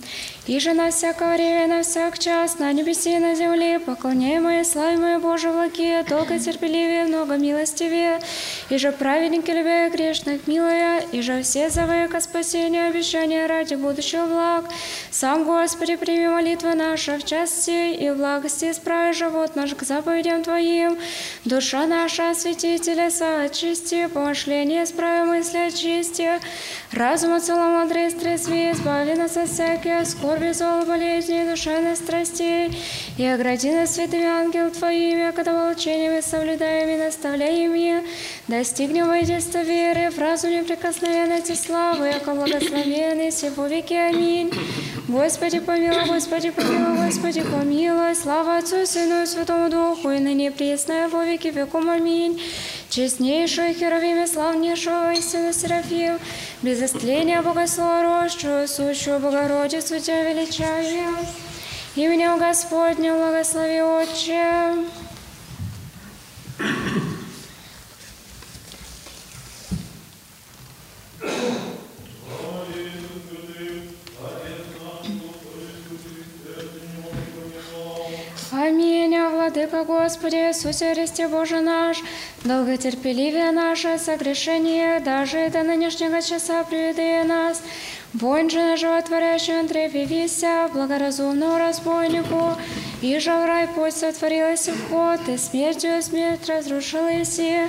И 0.47 0.59
же 0.59 0.73
на 0.73 0.89
всякое 0.89 1.35
время, 1.35 1.67
на 1.67 1.83
всяк 1.83 2.17
час, 2.17 2.57
на 2.57 2.73
небесе 2.73 3.19
на 3.19 3.35
земле, 3.35 3.79
поклоняемое, 3.79 4.63
славимое 4.63 5.19
Боже 5.19 5.51
благие, 5.51 6.03
долго 6.03 6.39
терпеливее, 6.39 7.05
много 7.05 7.37
милостивее, 7.37 8.19
и 8.71 8.77
же 8.79 8.91
праведники, 8.91 9.51
любя 9.51 9.87
грешных, 9.89 10.47
милая, 10.47 11.03
и 11.11 11.21
же 11.21 11.43
все 11.43 11.69
зовы 11.69 12.07
ко 12.07 12.19
спасению, 12.21 12.87
обещания 12.87 13.45
ради 13.45 13.75
будущего 13.75 14.25
благ. 14.25 14.65
Сам 15.11 15.43
Господи, 15.43 15.95
прими 15.95 16.27
молитвы 16.27 16.73
наши 16.73 17.19
в 17.19 17.23
части 17.23 17.93
и 17.93 18.09
в 18.09 18.15
благости 18.15 18.71
исправи 18.71 19.13
живот 19.13 19.55
наш 19.55 19.75
к 19.75 19.83
заповедям 19.83 20.41
Твоим. 20.41 20.97
Душа 21.45 21.85
наша, 21.85 22.33
святителя, 22.33 23.11
очисти, 23.45 24.07
помышление 24.07 24.85
исправи 24.85 25.27
мысли 25.27 25.57
очисти, 25.67 26.39
разум 26.91 27.33
от 27.33 27.45
зла 27.45 27.69
мудрый 27.69 28.09
трезви, 28.09 28.71
избави 28.71 29.13
нас 29.13 29.37
от 29.37 29.47
всяких 29.47 30.07
скорби, 30.07 30.30
зол, 30.53 30.85
болезней, 30.85 31.45
душевных 31.45 31.97
страстей, 31.97 32.71
и 33.17 33.25
огради 33.25 33.71
нас 33.71 33.95
святыми 33.95 34.25
ангел 34.25 34.71
Твоими, 34.71 35.31
когда 35.31 35.53
волчениями 35.53 36.21
соблюдаем 36.21 36.89
и 36.89 36.97
наставляем 36.97 37.73
ими, 37.73 38.03
достигнем 38.47 39.07
воинства 39.07 39.59
веры, 39.59 40.09
в 40.09 40.17
разум 40.17 40.51
неприкосновенности 40.51 41.53
славы, 41.53 42.07
яко 42.07 42.33
благословенный 42.33 43.31
все 43.31 43.51
по 43.51 43.67
веки. 43.67 43.93
Аминь. 43.93 44.51
Господи 45.07 45.59
помилуй, 45.59 46.05
Господи 46.05 46.51
помилуй, 46.51 47.05
Господи 47.05 47.41
помилуй, 47.41 48.15
слава 48.15 48.57
Отцу, 48.57 48.85
Сыну 48.85 49.23
и 49.23 49.25
Святому 49.25 49.69
Духу, 49.69 50.09
и 50.11 50.19
ныне 50.19 50.47
и 50.47 51.07
во 51.11 51.25
веки 51.25 51.49
веком. 51.49 51.89
Аминь. 51.89 52.41
Честнейшую 52.91 53.73
Херовиме, 53.73 54.27
славнейшего 54.27 55.13
истину 55.13 55.53
Серафим, 55.53 56.19
без 56.61 56.83
истления 56.83 57.41
Богослова 57.41 58.01
росшую, 58.03 58.67
сущую 58.67 59.17
Богородицу 59.21 60.01
Тебя 60.01 60.29
величаем. 60.33 61.15
Именем 61.95 62.37
Господня 62.37 63.13
благослови 63.13 63.81
Отче. 63.81 64.75
Аминь, 78.63 79.17
Владыка 79.17 79.83
Господи, 79.83 80.35
Иисусе 80.35 80.93
Христе 80.93 81.27
Боже 81.27 81.61
наш, 81.61 81.97
долготерпеливее 82.43 83.49
наше 83.51 83.97
согрешение, 83.97 84.99
даже 84.99 85.49
до 85.49 85.63
нынешнего 85.63 86.21
часа 86.21 86.63
приведи 86.63 87.27
нас. 87.27 87.63
Вонь 88.13 88.49
же 88.49 88.59
на 88.59 88.75
животворящем 88.75 89.67
древе 89.67 90.03
вися, 90.03 90.69
благоразумного 90.73 91.59
разбойнику, 91.59 92.57
и 93.01 93.17
же 93.19 93.31
в 93.31 93.45
рай 93.45 93.67
путь 93.69 93.95
сотворилась 93.95 94.67
вход, 94.67 95.21
и 95.29 95.37
смертью 95.37 96.01
смерть 96.01 96.49
разрушилась, 96.49 97.39
и 97.39 97.67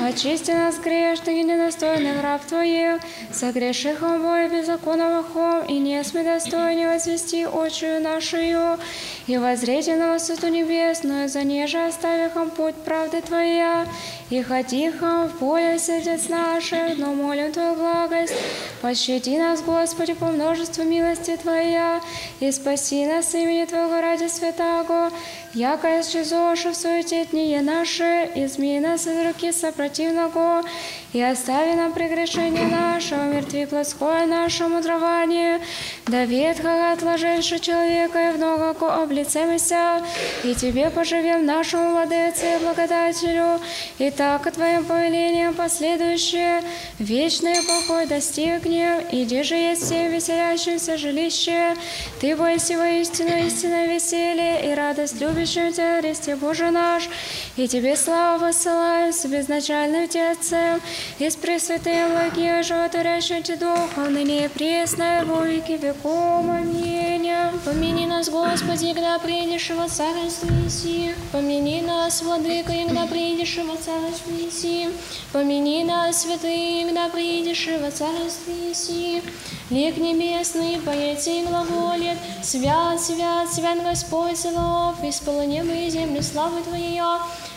очисти 0.00 0.50
нас 0.50 0.78
грешных 0.78 1.36
и 1.36 1.42
недостойных 1.42 2.22
раб 2.22 2.40
Твоих, 2.42 3.02
согреших 3.32 4.02
обои 4.02 4.48
беззаконного 4.48 5.22
хом, 5.22 5.66
и 5.66 5.78
не 5.78 6.02
сме 6.04 6.22
достойни 6.22 6.86
возвести 6.86 7.44
очию 7.44 8.00
нашою, 8.00 8.78
и 9.26 9.36
возрете 9.36 9.96
на 9.96 10.14
высоту 10.14 10.48
небесную, 10.48 11.28
за 11.28 11.44
неже 11.44 11.84
оставихом 11.84 12.48
путь 12.48 12.76
правды 12.76 13.20
Твоя, 13.20 13.86
и 14.32 14.42
ходихом 14.42 15.28
в 15.28 15.32
поле 15.32 15.78
сердец 15.78 16.30
наших, 16.30 16.96
но 16.96 17.12
молим 17.12 17.52
Твою 17.52 17.74
благость, 17.74 18.32
пощади 18.80 19.36
нас, 19.36 19.60
Господи, 19.60 20.14
по 20.14 20.28
множеству 20.28 20.84
милости 20.84 21.36
Твоя, 21.36 22.00
и 22.40 22.50
спаси 22.50 23.04
нас 23.04 23.34
имени 23.34 23.66
Твоего 23.66 24.00
ради 24.00 24.28
святаго, 24.28 25.10
яко 25.54 26.00
исчезоша 26.00 26.72
в 26.72 26.76
суете 26.76 27.24
дни 27.26 27.60
наши, 27.60 28.30
измей 28.34 28.80
нас 28.80 29.06
из 29.06 29.26
руки 29.26 29.52
сопротивного, 29.52 30.62
и 31.12 31.20
остави 31.20 31.74
нам 31.74 31.92
прегрешение 31.92 32.66
наше, 32.66 33.14
умертви 33.16 33.66
плоское 33.66 34.24
наше 34.26 34.66
мудрование, 34.68 35.60
да 36.06 36.24
ветхого 36.24 36.92
отложивши 36.92 37.58
человека 37.58 38.30
и 38.30 38.32
в 38.32 38.38
ногоку 38.38 38.86
облицемся, 38.86 40.02
и 40.42 40.54
Тебе 40.54 40.88
поживем 40.88 41.44
нашему 41.44 41.90
владыце 41.90 42.56
и 42.56 42.64
благодателю, 42.64 43.60
и 43.98 44.10
так 44.10 44.46
от 44.46 44.54
Твоим 44.54 44.84
повелениям 44.84 45.54
последующее, 45.54 46.62
вечный 46.98 47.56
покой 47.62 48.06
достигнем, 48.06 49.02
иди 49.10 49.42
же 49.42 49.54
есть 49.54 49.82
всем 49.82 50.10
веселящимся 50.10 50.96
жилище, 50.96 51.74
Ты 52.20 52.36
бойся 52.36 52.78
воистину 52.78 53.36
истинное 53.46 53.86
веселье 53.86 54.72
и 54.72 54.74
радость 54.74 55.18
любящим 55.42 55.72
Тебя, 55.72 56.00
Христе 56.00 56.36
Боже 56.36 56.70
наш, 56.70 57.08
и 57.56 57.66
Тебе 57.66 57.96
славу 57.96 58.46
посылаем 58.46 59.12
с 59.12 59.24
безначальным 59.24 60.04
Отцем, 60.04 60.80
и 61.18 61.28
с 61.28 61.36
Пресвятым 61.36 62.12
благим 62.12 62.62
животворящим 62.62 63.42
Духом, 63.58 64.14
ныне 64.14 64.44
и 64.44 64.48
пресно, 64.48 65.24
во 65.26 65.44
веки 65.44 65.72
веков. 65.72 66.44
Аминь. 66.48 67.12
Помяни 67.64 68.06
нас, 68.06 68.28
Господи, 68.28 68.92
когда 68.92 69.18
придешь 69.18 69.70
во 69.70 69.88
царство 69.88 70.48
Иси. 70.66 71.14
Помяни 71.30 71.80
нас, 71.80 72.22
Владыка, 72.22 72.72
когда 72.72 73.06
придешь 73.06 73.56
во 73.58 73.76
царство 73.76 74.32
Иси. 74.32 74.88
Помяни 75.32 75.84
нас, 75.84 76.22
святые, 76.22 76.84
когда 76.86 77.08
придешь 77.08 77.68
во 77.80 77.90
царство 77.90 78.52
Иси. 78.70 79.22
Лик 79.70 79.96
небесный, 79.96 80.78
поэти 80.84 81.40
и 81.40 81.46
глаголет, 81.46 82.18
Свят, 82.42 83.00
свят, 83.00 83.50
свят 83.50 83.82
Господь 83.82 84.36
Саваоф, 84.36 85.02
исполни 85.32 85.54
небо 85.54 85.72
и 85.72 85.88
землю 85.88 86.22
славы 86.22 86.62
Твоей. 86.62 87.00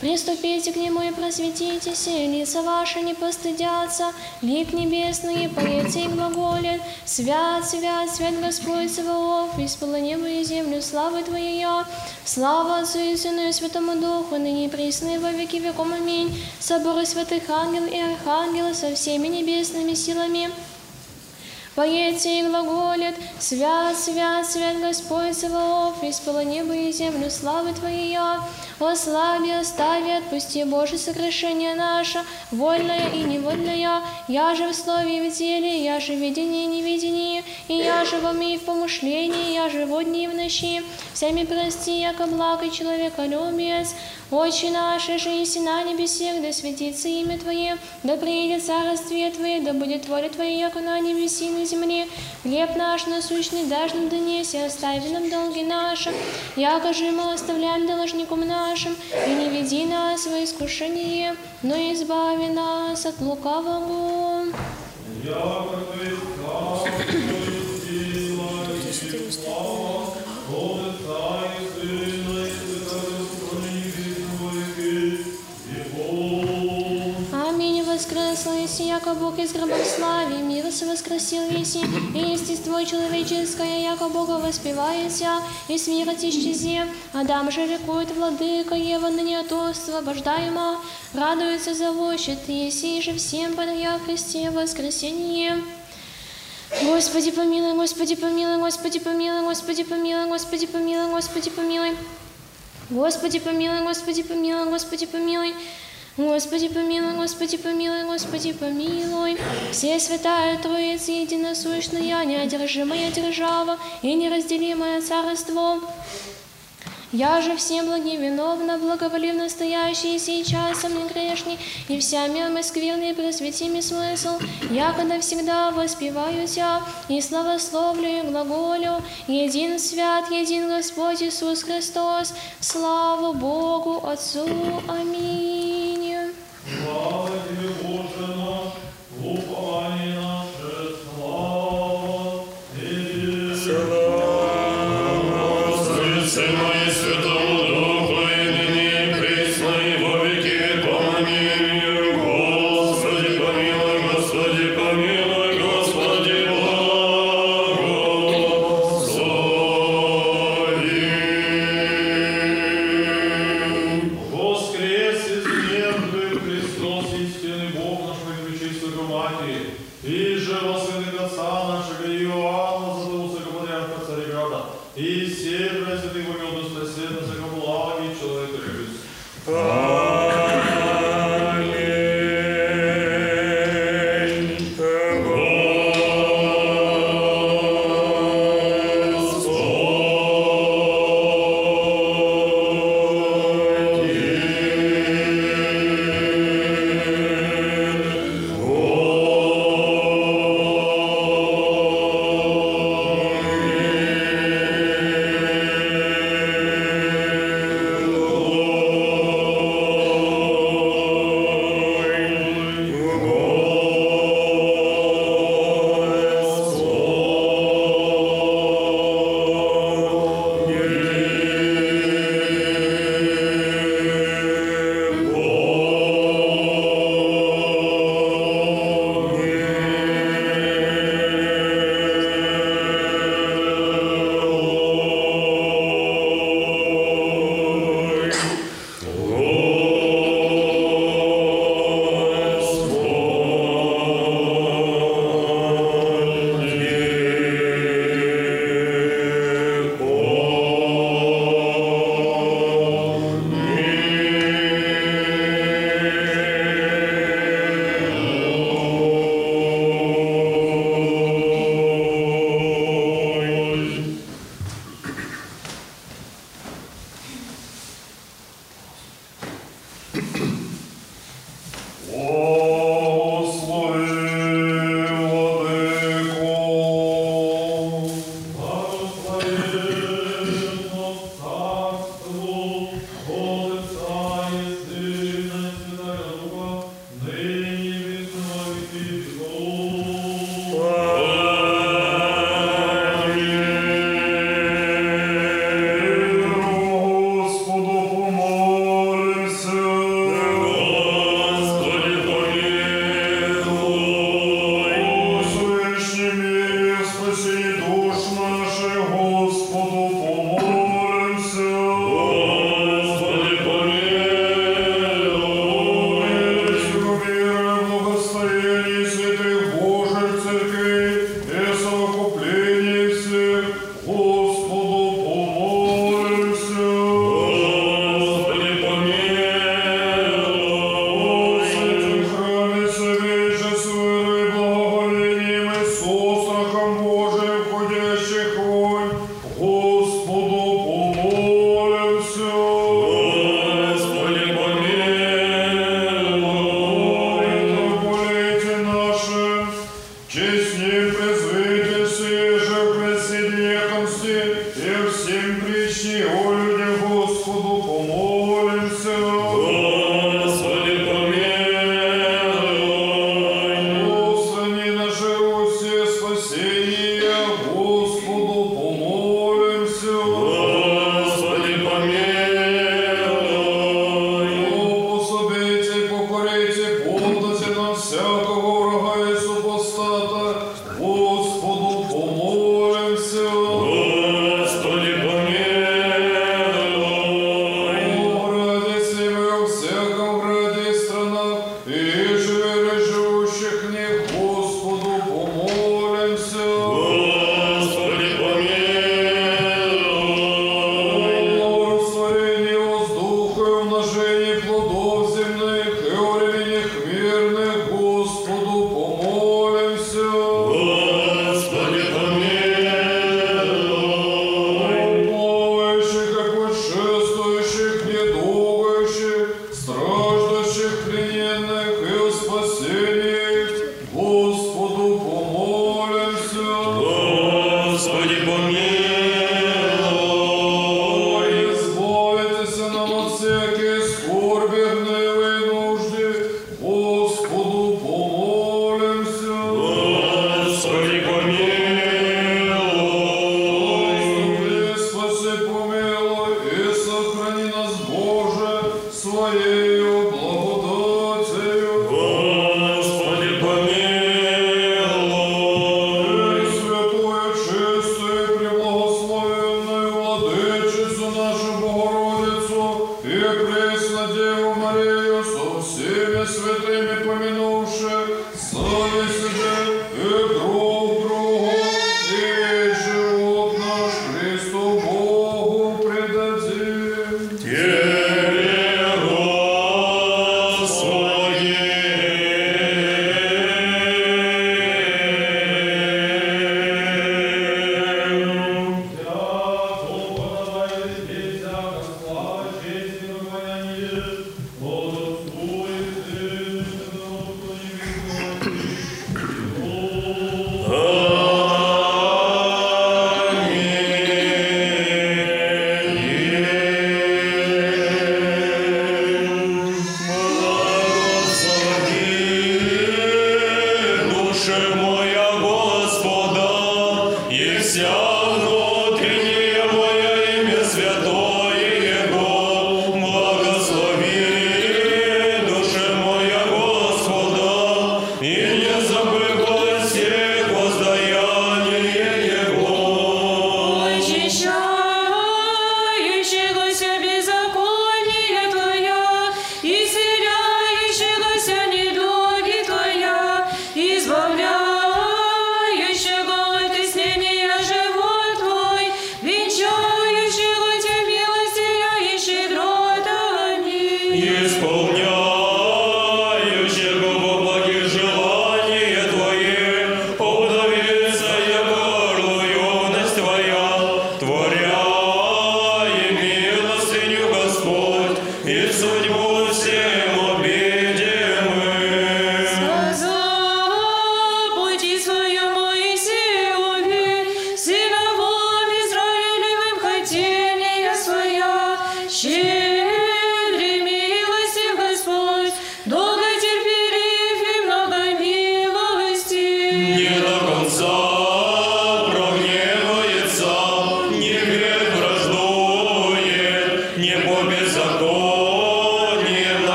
Приступите 0.00 0.72
к 0.72 0.76
Нему 0.76 1.02
и 1.02 1.10
просветитесь, 1.10 2.06
и 2.06 2.26
лица 2.26 2.62
ваши 2.62 3.00
не 3.00 3.14
постыдятся. 3.14 4.12
Лик 4.42 4.72
небесный, 4.72 5.48
поэти 5.48 5.98
и 5.98 6.08
глаголет, 6.08 6.80
Свят, 7.04 7.68
свят, 7.68 8.08
свят 8.08 8.40
Господь 8.40 8.92
Саваоф, 8.92 9.58
исполни 9.58 10.00
небо 10.00 10.26
и 10.26 10.44
землю 10.44 10.80
славы 10.80 11.22
Твоей. 11.22 11.66
Слава 12.24 12.78
Отцу 12.78 13.00
и 13.00 13.16
Сыну 13.16 13.48
и 13.48 13.52
Святому 13.52 13.96
Духу, 13.96 14.36
ныне 14.36 14.66
и 14.66 14.68
присно 14.68 15.16
и 15.16 15.18
во 15.18 15.30
веки 15.30 15.56
веком. 15.56 15.92
Аминь. 15.92 16.40
Соборы 16.60 17.04
святых 17.04 17.50
ангел 17.50 17.84
и 17.84 17.98
архангелов 17.98 18.76
со 18.76 18.94
всеми 18.94 19.28
небесными 19.28 19.94
силами 19.94 20.50
Поете 21.78 22.40
и 22.40 22.42
глаголит, 22.42 23.14
свят, 23.38 23.96
свят, 23.96 24.44
свят 24.44 24.80
Господь 24.80 25.38
Саваоф, 25.38 26.02
исполни 26.02 26.56
небо 26.56 26.74
и 26.74 26.90
землю 26.90 27.30
славы 27.30 27.72
Твоей. 27.72 28.18
Ослаби, 28.80 29.50
остави, 29.50 30.10
отпусти, 30.10 30.64
Боже, 30.64 30.98
согрешение 30.98 31.76
наше, 31.76 32.24
вольное 32.50 33.10
и 33.12 33.18
невольное, 33.18 34.02
я 34.28 34.54
же 34.56 34.68
в 34.68 34.74
слове 34.74 35.18
и 35.18 35.30
в 35.30 35.36
деле, 35.36 35.84
я 35.84 36.00
же 36.00 36.14
в 36.14 36.20
видении 36.20 36.64
и 36.64 36.66
невидении, 36.66 37.44
и 37.68 37.74
я 37.74 38.04
же 38.04 38.18
во 38.18 38.30
уме 38.30 38.54
и 38.54 38.58
в 38.58 38.62
помышлении, 38.62 39.54
я 39.54 39.68
же 39.68 39.84
в 39.86 40.04
дни 40.04 40.24
и 40.24 40.26
в 40.28 40.34
ночи, 40.34 40.82
всеми 41.12 41.44
прости, 41.44 42.00
яко 42.00 42.26
благ 42.26 42.64
и 42.64 42.72
человеколюбец, 42.72 43.94
Отче 44.30 44.70
наш, 44.70 45.06
же 45.06 45.30
и 45.30 45.60
на 45.60 45.82
небесех, 45.84 46.42
да 46.42 46.52
светится 46.52 47.08
имя 47.08 47.38
Твое, 47.38 47.78
да 48.02 48.18
приедет 48.18 48.62
царствие 48.62 49.30
Твое, 49.30 49.62
да 49.62 49.72
будет 49.72 50.06
воля 50.06 50.28
Твоя, 50.28 50.66
яко 50.66 50.80
на 50.80 51.00
небеси 51.00 51.48
на 51.48 51.64
земле. 51.64 52.06
Хлеб 52.42 52.76
наш 52.76 53.06
насущный 53.06 53.64
дашь 53.64 53.94
нам 53.94 54.10
донеси, 54.10 54.56
остави 54.56 55.08
нам 55.08 55.30
долги 55.30 55.62
наши, 55.62 56.12
яко 56.56 56.92
же 56.92 57.10
мы 57.10 57.32
оставляем 57.32 57.86
должникам 57.86 58.46
нашим, 58.46 58.94
и 59.26 59.30
не 59.30 59.48
веди 59.48 59.86
нас 59.86 60.26
во 60.26 60.44
искушение, 60.44 61.34
но 61.62 61.74
избави 61.94 62.48
нас 62.48 63.06
от 63.06 63.18
лукавого. 63.22 64.44
Яко 65.24 65.78
Ты 69.10 69.16
и 69.16 69.32
слава, 69.32 70.12
Воскресла 77.98 78.52
Еси, 78.52 78.84
яко 78.84 79.12
Бог 79.14 79.40
из 79.40 79.52
гроба 79.52 79.74
славе, 79.84 80.38
се 80.70 80.86
воскресил 80.86 81.42
Еси, 81.50 81.80
и 82.14 82.30
естество 82.30 82.80
человеческое, 82.84 83.82
яко 83.82 84.08
Бога 84.08 84.38
воспевается, 84.38 85.42
и 85.66 85.76
смерть 85.76 86.22
исчезе. 86.22 86.86
Адам 87.12 87.50
же 87.50 87.66
рекует 87.66 88.12
владыка, 88.12 88.76
Ева 88.76 89.08
ныне 89.08 89.40
от 89.40 89.50
освобождаема, 89.50 90.80
радуется 91.12 91.74
завощит, 91.74 92.48
Еси 92.48 93.02
же 93.02 93.14
всем 93.14 93.54
подай 93.56 93.88
Христе 94.06 94.52
помилуй, 97.32 97.74
Господи 97.74 98.14
помилуй, 98.14 98.58
Господи 98.58 99.00
помилуй, 99.00 99.42
Господи 99.42 99.82
помилуй, 99.82 100.28
Господи 100.28 100.66
помилуй, 100.66 101.10
Господи 101.10 101.50
помилуй. 101.50 101.96
Господи 102.90 103.40
помилуй, 103.40 103.82
Господи 103.82 104.22
помилуй, 104.22 104.22
Господи 104.22 104.22
помилуй. 104.22 104.70
Господи 104.70 105.06
помилуй, 105.06 105.54
Господи 106.18 106.66
помилуй, 106.66 107.14
Господи 107.14 108.52
помилуй. 108.52 109.38
Все 109.70 110.00
святая 110.00 110.58
Троица, 110.58 111.12
единосущная, 111.12 112.24
неодержимая 112.24 113.12
держава 113.12 113.78
и 114.02 114.12
неразделимое 114.14 115.00
царство. 115.00 115.78
Я 117.12 117.40
же 117.40 117.56
всем 117.56 117.86
благовиновна, 117.86 118.76
благоволив 118.76 119.34
настоящий 119.34 120.18
сейчас, 120.18 120.84
а 120.84 120.88
мне 120.88 121.08
грешный, 121.08 121.58
и 121.88 121.98
вся 121.98 122.26
мир 122.26 122.50
скверный, 122.62 123.14
просвети 123.14 123.70
мне 123.70 123.80
смысл. 123.80 124.38
Я 124.70 124.92
когда 124.92 125.18
всегда 125.18 125.70
воспеваю 125.70 126.46
Тебя 126.46 126.82
и 127.08 127.22
славословлю 127.22 128.06
и 128.06 128.20
глаголю, 128.20 129.02
един 129.26 129.78
свят, 129.78 130.30
един 130.30 130.68
Господь 130.68 131.22
Иисус 131.22 131.62
Христос, 131.62 132.34
слава 132.60 133.32
Богу 133.32 134.06
Отцу. 134.06 134.46
Аминь. 134.86 136.34
Слава 136.84 137.30
Тебе, 137.48 137.70
Боже 137.82 138.26
наш, 138.36 138.74
упование 139.24 140.20
наше, 140.20 140.94
слава 141.16 142.44
Тебе. 142.74 143.54
Сына 146.28 146.72
и 146.74 146.77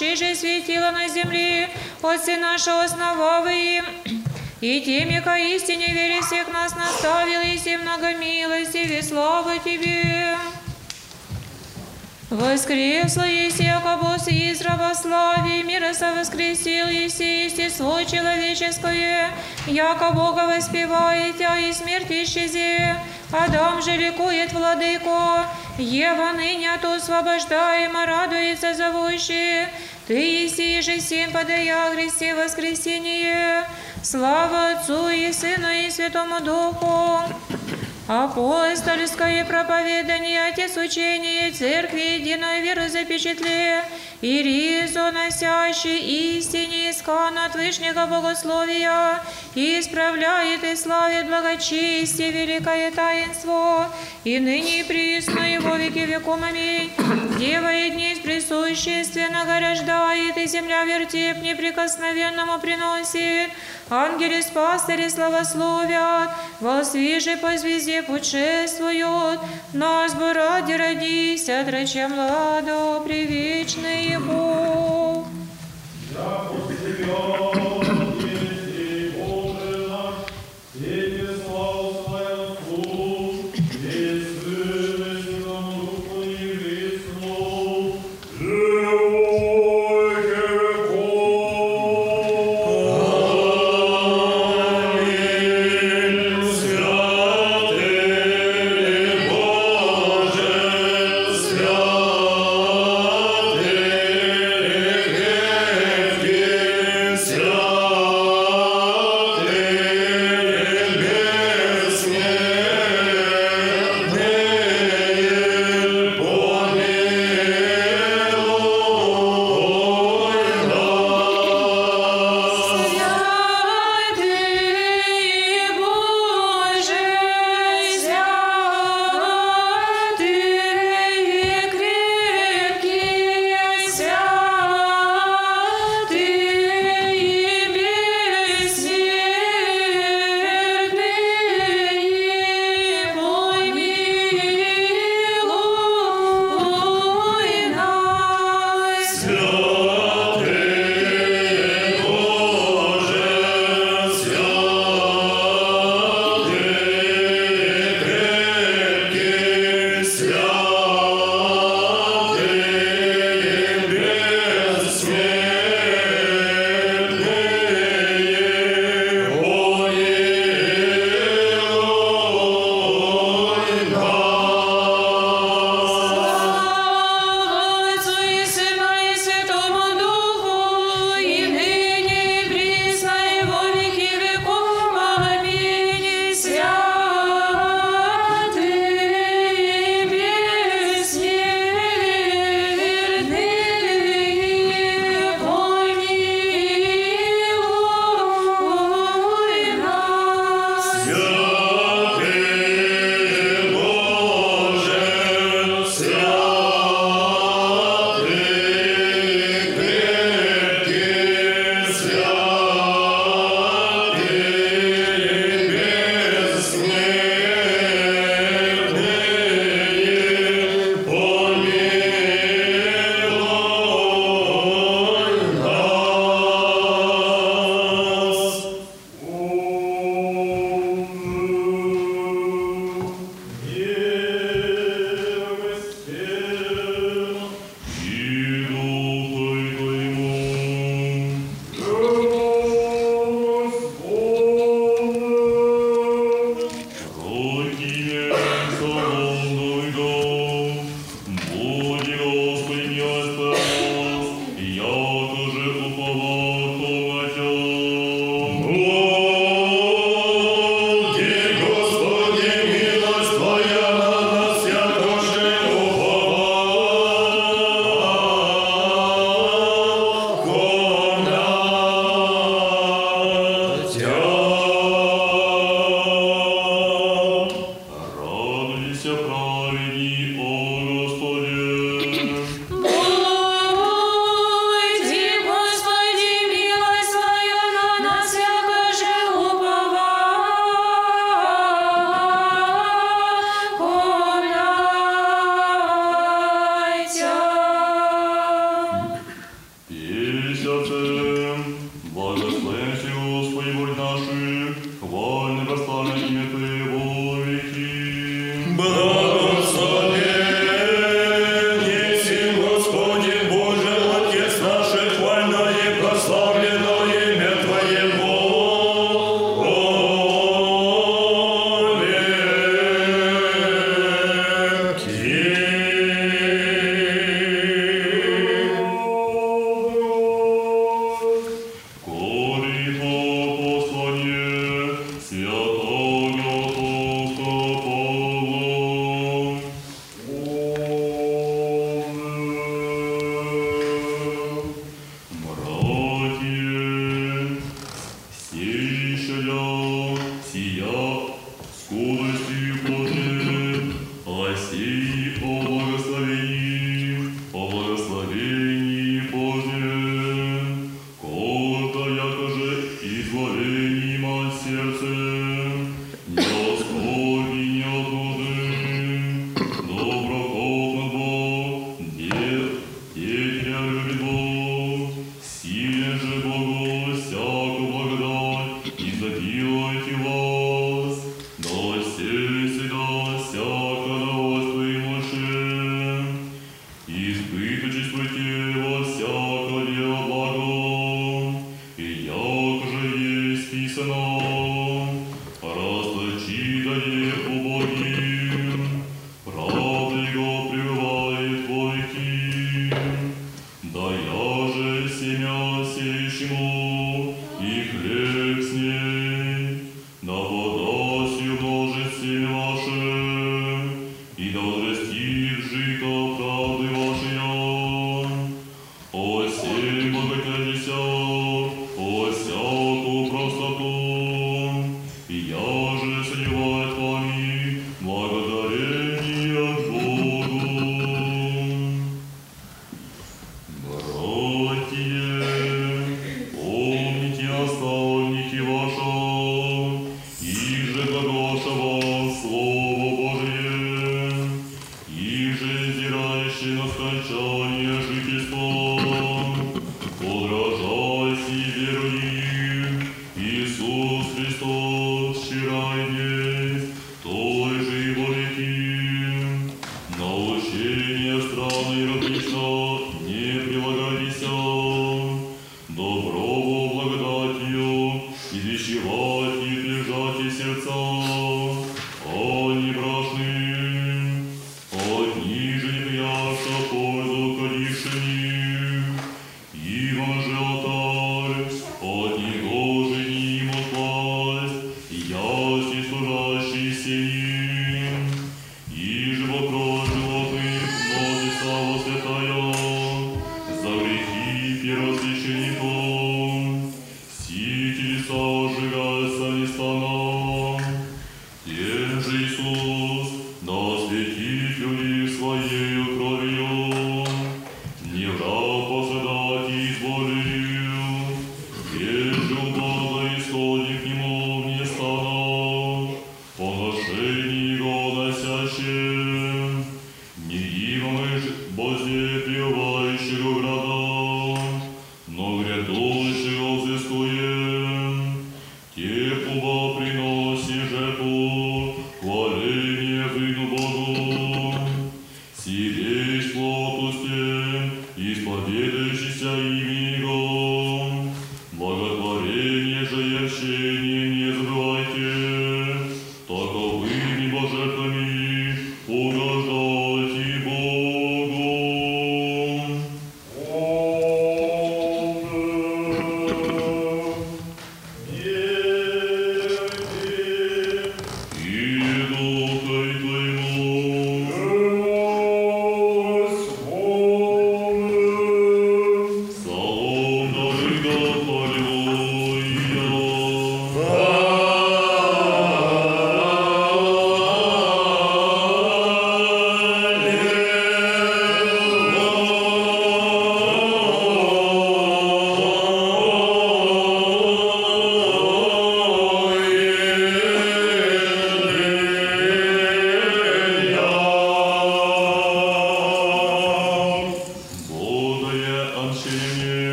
души 0.00 0.16
же 0.16 0.34
светила 0.34 0.90
на 0.90 1.08
земле, 1.08 1.68
отцы 2.02 2.36
нашего 2.36 2.84
основавые. 2.84 3.84
И 4.60 4.80
теми, 4.80 5.20
ко 5.20 5.36
истине 5.38 5.86
вере 5.88 6.20
всех 6.22 6.48
нас 6.52 6.74
наставил, 6.74 7.40
и 7.40 7.56
все 7.56 7.78
много 7.78 8.14
милости, 8.14 8.78
и 8.78 9.02
славы 9.02 9.58
Тебе. 9.64 10.36
Воскресла 12.30 13.24
Еси, 13.24 13.66
Акобос, 13.66 14.28
и 14.28 14.52
из 14.52 14.58
православия, 14.58 15.64
мира 15.64 15.92
совоскресил 15.92 16.86
Еси, 16.88 17.44
естество 17.46 18.02
человеческое, 18.04 19.30
яко 19.66 20.10
Бога 20.12 20.46
воспевает, 20.46 21.40
а 21.40 21.58
и 21.58 21.72
смерть 21.72 22.10
исчезе. 22.10 22.96
Адам 23.32 23.82
же 23.82 23.96
ликует 23.96 24.52
владыко, 24.52 25.46
Ева 25.78 26.32
ныне 26.32 26.74
от 26.74 26.84
освобождаема 26.84 28.04
радуется 28.04 28.74
зовущие, 28.74 29.68
ты 30.10 30.42
еси 30.42 30.82
же 30.82 30.98
син 30.98 31.30
подая 31.30 31.92
Христе 31.94 32.34
воскресение, 32.34 33.64
слава 34.02 34.72
Отцу 34.72 35.08
и 35.08 35.32
Сыну 35.32 35.68
и 35.70 35.88
Святому 35.88 36.40
Духу. 36.40 37.20
Апостольское 38.08 39.44
проповедание, 39.44 40.48
Отец 40.48 40.76
учение 40.76 41.52
Церкви 41.52 42.18
единой 42.18 42.60
веры 42.60 42.88
запечатле, 42.88 43.84
и 44.20 44.42
ризу 44.42 45.12
носящий 45.12 46.38
истине 46.38 46.90
искан 46.90 47.38
от 47.38 47.54
Вышнего 47.54 48.06
Богословия, 48.06 49.22
и 49.54 49.78
исправляет 49.78 50.64
и 50.64 50.74
славит 50.74 51.28
благочестие 51.28 52.32
великое 52.32 52.90
таинство, 52.90 53.86
и 54.24 54.40
ныне 54.40 54.80
и 54.80 54.82
присно 54.82 55.42
его 55.42 55.76
веки 55.76 56.00
веком 56.00 56.42
аминь. 56.42 56.90
Дева 57.38 57.72
и 57.72 57.90
дни 57.90 58.09
присущественно 58.50 59.44
горождает, 59.44 60.36
и 60.36 60.46
земля 60.46 60.84
вертеп 60.84 61.40
неприкосновенному 61.40 62.58
приносит, 62.58 63.50
ангели 63.88 64.40
с 64.40 64.46
пастыри 64.46 65.08
славословят, 65.08 66.30
во 66.58 66.82
свиже 66.84 67.36
по 67.36 67.56
звезде 67.56 68.02
путешествуют, 68.02 69.40
нас 69.72 70.14
бы 70.14 70.32
ради 70.32 70.72
родись, 70.72 71.48
отрача 71.48 72.08
младо, 72.08 73.00
привечный 73.06 74.16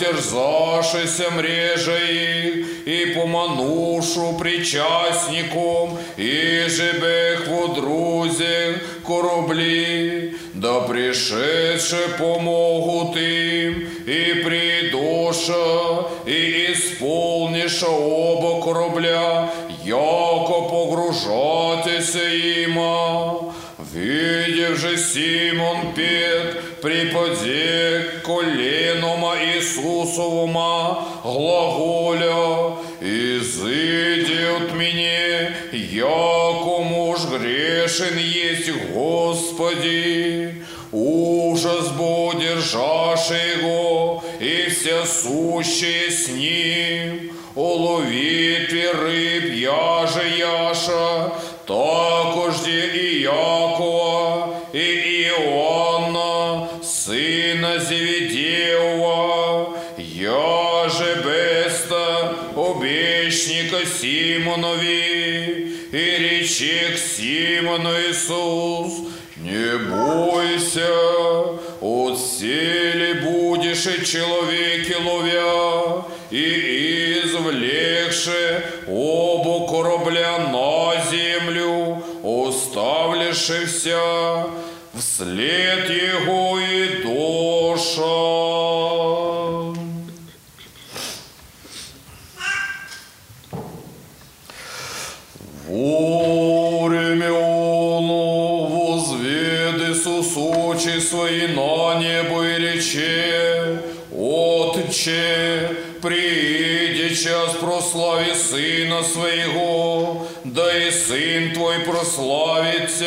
протерзашися 0.00 1.30
мрежа 1.30 1.98
их, 1.98 2.66
и 2.86 3.06
поманушу 3.14 4.36
причастником, 4.38 5.98
и 6.16 6.64
жебех 6.68 7.46
в 7.48 7.74
друзях 7.74 8.76
корабли, 9.06 10.34
да 10.54 10.80
пришедшие 10.80 12.08
помогут 12.18 13.16
им, 13.16 13.88
и 14.06 14.42
придоша, 14.42 16.06
и 16.26 16.72
исполниша 16.72 17.88
оба 17.88 18.62
корабля, 18.64 19.52
яко 19.84 20.68
погружатися 20.70 22.28
има. 22.66 23.40
Видев 23.92 24.78
же 24.78 24.96
Симон 24.96 25.92
Пет, 25.94 26.80
припаде 26.80 27.79
его, 43.34 44.22
и 44.40 44.68
все 44.70 45.04
сущие 45.04 46.10
с 46.10 46.28
ним. 46.28 47.32
О 47.56 47.74
ловитве 47.74 48.92
рыб 48.92 49.52
яже 49.52 50.22
яша, 50.38 51.32
такожде 51.66 52.86
и 52.94 53.22
Якова, 53.22 54.54
и 54.72 55.26
Иоанна, 55.26 56.68
сына 56.82 57.78
Зеведеева, 57.78 59.76
яже 59.98 61.22
беста 61.24 62.36
обещника 62.54 63.84
Симонови, 63.84 65.74
и 65.92 66.18
речи 66.18 66.94
к 66.94 66.96
Симону 66.98 67.90
Иисус, 67.90 68.92
не 69.36 69.76
бойся, 69.76 71.09
оставлившихся 83.40 84.46
вслед 84.94 85.88
его 85.90 86.58
и 86.58 87.02
душа. 87.02 88.40
Время 95.68 97.28
оно 97.28 98.66
возвед 98.66 99.80
Иисус 99.88 100.36
очи 100.36 101.00
свои 101.00 101.46
на 101.48 101.98
небо 102.00 102.44
и 102.44 102.58
рече, 102.58 103.78
Отче, 104.12 105.70
прииди 106.02 107.14
час 107.14 107.54
прослави 107.60 108.34
Сына 108.34 109.02
Своего, 109.02 109.89
да 110.49 110.77
и 110.77 110.91
Сын 110.91 111.53
Твой 111.53 111.79
прославится, 111.79 113.05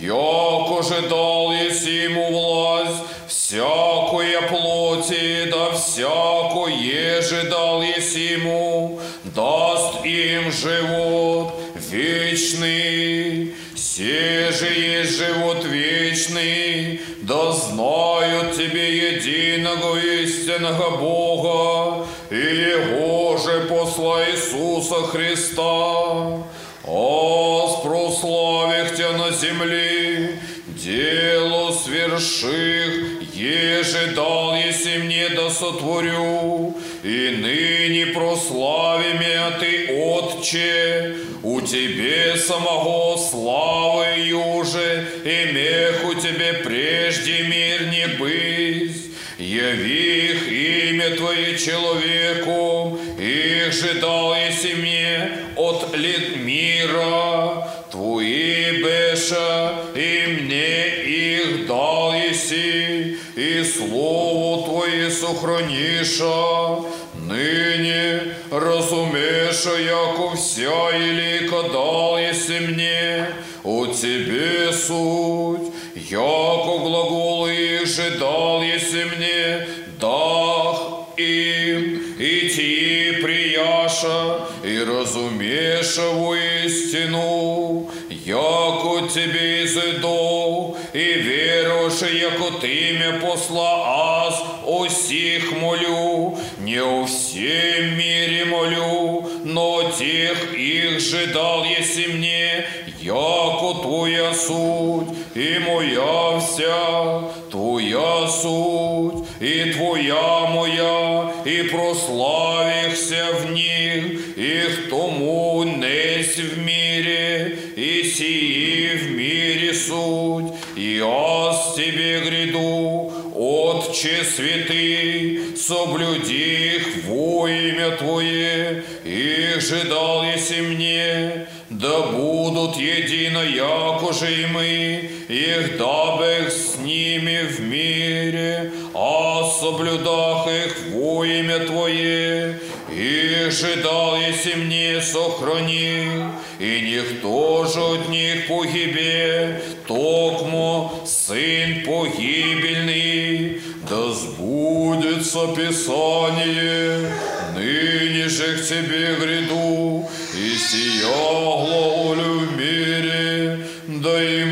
яко 0.00 0.82
же 0.82 1.08
дал 1.08 1.52
еси 1.52 2.04
ему 2.04 2.30
власть, 2.30 3.02
всякое 3.28 4.42
плоти, 4.42 5.50
да 5.50 5.72
всякое 5.72 7.22
же 7.22 7.48
дал 7.50 7.82
еси 7.82 8.32
ему, 8.32 9.00
даст 9.24 10.04
им 10.04 10.50
живот 10.52 11.54
вечный. 11.90 13.54
Се 13.74 14.50
же 14.52 14.66
есть 14.66 15.16
живот 15.16 15.64
вечный, 15.64 17.00
да 17.22 17.52
знают 17.52 18.56
Тебе 18.56 19.14
единого 19.14 19.96
истинного 19.96 20.96
Бога 20.96 22.06
и 22.31 22.35
Его 22.35 23.37
же 23.37 23.67
посла 23.67 24.25
Иисуса 24.29 25.03
Христа. 25.07 26.37
Аз 26.83 27.81
прославих 27.83 28.95
Тебя 28.95 29.11
на 29.11 29.31
земле, 29.31 30.39
дело 30.67 31.73
сверших, 31.73 33.21
еже 33.35 34.13
дал 34.15 34.55
еси 34.55 34.97
мне 34.99 35.27
да 35.35 35.49
сотворю, 35.49 36.73
и 37.03 37.37
ныне 37.37 38.07
прослави 38.07 39.13
меня 39.19 39.51
Ты, 39.59 39.93
Отче, 40.01 41.17
у 41.43 41.59
Тебе 41.59 42.37
самого 42.37 43.17
славы 43.17 44.05
юже, 44.19 45.05
и 45.25 45.51
меху 45.51 46.15
Тебе 46.15 46.61
прежде 46.63 47.43
мир 47.43 47.87
не 47.87 48.07
быть. 48.17 49.10
Яви 49.41 50.33
их 50.33 50.51
имя 50.51 51.15
Твое 51.15 51.57
человеку, 51.57 52.99
их 53.17 53.73
же 53.73 53.95
дал 53.95 54.35
еси 54.35 54.75
мне 54.75 55.31
от 55.55 55.97
лет 55.97 56.37
мира, 56.37 57.67
Твои 57.89 58.83
беша, 58.83 59.73
и 59.95 60.27
мне 60.27 61.03
их 61.05 61.65
дал 61.65 62.13
еси, 62.13 63.17
и 63.35 63.63
слово 63.63 64.63
Твое 64.67 65.09
сохраниша, 65.09 66.83
ныне 67.15 68.21
разумеша, 68.51 69.75
яко 69.79 70.35
вся 70.35 70.95
елика 70.95 71.63
дал 71.73 72.19
еси 72.19 72.59
мне, 72.59 73.27
от 73.63 73.99
Тебе 73.99 74.71
суть, 74.71 75.70
яко 75.94 76.78
глаголы 76.78 77.54
их 77.54 77.86
же 77.86 78.18
дал 78.18 78.62
еси 78.62 79.04
мне, 79.04 79.66
дах 80.00 80.96
им, 81.16 82.16
и 82.18 82.48
ти 82.48 83.22
прияша, 83.22 84.40
и 84.64 84.78
разумеша 84.78 86.08
воистину, 86.10 87.90
яко 88.10 89.08
тебе 89.08 89.64
изыдов, 89.64 90.76
и 90.92 91.12
веруша, 91.14 92.08
яко 92.08 92.60
ты 92.60 92.92
ме 92.98 93.20
посла, 93.20 94.26
аз 94.26 94.44
о 94.64 94.88
сих 94.88 95.52
молю, 95.52 96.38
не 96.58 96.78
о 96.82 97.06
всем 97.06 97.96
мире 97.96 98.44
молю, 98.44 99.28
но 99.44 99.90
тех 99.90 100.54
их 100.54 101.00
же 101.00 101.26
дал 101.28 101.64
еси 101.64 102.08
мне, 102.08 102.66
яко 103.03 103.81
твоя 103.81 104.33
суть, 104.33 105.07
и 105.35 105.59
моя 105.59 106.39
вся, 106.39 107.21
твоя 107.49 108.27
суть, 108.27 109.25
и 109.39 109.73
твоя 109.73 110.47
моя, 110.49 111.31
и 111.45 111.63
прославихся 111.63 113.25
в 113.39 113.51
них, 113.51 114.37
их 114.37 114.89
тому 114.89 115.63
несь 115.63 116.35
в 116.35 116.57
мире, 116.59 117.57
и 117.75 118.03
сии 118.03 118.95
в 118.95 119.11
мире 119.11 119.73
суть, 119.73 120.53
и 120.75 121.01
аз 121.03 121.75
тебе 121.75 122.19
гряду, 122.21 123.11
Отче 123.33 124.23
святый, 124.23 125.55
соблюди 125.57 126.75
их 126.75 127.05
во 127.05 127.47
имя 127.47 127.91
Твое, 127.97 128.83
их 129.03 129.61
же 129.61 129.83
дал 129.85 130.23
еси 130.23 130.61
да 131.71 132.01
будут 132.11 132.75
едино, 132.75 133.43
якоже 133.43 134.43
и 134.43 134.45
мы, 134.45 135.09
их 135.29 135.77
дабых 135.77 136.51
с 136.51 136.77
ними 136.77 137.47
в 137.47 137.61
мире, 137.61 138.71
а 138.93 139.49
соблюдах 139.59 140.47
их 140.47 140.75
во 140.93 141.23
имя 141.23 141.59
Твое, 141.59 142.59
и 142.89 143.49
ждал 143.49 144.17
еси 144.17 144.55
мне 144.55 145.01
сохранил, 145.01 146.25
и 146.59 146.81
никто 146.81 147.65
же 147.65 147.79
от 147.79 148.09
них 148.09 148.47
погибе, 148.47 149.61
токмо 149.87 150.91
сын 151.05 151.85
погибельный, 151.85 153.61
да 153.89 154.11
сбудется 154.11 155.47
Писание, 155.55 157.11
ныне 157.55 158.29
же 158.29 158.57
к 158.57 158.65
тебе 158.65 159.15
гряду, 159.15 160.09
и 160.33 160.57
сия 160.57 161.07
главлю 161.07 162.39
в 162.39 162.57
мире, 162.57 163.59
да 163.87 164.23
и 164.23 164.45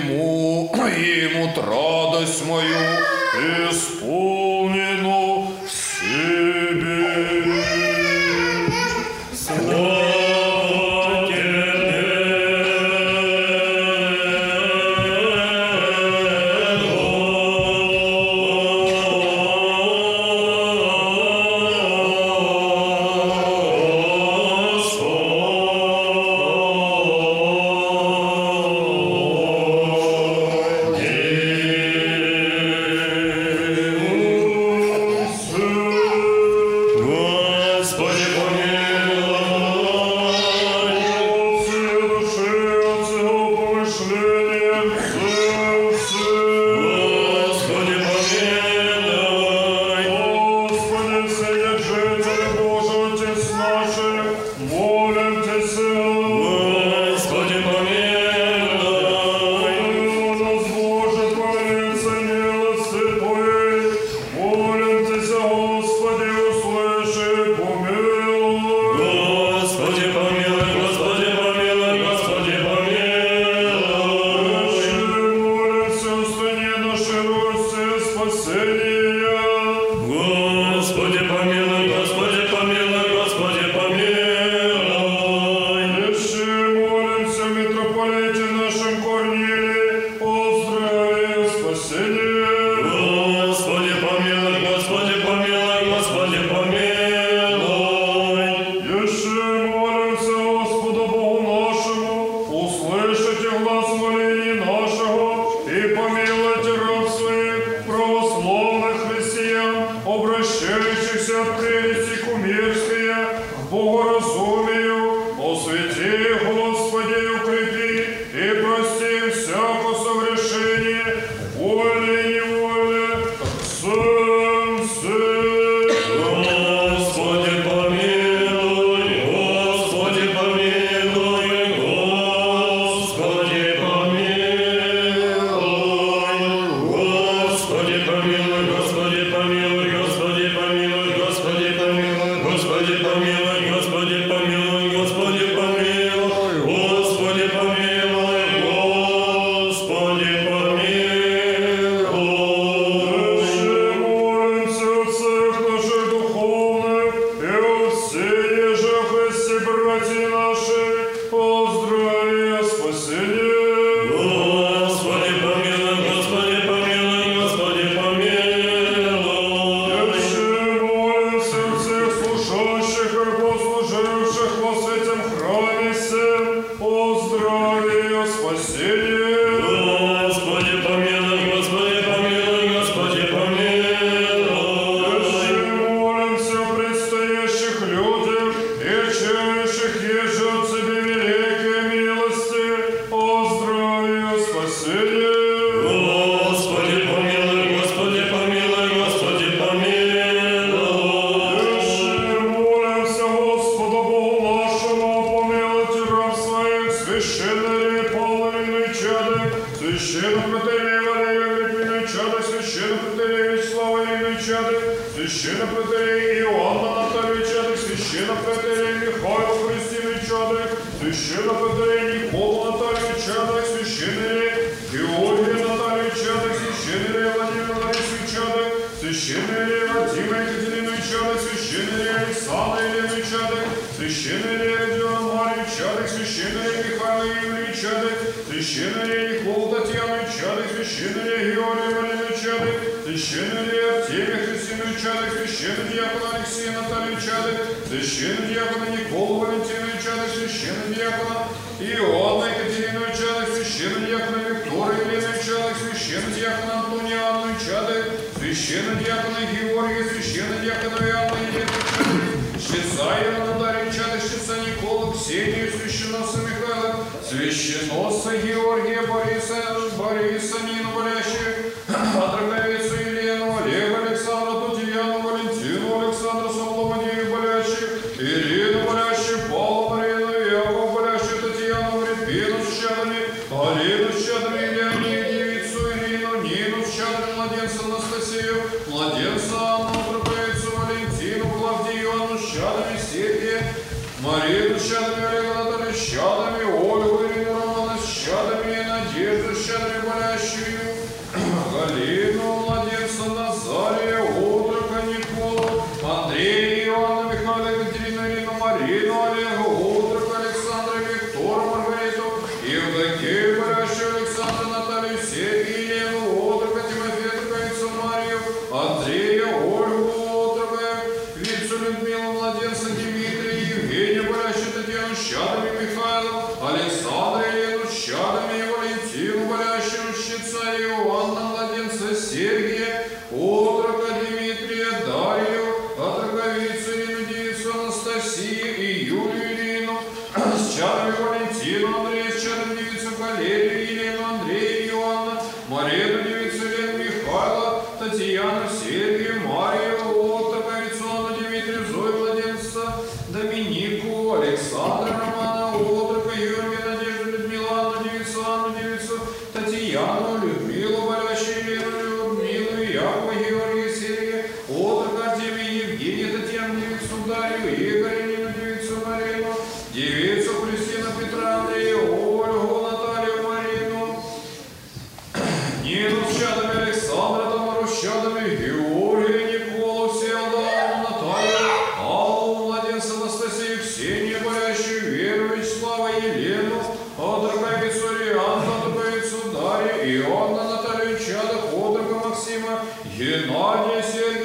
Максима, 392.89 393.17
Геннадия, 393.17 394.38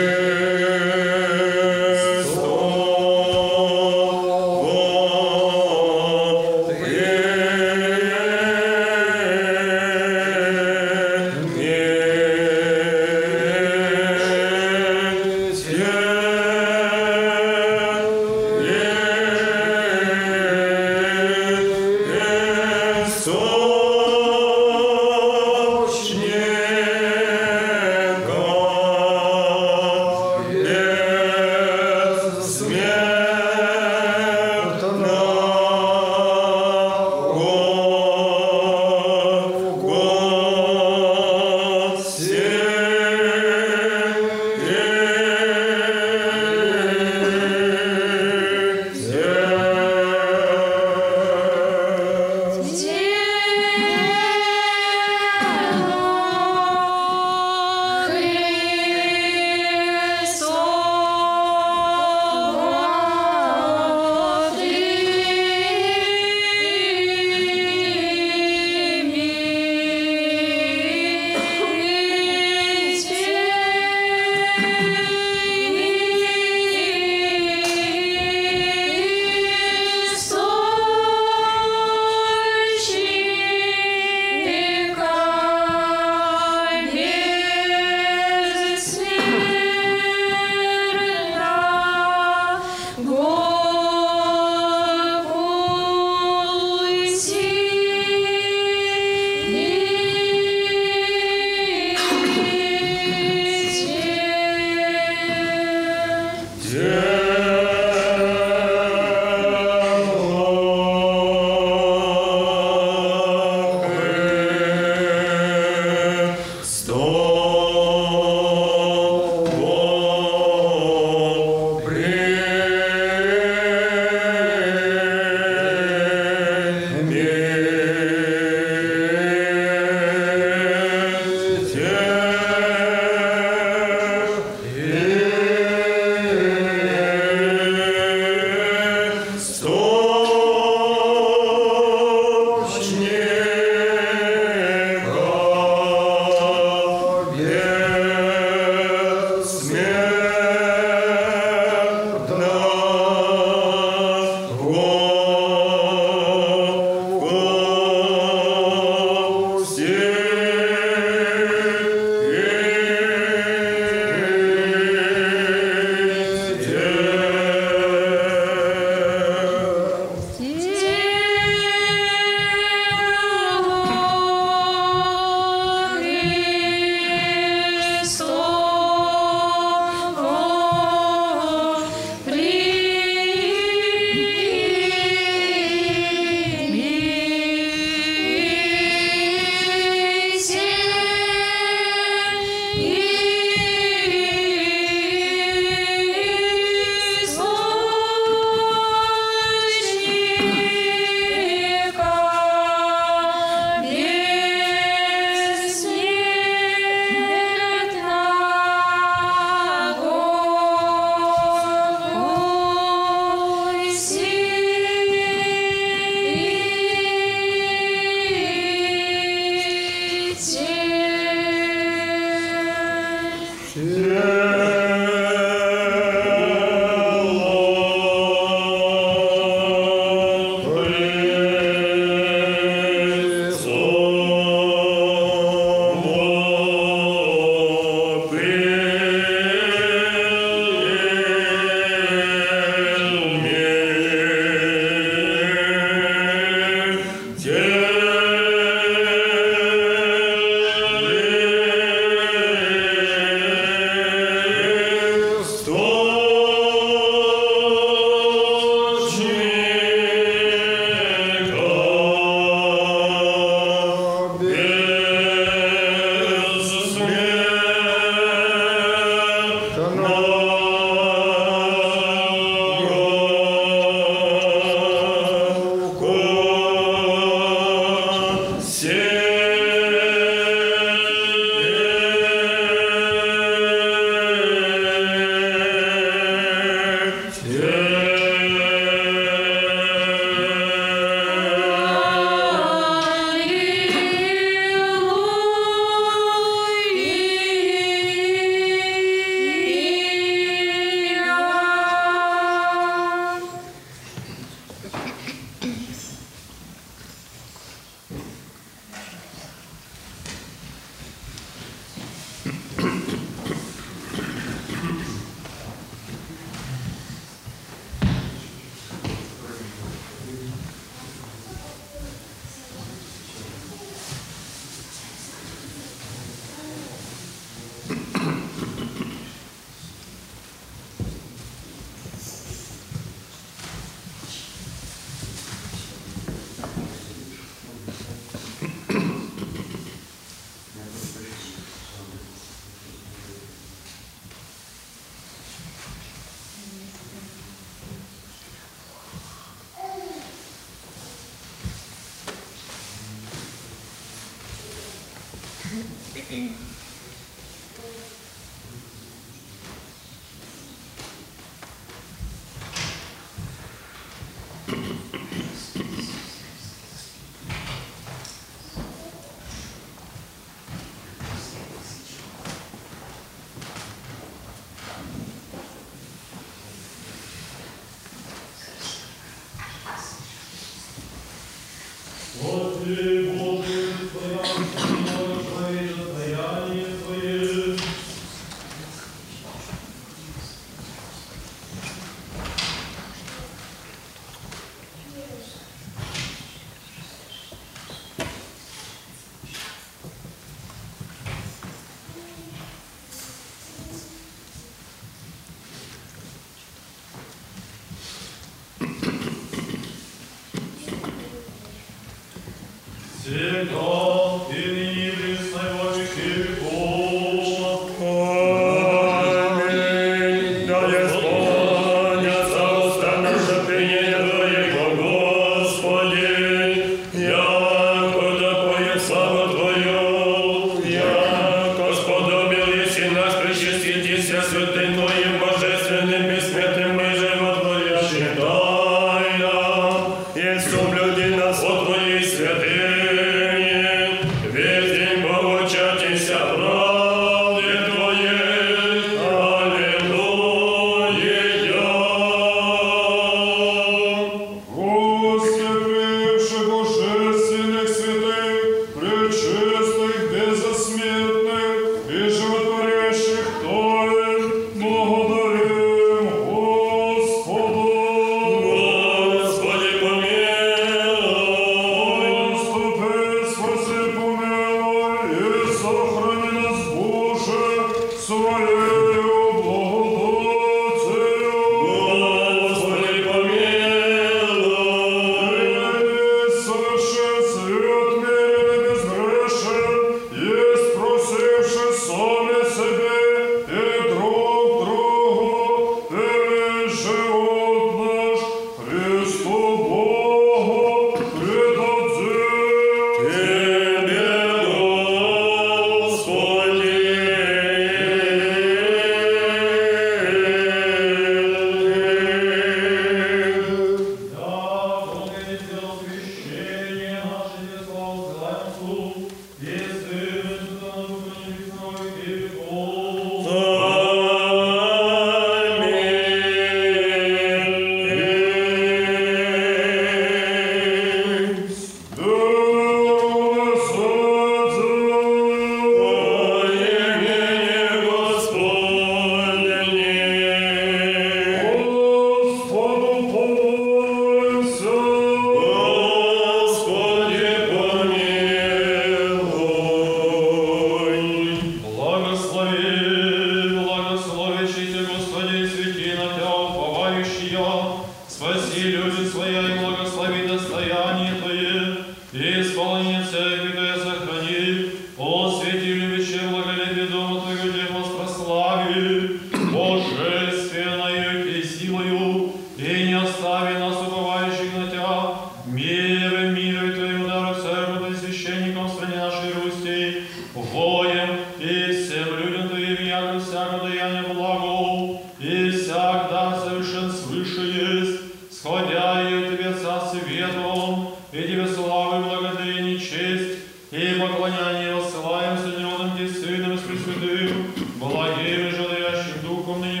желающим 599.61 600.00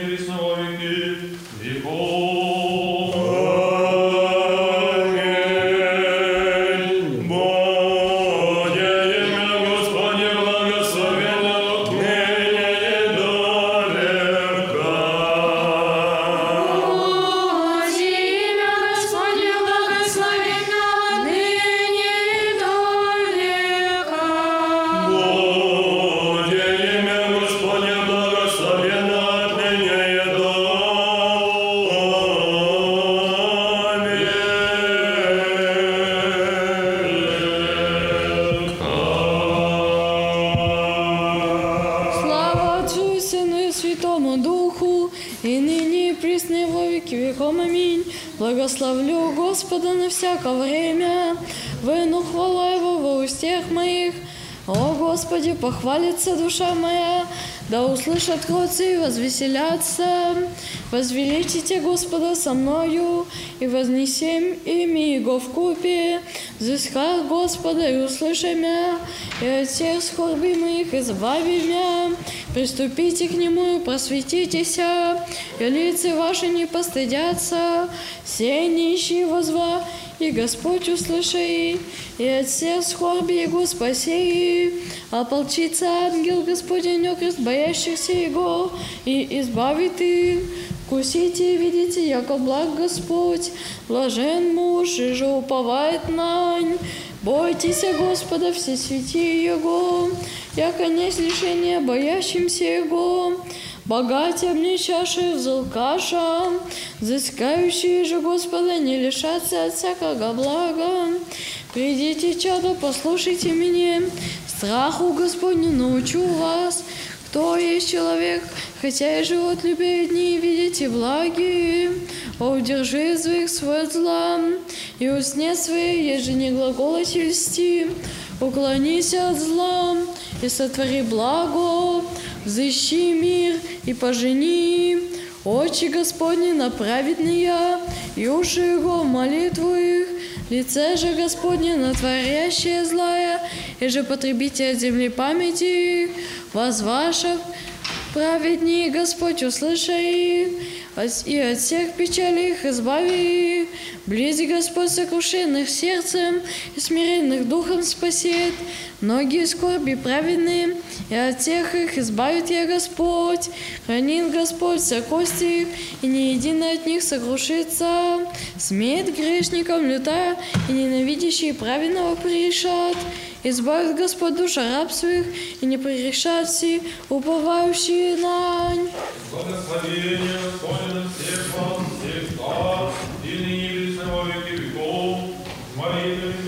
услышат 58.12 58.44
кротцы 58.44 58.94
и 58.94 58.98
возвеселятся. 58.98 60.36
Возвеличите 60.90 61.80
Господа 61.80 62.34
со 62.34 62.52
мною, 62.52 63.26
и 63.58 63.66
вознесем 63.66 64.58
имя 64.64 65.16
Его 65.16 65.38
в 65.38 65.48
купе. 65.48 66.20
Взысках 66.60 67.26
Господа 67.26 67.88
и 67.88 68.04
услыши 68.04 68.54
меня, 68.54 68.98
и 69.40 69.46
от 69.46 69.68
всех 69.68 70.02
скорби 70.02 70.52
моих 70.52 70.92
избави 70.92 71.62
меня. 71.62 72.10
Приступите 72.52 73.28
к 73.28 73.32
Нему 73.32 73.78
и 73.78 73.80
просветитесь, 73.80 74.78
и 74.78 75.64
лица 75.64 76.14
ваши 76.14 76.48
не 76.48 76.66
постыдятся. 76.66 77.88
Все 78.24 78.66
нищие 78.68 79.26
возва, 79.26 79.82
и 80.18 80.30
Господь 80.30 80.88
услыши, 80.88 81.78
и 82.18 82.26
от 82.26 82.46
всех 82.46 82.84
скорби 82.84 83.32
Его 83.32 83.64
спаси. 83.64 84.70
Ополчится 85.12 85.86
ангел 85.86 86.40
Господень 86.40 87.06
окрест 87.06 87.38
боящихся 87.38 88.12
Его, 88.12 88.72
и 89.04 89.40
избавит 89.40 90.00
их. 90.00 90.40
Вкусите 90.86 91.54
и 91.54 91.58
видите, 91.58 92.08
яко 92.08 92.38
благ 92.38 92.74
Господь, 92.76 93.52
блажен 93.88 94.54
муж, 94.54 94.98
и 94.98 95.12
же 95.12 95.26
уповает 95.26 96.08
нань. 96.08 96.78
Бойтесь 97.22 97.84
Господа, 97.98 98.54
все 98.54 98.74
святи 98.74 99.44
Его, 99.44 100.08
яко 100.56 100.86
не 100.86 101.10
лишение 101.10 101.80
боящимся 101.80 102.64
Его. 102.64 103.34
Богатям 103.84 104.62
не 104.62 104.78
чаши 104.78 105.34
взалкаша, 105.34 106.44
взыскающие 107.00 108.04
же 108.04 108.20
Господа 108.20 108.78
не 108.78 108.96
лишатся 108.96 109.66
от 109.66 109.74
всякого 109.74 110.32
блага. 110.32 111.18
Придите, 111.74 112.34
чадо, 112.34 112.74
послушайте 112.80 113.50
меня, 113.52 114.02
страху 114.62 115.12
Господню 115.12 115.72
научу 115.72 116.24
вас, 116.24 116.84
кто 117.26 117.56
есть 117.56 117.90
человек, 117.90 118.44
хотя 118.80 119.18
и 119.18 119.24
живот 119.24 119.64
любя 119.64 120.06
дни, 120.06 120.38
видите 120.38 120.88
благие. 120.88 121.90
О, 122.38 122.50
удержи 122.50 122.98
язык 122.98 123.48
свой 123.48 123.82
от 123.82 123.92
зла, 123.92 124.38
и 125.00 125.08
усне 125.08 125.56
свои, 125.56 126.06
еже 126.06 126.34
не 126.34 126.52
глаголоти 126.52 127.30
льсти. 127.30 127.88
Уклонись 128.40 129.14
от 129.14 129.40
зла, 129.40 129.96
и 130.40 130.48
сотвори 130.48 131.02
благо, 131.02 132.04
взыщи 132.44 133.14
мир 133.14 133.56
и 133.84 133.94
пожени. 133.94 134.98
Очи 135.44 135.86
Господни 135.86 136.52
на 136.52 136.70
праведные, 136.70 137.78
и 138.14 138.28
уши 138.28 138.60
Его 138.60 139.02
молитву 139.02 139.74
их. 139.74 140.21
Лице 140.50 140.96
же 140.96 141.14
Господне 141.14 141.76
на 141.76 141.94
творящее 141.94 142.84
злое, 142.84 143.40
и 143.80 143.88
же 143.88 144.04
потребите 144.04 144.70
от 144.70 144.78
земли 144.78 145.08
памяти 145.08 146.04
их. 146.04 146.10
Возвашав 146.52 147.38
праведнее 148.12 148.90
Господь, 148.90 149.42
услыши 149.42 149.92
их, 149.92 150.48
от- 150.48 150.58
и 151.24 151.38
от 151.38 151.58
всех 151.58 151.94
печалей 151.94 152.52
их 152.52 152.64
избави. 152.66 153.68
Близи 154.06 154.44
Господь 154.44 154.90
сокрушенных 154.90 155.68
сердцем 155.68 156.42
и 156.76 156.80
смиренных 156.80 157.48
духом 157.48 157.82
спасет. 157.82 158.52
Многие 159.00 159.46
скорби 159.46 159.94
праведные, 159.94 160.76
и 161.10 161.14
от 161.14 161.40
всех 161.40 161.74
их 161.74 161.98
избавит 161.98 162.50
я 162.50 162.66
Господь. 162.66 163.48
Хранит 163.86 164.30
Господь 164.32 164.80
все 164.80 165.02
кости 165.02 165.66
и 166.02 166.06
ни 166.06 166.34
едино 166.34 166.70
от 166.70 166.86
них 166.86 167.02
сокрушится. 167.02 168.18
Смеет 168.58 169.16
грешникам 169.16 169.86
лютая, 169.86 170.36
и 170.68 170.72
ненавидящие 170.72 171.54
праведного 171.54 172.14
пришат. 172.16 172.96
Избавит 173.44 173.96
Господь 173.96 174.36
душа 174.36 174.78
раб 174.78 174.92
своих, 174.92 175.26
и 175.60 175.66
не 175.66 175.76
прегрешат 175.76 176.48
все, 176.48 176.80
уповающие 177.08 178.16
нань. 178.16 178.88
Благословение 179.32 180.38
Господне 180.44 181.00
на 181.00 181.08
всех 181.10 181.52
вас, 181.56 181.78
всегда, 181.98 182.92
и 183.24 183.38
ныне 183.38 183.68
и 183.68 183.98
во 183.98 184.24
веков. 184.24 185.18
Молитвами 185.74 186.41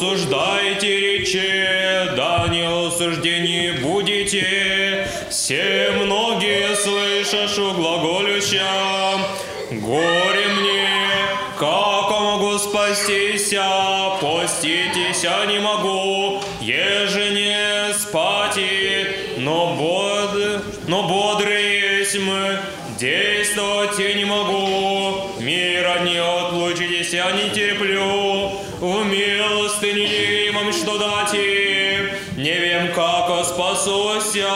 Не 0.00 0.04
осуждайте 0.04 1.00
рече, 1.00 2.12
да 2.14 2.46
не 2.48 2.62
осуждени 2.62 3.80
будете. 3.82 5.08
Все 5.28 5.90
многие 5.96 6.76
слышашу 6.76 7.72
глаголюща. 7.72 8.62
Горе 9.70 10.46
мне, 10.60 10.88
как 11.58 12.10
могу 12.10 12.58
спастися, 12.58 13.64
поститеся 14.20 15.46
не 15.48 15.58
могу, 15.58 16.42
еже 16.60 17.30
не 17.30 17.92
спати, 17.94 19.16
но, 19.38 19.74
bod, 19.74 20.62
но 20.86 21.08
бодрый 21.08 21.98
есть 21.98 22.18
мы, 22.18 22.60
действовать 22.98 23.98
не 23.98 24.24
могу, 24.24 25.30
мира 25.40 26.00
не 26.04 26.18
отлучитесь, 26.18 27.12
я 27.12 27.32
не 27.32 27.50
терплю, 27.50 28.17
спасуся, 33.48 34.52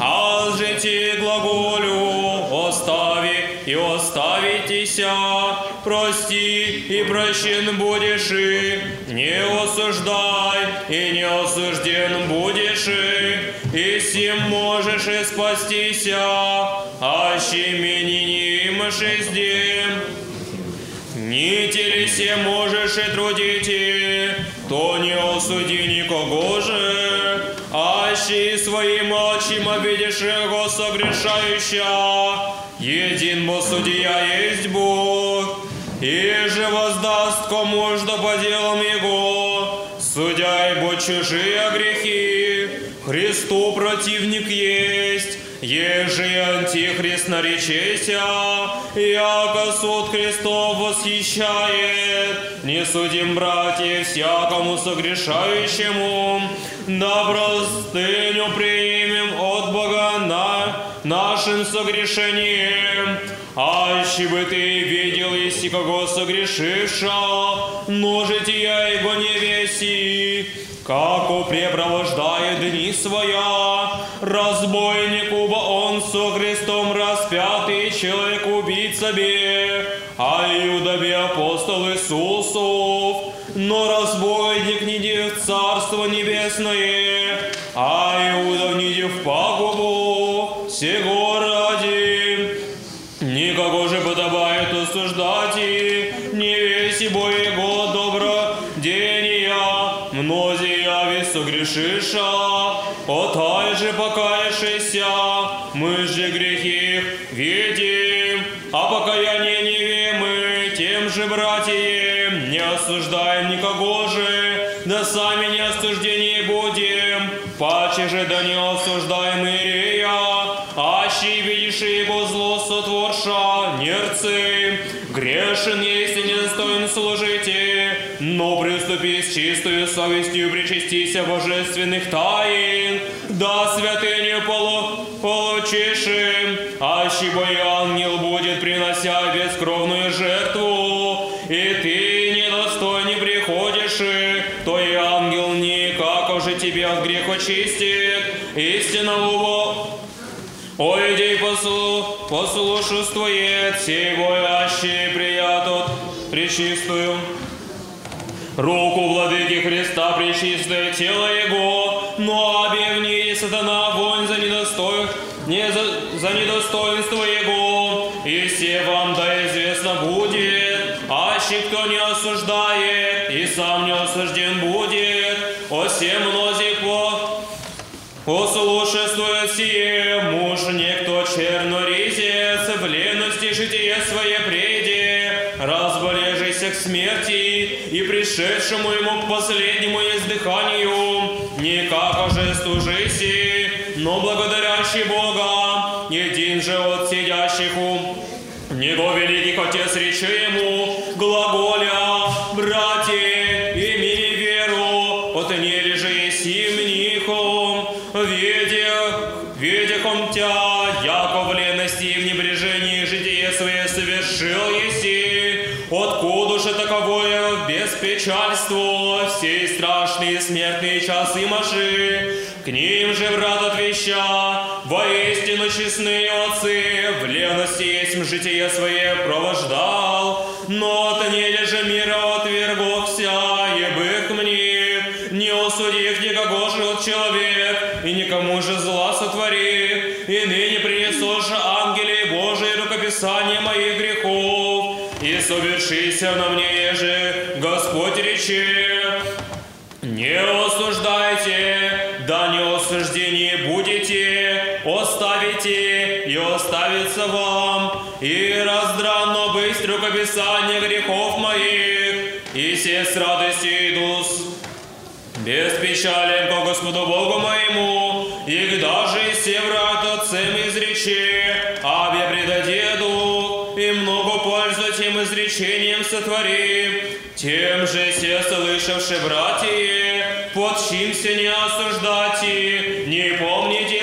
а 0.00 0.50
жити 0.58 1.14
глаголю, 1.20 2.44
остави 2.68 3.48
и 3.66 3.74
оставитеся, 3.74 5.12
прости 5.84 6.84
и 6.88 7.04
прощен 7.04 7.76
будешь, 7.78 8.30
и 8.30 8.80
не 9.08 9.42
осуждай, 9.62 10.58
и 10.88 11.12
не 11.12 11.26
осужден 11.26 12.28
будешь, 12.28 12.88
и, 12.88 13.76
и 13.78 14.00
сим 14.00 14.40
можешь 14.48 15.06
и 15.06 15.24
спастися, 15.24 16.18
аще 17.00 17.70
мени 17.78 18.30
не 19.10 19.22
здем. 19.22 20.00
Не 21.16 21.68
телесе 21.68 22.36
можешь 22.36 22.96
и 22.96 23.10
трудите, 23.12 24.34
то 24.68 24.98
не 24.98 25.12
осуди 25.12 25.86
никого 25.86 26.60
же, 26.60 27.09
аще 27.72 28.54
и 28.54 28.58
своим 28.58 29.12
очим 29.12 29.68
обидишь 29.68 30.20
его 30.20 30.68
согрешающая, 30.68 31.84
един 32.78 33.46
бо 33.46 33.60
судья 33.60 34.20
есть 34.44 34.68
Бог, 34.68 35.66
и 36.00 36.48
же 36.48 36.66
воздаст 36.68 37.48
кому 37.48 37.96
что 37.98 38.16
по 38.18 38.36
делам 38.36 38.80
его, 38.80 39.86
судя 39.98 40.72
ибо 40.72 40.96
чужие 40.96 41.70
грехи, 41.72 42.68
Христу 43.04 43.72
противник 43.72 44.48
есть, 44.48 45.38
еже 45.60 46.26
и 46.26 46.36
антихрист 46.36 47.28
наречеся, 47.28 48.20
яко 48.94 49.72
суд 49.78 50.10
Христов 50.10 50.78
восхищает, 50.78 52.64
не 52.64 52.84
судим, 52.84 53.34
братья, 53.34 54.04
всякому 54.04 54.78
согрешающему, 54.78 56.42
да 56.98 57.24
простыню 57.24 58.52
примем 58.56 59.40
от 59.40 59.72
Бога 59.72 60.18
на 60.26 60.76
нашим 61.04 61.64
согрешением, 61.64 63.18
аще 63.54 64.26
бы 64.28 64.44
ты 64.44 64.80
видел, 64.80 65.34
если 65.34 65.68
кого 65.68 66.06
согрешивша, 66.06 67.12
но 67.88 68.24
жития 68.24 68.98
его 68.98 69.14
не 69.14 69.38
веси, 69.38 70.46
како 70.84 71.44
препровождает 71.44 72.58
дни 72.60 72.92
своя, 72.92 74.00
разбойник, 74.20 75.32
уба 75.32 75.62
он 75.84 76.02
со 76.02 76.32
Христом 76.32 76.92
распятый, 76.92 77.90
человек 77.90 78.46
убить 78.46 78.98
себе, 78.98 79.86
а 80.18 80.46
Иудове 80.48 81.16
апостол 81.16 81.88
Иисусов, 81.90 83.19
но 83.54 83.90
разбойник 83.90 84.82
не 84.82 84.98
иди 84.98 85.30
в 85.30 85.40
Царство 85.40 86.06
Небесное, 86.06 87.52
а 87.74 88.32
Иудов 88.32 88.76
не 88.76 88.92
иди 88.92 89.02
в 89.04 89.22
пагубу, 89.22 90.68
сего 90.70 91.40
ради. 91.40 92.60
Никого 93.20 93.86
же 93.88 94.00
подобает 94.00 94.72
осуждать 94.72 95.56
и 95.58 96.12
не 96.32 96.54
веси 96.54 97.08
бо 97.08 97.28
его 97.28 97.86
добро 97.92 98.56
дения, 98.78 99.52
мнозия 100.12 101.10
весь 101.10 101.30
согрешиша, 101.30 102.80
отай 103.06 103.76
же 103.76 103.92
покаявшися, 103.92 105.06
мы 105.74 106.06
же 106.06 106.30
грехи 106.30 107.02
видим, 107.32 108.42
а 108.72 108.90
покаяние 108.90 109.59
же, 111.20 111.26
братьям, 111.26 112.50
не 112.50 112.58
осуждаем 112.58 113.50
никого 113.50 114.08
же, 114.08 114.82
да 114.86 115.04
сами 115.04 115.46
не 115.52 115.60
осуждены 115.60 116.46
будем, 116.46 117.30
паче 117.58 118.08
же 118.08 118.26
да 118.26 118.42
не 118.42 118.54
осуждаем 118.54 119.46
Ирия, 119.46 120.08
аще 120.76 121.42
видишь 121.42 121.80
его 121.80 122.26
зло 122.26 122.58
сотворша, 122.58 123.78
нерцы, 123.78 124.78
грешен 125.10 125.82
есть 125.82 126.16
и 126.16 126.22
недостоин 126.22 126.88
служите, 126.88 127.96
но 128.20 128.60
приступи 128.60 129.22
с 129.22 129.34
чистою 129.34 129.86
совестью 129.86 130.50
причастися 130.50 131.24
божественных 131.24 132.08
тайн, 132.08 133.00
да 133.28 133.76
святыню 133.76 134.42
полу 134.46 135.06
получишь, 135.20 136.06
аще 136.80 137.30
бо 137.34 137.42
и 137.42 137.56
ангел 137.56 138.18
будет 138.18 138.60
принося 138.60 139.34
бескровную 139.34 140.10
жертву, 140.10 140.69
тебе 146.60 146.86
от 146.86 147.04
греха 147.04 147.38
чистит, 147.38 148.22
истинного 148.54 149.86
Ойди 150.76 151.36
послу, 151.36 152.18
послушествует 152.28 153.80
сей 153.80 154.14
боящий 154.16 155.12
приятот 155.14 155.90
пречистую. 156.30 157.18
Руку 158.56 159.08
владыки 159.08 159.60
Христа 159.60 160.12
пречистое 160.12 160.92
тело 160.92 161.26
Его, 161.26 162.14
но 162.18 162.70
обевни 162.70 163.34
сатана 163.34 163.90
вонь 163.90 164.26
за 164.26 164.36
недостой, 164.36 165.06
не 165.46 165.70
за, 165.72 166.18
за 166.18 166.32
недостоинство 166.32 167.24
Его, 167.24 168.12
и 168.24 168.48
все 168.48 168.82
вам 168.82 169.14
да 169.14 169.46
известно 169.46 169.94
будет, 170.02 170.98
аще 171.08 171.60
кто 171.68 171.86
не 171.86 171.96
осуждает, 171.96 173.30
и 173.30 173.46
сам 173.46 173.86
не 173.86 173.92
осужден 173.92 174.60
будет, 174.60 175.38
о 175.70 175.86
всем 175.86 176.29
Послушествует 178.30 179.50
сие 179.56 180.22
муж 180.22 180.60
некто 180.68 181.24
черноризец, 181.34 182.76
в 182.78 182.86
лености 182.86 183.52
житие 183.52 183.96
свое 184.08 184.38
преде, 184.46 185.52
разболежися 185.58 186.70
к 186.70 186.74
смерти 186.76 187.32
и 187.90 188.02
пришедшему 188.02 188.92
ему 188.92 189.22
к 189.22 189.28
последнему 189.28 189.98
издыханию, 189.98 191.50
никак 191.58 192.30
же 192.32 192.54
стужиси, 192.54 193.68
но 193.96 194.20
благодарящий 194.20 195.02
Бога, 195.08 196.06
един 196.08 196.62
же 196.62 196.78
от 196.78 197.10
сидящих 197.10 197.76
у 197.76 198.74
Него 198.74 199.12
великих 199.14 199.58
Отец 199.58 199.96
речи 199.96 200.24
ему, 200.24 201.16
глаголя, 201.16 201.99
беспечальство, 218.00 219.28
все 219.28 219.68
страшные 219.68 220.40
смертные 220.40 221.00
часы 221.00 221.46
маши, 221.46 222.46
к 222.64 222.68
ним 222.68 223.14
же, 223.14 223.28
брат, 223.36 223.62
отвеща, 223.62 224.66
воистину 224.86 225.68
честные 225.68 226.30
отцы, 226.30 226.82
в 227.20 227.26
лености 227.26 227.82
есть 227.82 228.24
житие 228.28 228.68
свое 228.70 229.16
провождал, 229.26 230.46
но 230.68 231.10
от 231.10 231.32
же 231.68 231.82
мира 231.84 232.36
отвергохся, 232.36 233.30
ебых 233.76 234.30
мне, 234.30 235.04
не 235.30 235.50
осудив 235.50 236.20
никого 236.22 236.70
же 236.70 236.84
от 236.84 237.04
человек, 237.04 238.04
и 238.04 238.12
никому 238.12 238.62
же 238.62 238.78
зла 238.78 239.12
сотвори, 239.12 240.16
и 240.26 240.46
ныне 240.46 240.80
принесу 240.80 241.40
же 241.42 241.54
ангели 241.54 242.30
Божии 242.30 242.80
рукописание 242.80 243.60
моих 243.60 243.98
грехов, 243.98 244.96
и 245.22 245.38
совершися 245.40 246.32
на 246.36 246.50
мне 246.50 246.94
же, 246.94 247.39
Господь 247.60 248.16
рече, 248.16 249.20
не 250.00 250.34
осуждайте, 250.34 251.90
да 252.26 252.48
не 252.48 252.74
осуждение 252.74 253.68
будете, 253.68 254.80
оставите 254.82 256.24
и 256.24 256.36
оставится 256.36 257.26
вам, 257.26 258.02
и 258.22 258.64
раздранно 258.66 259.52
быть 259.52 259.86
рукописание 259.86 260.80
грехов 260.80 261.36
моих, 261.36 262.42
и 262.54 262.74
все 262.76 263.04
с 263.04 263.14
радостью 263.14 263.92
иду 263.92 264.24
без 265.44 265.72
печали 265.74 266.50
по 266.50 266.64
Господу 266.64 267.06
Богу 267.06 267.40
моему, 267.40 268.26
и 268.46 268.78
даже 268.80 269.20
все 269.38 269.60
врат 269.60 270.20
отцем 270.20 270.56
изрече, 270.66 271.78
абе 271.82 272.26
предадеду, 272.30 273.39
и 273.80 273.92
много 273.92 274.38
пользу 274.40 274.92
тем 274.98 275.22
изречением 275.22 276.04
сотвори, 276.04 277.18
тем 277.34 277.86
же 277.86 278.12
все 278.12 278.42
слышавши, 278.42 279.18
братья, 279.24 280.50
подчимся 280.54 281.34
не 281.34 281.46
осуждайте, 281.46 283.06
не 283.06 283.38
помните 283.38 283.99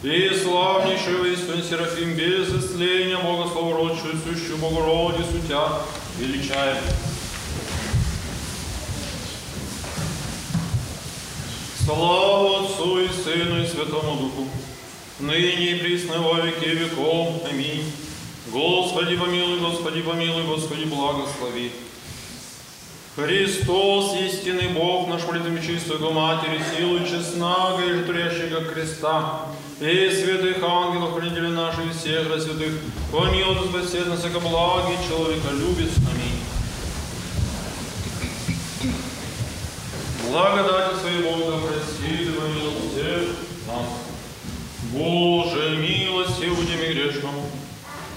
И 0.00 0.30
славнейшего 0.30 1.24
истин 1.24 1.60
Серафим, 1.60 2.14
без 2.14 2.48
исцеления 2.50 3.16
Бога, 3.18 3.50
славородчую, 3.50 4.16
сущую 4.16 4.58
Богородицу, 4.58 5.40
Тя 5.48 5.80
величаем. 6.20 6.76
Слава 11.84 12.60
Отцу 12.64 13.00
и 13.00 13.08
Сыну 13.08 13.60
и 13.60 13.66
Святому 13.66 14.20
Духу, 14.20 14.48
ныне 15.18 15.72
и 15.72 15.80
присно 15.80 16.22
во 16.22 16.42
веки 16.42 16.68
веков. 16.68 17.42
Аминь. 17.50 17.90
Господи 18.52 19.16
помилуй, 19.16 19.58
Господи 19.58 20.02
помилуй, 20.02 20.44
Господи 20.44 20.84
благослови. 20.84 21.72
Христос, 23.16 24.14
истинный 24.20 24.68
Бог, 24.68 25.08
наш 25.08 25.26
молитвами 25.26 25.60
чистую 25.60 26.12
Матери, 26.12 26.62
силу 26.76 27.00
честного 27.00 27.80
и 27.80 27.94
житурящего 27.94 28.62
креста, 28.62 29.48
и 29.80 30.10
святых 30.10 30.60
ангелов, 30.62 31.14
хранителей 31.14 31.50
наших 31.50 31.86
и 31.86 31.90
всех 31.90 32.26
святых, 32.42 32.72
помилуй, 33.12 33.68
спасет 33.68 34.08
нас, 34.08 34.20
как 34.20 34.42
благий 34.42 34.96
человека 35.08 35.48
любит. 35.52 35.90
Аминь. 36.10 36.40
Благодати 40.28 41.00
своей 41.00 41.22
Бога 41.22 41.58
прости, 41.58 42.24
да 42.24 42.40
помилуй 42.40 42.90
всех 42.90 43.36
нас. 43.68 43.86
Боже, 44.92 45.76
милости 45.76 46.46
будем 46.46 46.82
и 46.82 46.92
грешному. 46.92 47.48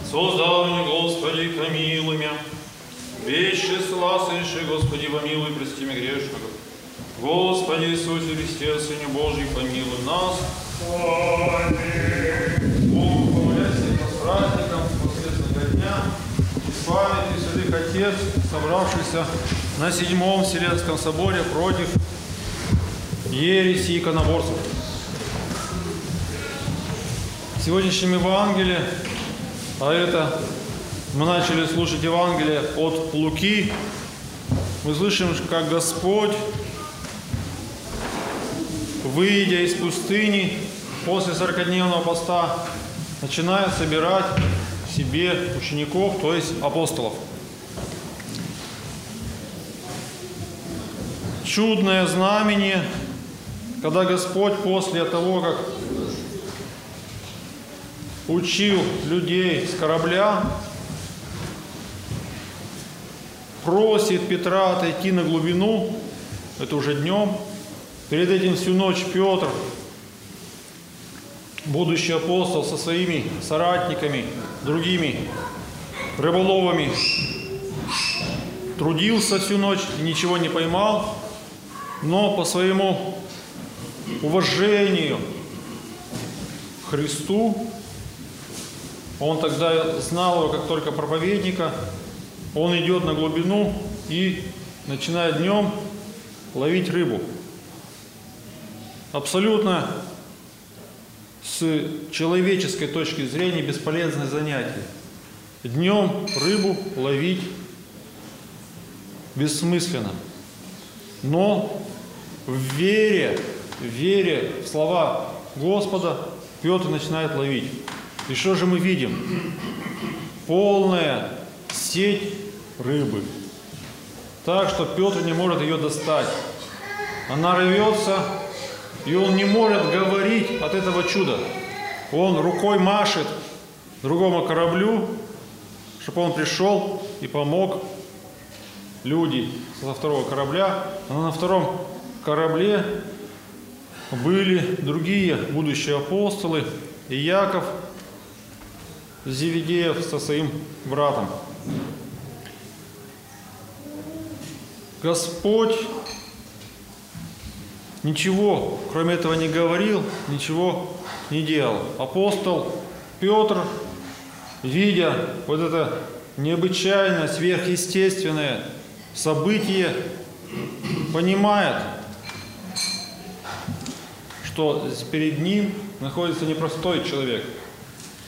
Создал 0.03 0.65
меня, 0.65 0.83
Господи, 0.83 1.49
помилуй 1.49 2.17
меня. 2.17 2.33
Числа 3.25 4.25
соверши, 4.25 4.65
Господи, 4.65 5.07
помилуй, 5.07 5.53
прости 5.53 5.85
меня 5.85 5.99
грешного. 5.99 6.49
Господи 7.19 7.85
Иисусе 7.85 8.35
Христе, 8.35 8.80
Сыне 8.80 9.07
Божий, 9.09 9.45
помилуй 9.53 10.03
нас. 10.07 10.40
И 17.72 17.74
Отец, 17.74 18.16
собравшихся 18.50 19.26
на 19.80 19.92
Седьмом 19.92 20.43
Вселенском 20.43 20.98
соборе 20.98 21.43
против 21.43 21.88
ереси 23.30 24.00
иконоборцев. 24.00 24.56
В 27.58 27.64
сегодняшнем 27.64 28.14
Евангелии, 28.14 28.80
а 29.80 29.93
это 29.93 30.42
мы 31.14 31.26
начали 31.26 31.66
слушать 31.68 32.01
Евангелие 32.03 32.61
от 32.77 33.14
Луки, 33.14 33.72
мы 34.84 34.95
слышим, 34.95 35.35
как 35.50 35.69
Господь 35.69 36.35
выйдя 39.03 39.61
из 39.66 39.74
пустыни 39.76 40.58
после 41.06 41.34
40-дневного 41.34 42.04
поста, 42.04 42.58
начинает 43.22 43.74
собирать 43.74 44.26
себе 44.96 45.54
учеников, 45.58 46.20
то 46.22 46.34
есть 46.34 46.54
апостолов. 46.62 47.14
Чудное 51.46 52.06
знамение, 52.08 52.84
когда 53.82 54.06
Господь 54.06 54.56
после 54.58 55.04
того, 55.06 55.42
как 55.42 55.58
учил 58.28 58.82
людей 59.06 59.68
с 59.68 59.78
корабля, 59.78 60.44
просит 63.66 64.28
Петра 64.28 64.78
отойти 64.78 65.12
на 65.12 65.24
глубину, 65.24 65.96
это 66.60 66.76
уже 66.76 66.96
днем. 66.96 67.36
Перед 68.10 68.30
этим 68.30 68.56
всю 68.56 68.74
ночь 68.74 69.04
Петр, 69.14 69.48
будущий 71.65 72.14
апостол 72.14 72.64
со 72.64 72.77
своими 72.77 73.25
соратниками, 73.41 74.25
другими 74.64 75.27
рыболовами, 76.17 76.91
трудился 78.77 79.40
всю 79.40 79.57
ночь 79.57 79.81
и 79.99 80.01
ничего 80.01 80.38
не 80.38 80.49
поймал, 80.49 81.17
но 82.01 82.35
по 82.35 82.45
своему 82.45 83.17
уважению 84.22 85.19
к 86.85 86.90
Христу, 86.90 87.67
он 89.19 89.40
тогда 89.40 89.99
знал 89.99 90.43
его 90.43 90.53
как 90.53 90.67
только 90.67 90.91
проповедника, 90.91 91.73
он 92.56 92.75
идет 92.77 93.06
на 93.06 93.14
глубину 93.14 93.73
и 94.09 94.43
начинает 94.88 95.38
днем 95.38 95.72
ловить 96.56 96.90
рыбу. 96.90 97.22
Абсолютно 99.11 99.90
с 101.61 102.11
человеческой 102.11 102.88
точки 102.88 103.23
зрения 103.23 103.61
бесполезное 103.61 104.25
занятие. 104.25 104.81
Днем 105.64 106.25
рыбу 106.41 106.75
ловить 106.95 107.41
бессмысленно. 109.35 110.11
Но 111.22 111.85
в 112.48 112.56
вере, 112.75 113.40
в 113.80 113.85
вере 113.85 114.51
в 114.65 114.67
слова 114.67 115.33
Господа 115.56 116.30
Петр 116.64 116.90
начинает 116.90 117.35
ловить. 117.35 117.72
И 118.27 118.33
что 118.33 118.56
же 118.56 118.65
мы 118.65 118.80
видим? 118.80 119.53
Полная 120.48 121.30
сеть 121.72 122.33
рыбы. 122.80 123.22
Так 124.45 124.69
что 124.69 124.85
Петр 124.85 125.22
не 125.22 125.33
может 125.33 125.61
ее 125.61 125.77
достать. 125.77 126.27
Она 127.30 127.56
рвется, 127.56 128.41
и 129.06 129.16
он 129.16 129.36
не 129.36 129.46
может 129.46 129.90
говорить 129.92 130.62
от 130.62 130.74
этого 130.74 131.04
чуда. 131.04 131.38
Он 132.12 132.40
рукой 132.40 132.78
машет 132.78 133.28
другому 134.02 134.46
кораблю, 134.46 135.08
чтобы 136.02 136.22
он 136.22 136.34
пришел 136.34 137.02
и 137.22 137.28
помог 137.28 137.84
люди 139.04 139.50
со 139.80 139.94
второго 139.94 140.28
корабля. 140.30 140.86
А 141.10 141.14
на 141.14 141.32
втором 141.32 141.82
корабле 142.24 142.86
были 144.12 144.76
другие 144.82 145.36
будущие 145.36 145.98
апостолы, 145.98 146.64
и 147.10 147.16
Яков 147.16 147.66
Зеведеев 149.26 150.04
со 150.04 150.20
своим 150.20 150.50
братом. 150.86 151.28
Господь 155.02 155.76
ничего, 158.04 158.80
кроме 158.92 159.16
этого, 159.16 159.34
не 159.34 159.48
говорил, 159.48 160.04
ничего 160.28 160.92
не 161.30 161.42
делал. 161.42 161.80
Апостол 161.98 162.76
Петр, 163.20 163.60
видя 164.64 165.16
вот 165.48 165.60
это 165.60 166.00
необычайное, 166.38 167.28
сверхъестественное 167.28 168.64
событие, 169.14 169.94
понимает, 171.14 171.82
что 174.46 174.88
перед 175.12 175.40
ним 175.40 175.74
находится 176.00 176.46
непростой 176.46 177.04
человек. 177.04 177.44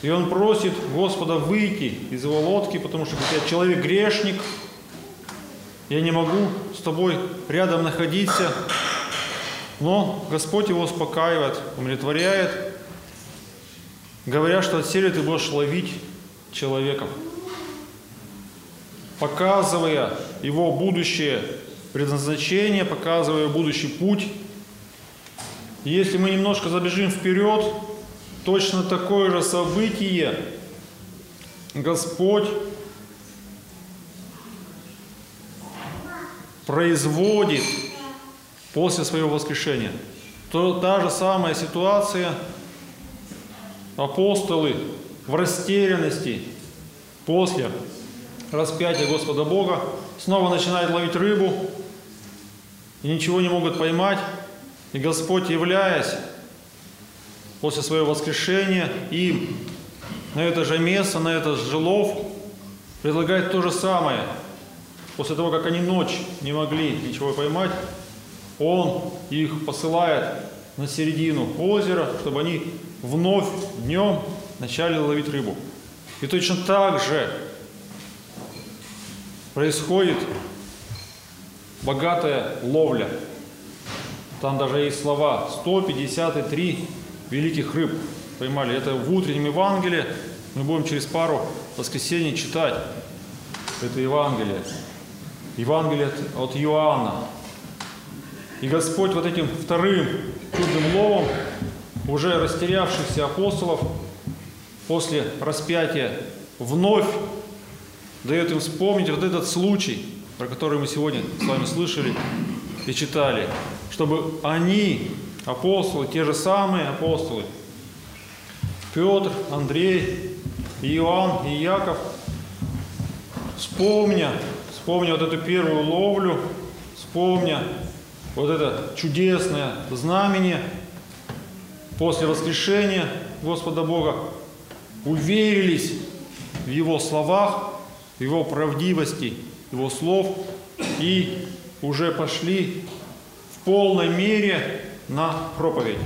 И 0.02 0.10
он 0.10 0.30
просит 0.30 0.74
Господа 0.94 1.36
выйти 1.36 1.98
из 2.12 2.24
его 2.24 2.40
лодки, 2.40 2.78
потому 2.78 3.06
что 3.06 3.16
я 3.34 3.50
человек 3.50 3.82
грешник, 3.82 4.36
я 5.90 6.02
не 6.02 6.12
могу 6.12 6.50
с 6.78 6.82
тобой 6.82 7.18
рядом 7.48 7.84
находиться. 7.84 8.52
Но 9.80 10.26
Господь 10.30 10.70
его 10.70 10.84
успокаивает, 10.84 11.60
умиротворяет, 11.78 12.74
говоря, 14.26 14.62
что 14.62 14.78
отселе 14.78 15.10
ты 15.10 15.22
будешь 15.22 15.50
ловить 15.50 15.92
человеков, 16.52 17.10
показывая 19.20 20.14
его 20.42 20.72
будущее 20.72 21.42
предназначение, 21.92 22.86
показывая 22.86 23.48
будущий 23.48 23.88
путь. 23.88 24.28
Если 25.84 26.18
мы 26.18 26.32
немножко 26.32 26.70
забежим 26.70 27.12
вперед, 27.12 27.66
точно 28.46 28.84
такое 28.84 29.30
же 29.32 29.44
событие 29.44 30.38
Господь 31.74 32.48
производит 36.66 37.64
после 38.74 39.04
своего 39.06 39.30
воскрешения. 39.30 39.92
То 40.52 40.80
та 40.80 41.02
же 41.02 41.10
самая 41.10 41.56
ситуация, 41.56 42.34
апостолы 43.98 44.76
в 45.28 45.36
растерянности 45.36 46.42
после 47.26 47.70
распятия 48.52 49.08
Господа 49.08 49.44
Бога 49.44 49.82
снова 50.20 50.54
начинают 50.54 50.92
ловить 50.92 51.16
рыбу 51.16 51.54
и 53.02 53.08
ничего 53.08 53.42
не 53.42 53.50
могут 53.50 53.78
поймать. 53.78 54.20
И 54.94 55.00
Господь, 55.00 55.50
являясь 55.50 56.14
после 57.62 57.82
своего 57.82 58.08
воскрешения 58.08 58.92
им 59.10 59.58
на 60.36 60.42
это 60.42 60.66
же 60.66 60.78
место, 60.78 61.20
на 61.20 61.30
этот 61.30 61.60
же 61.60 61.78
лов, 61.78 62.16
предлагает 63.02 63.52
то 63.52 63.62
же 63.62 63.72
самое– 63.72 64.24
После 65.16 65.36
того, 65.36 65.52
как 65.52 65.66
они 65.68 65.80
ночь 65.80 66.18
не 66.42 66.54
могли 66.54 66.92
ничего 66.92 67.34
поймать, 67.34 67.70
он 68.60 69.02
их 69.30 69.66
посылает 69.66 70.26
на 70.78 70.88
середину 70.88 71.48
озера, 71.60 72.10
чтобы 72.22 72.42
они 72.42 72.64
вновь 73.02 73.48
днем 73.80 74.20
начали 74.60 74.98
ловить 74.98 75.30
рыбу. 75.30 75.56
И 76.22 76.28
точно 76.28 76.58
так 76.66 77.02
же 77.02 77.30
происходит 79.54 80.18
богатая 81.82 82.56
ловля. 82.64 83.10
Там 84.42 84.58
даже 84.58 84.80
есть 84.80 85.02
слова 85.02 85.50
153 85.62 86.88
великих 87.30 87.76
рыб 87.76 87.92
поймали. 88.40 88.76
Это 88.76 88.94
в 88.94 89.14
утреннем 89.14 89.46
Евангелии. 89.46 90.06
Мы 90.56 90.64
будем 90.64 90.84
через 90.86 91.06
пару 91.06 91.46
воскресений 91.78 92.36
читать 92.36 92.76
это 93.82 94.00
Евангелие. 94.00 94.62
Евангелие 95.58 96.10
от 96.38 96.56
Иоанна. 96.56 97.26
И 98.62 98.68
Господь 98.68 99.14
вот 99.14 99.26
этим 99.26 99.48
вторым 99.48 100.08
чудным 100.56 100.96
ловом 100.96 101.28
уже 102.08 102.40
растерявшихся 102.40 103.26
апостолов 103.26 103.82
после 104.88 105.26
распятия 105.40 106.20
вновь 106.60 107.08
дает 108.24 108.52
им 108.52 108.60
вспомнить 108.60 109.10
вот 109.10 109.24
этот 109.24 109.48
случай, 109.48 110.06
про 110.38 110.48
который 110.48 110.80
мы 110.80 110.88
сегодня 110.88 111.22
с 111.42 111.46
вами 111.46 111.66
слышали 111.66 112.14
и 112.86 112.94
читали, 112.94 113.48
чтобы 113.92 114.40
они, 114.44 115.12
апостолы, 115.46 116.08
те 116.08 116.24
же 116.24 116.34
самые 116.34 116.88
апостолы, 116.88 117.44
Петр, 118.94 119.32
Андрей, 119.52 120.38
Иоанн 120.82 121.48
и 121.48 121.56
Яков, 121.56 121.98
вспомня 123.58 124.32
вспомня 124.84 125.14
вот 125.14 125.22
эту 125.22 125.38
первую 125.38 125.86
ловлю, 125.86 126.42
вспомня 126.98 127.64
вот 128.36 128.50
это 128.50 128.92
чудесное 128.96 129.76
знамение 129.92 130.62
после 131.98 132.28
воскрешения 132.28 133.08
Господа 133.42 133.84
Бога, 133.84 134.16
уверились 135.06 135.94
в 136.66 136.70
Его 136.70 137.00
словах, 137.00 137.74
в 138.18 138.24
Его 138.24 138.44
правдивости, 138.44 139.34
Его 139.72 139.90
слов 139.90 140.28
и 141.00 141.48
уже 141.82 142.12
пошли 142.12 142.84
в 143.54 143.66
полной 143.66 144.10
мере 144.10 144.86
на 145.10 145.36
проповедь. 145.58 145.98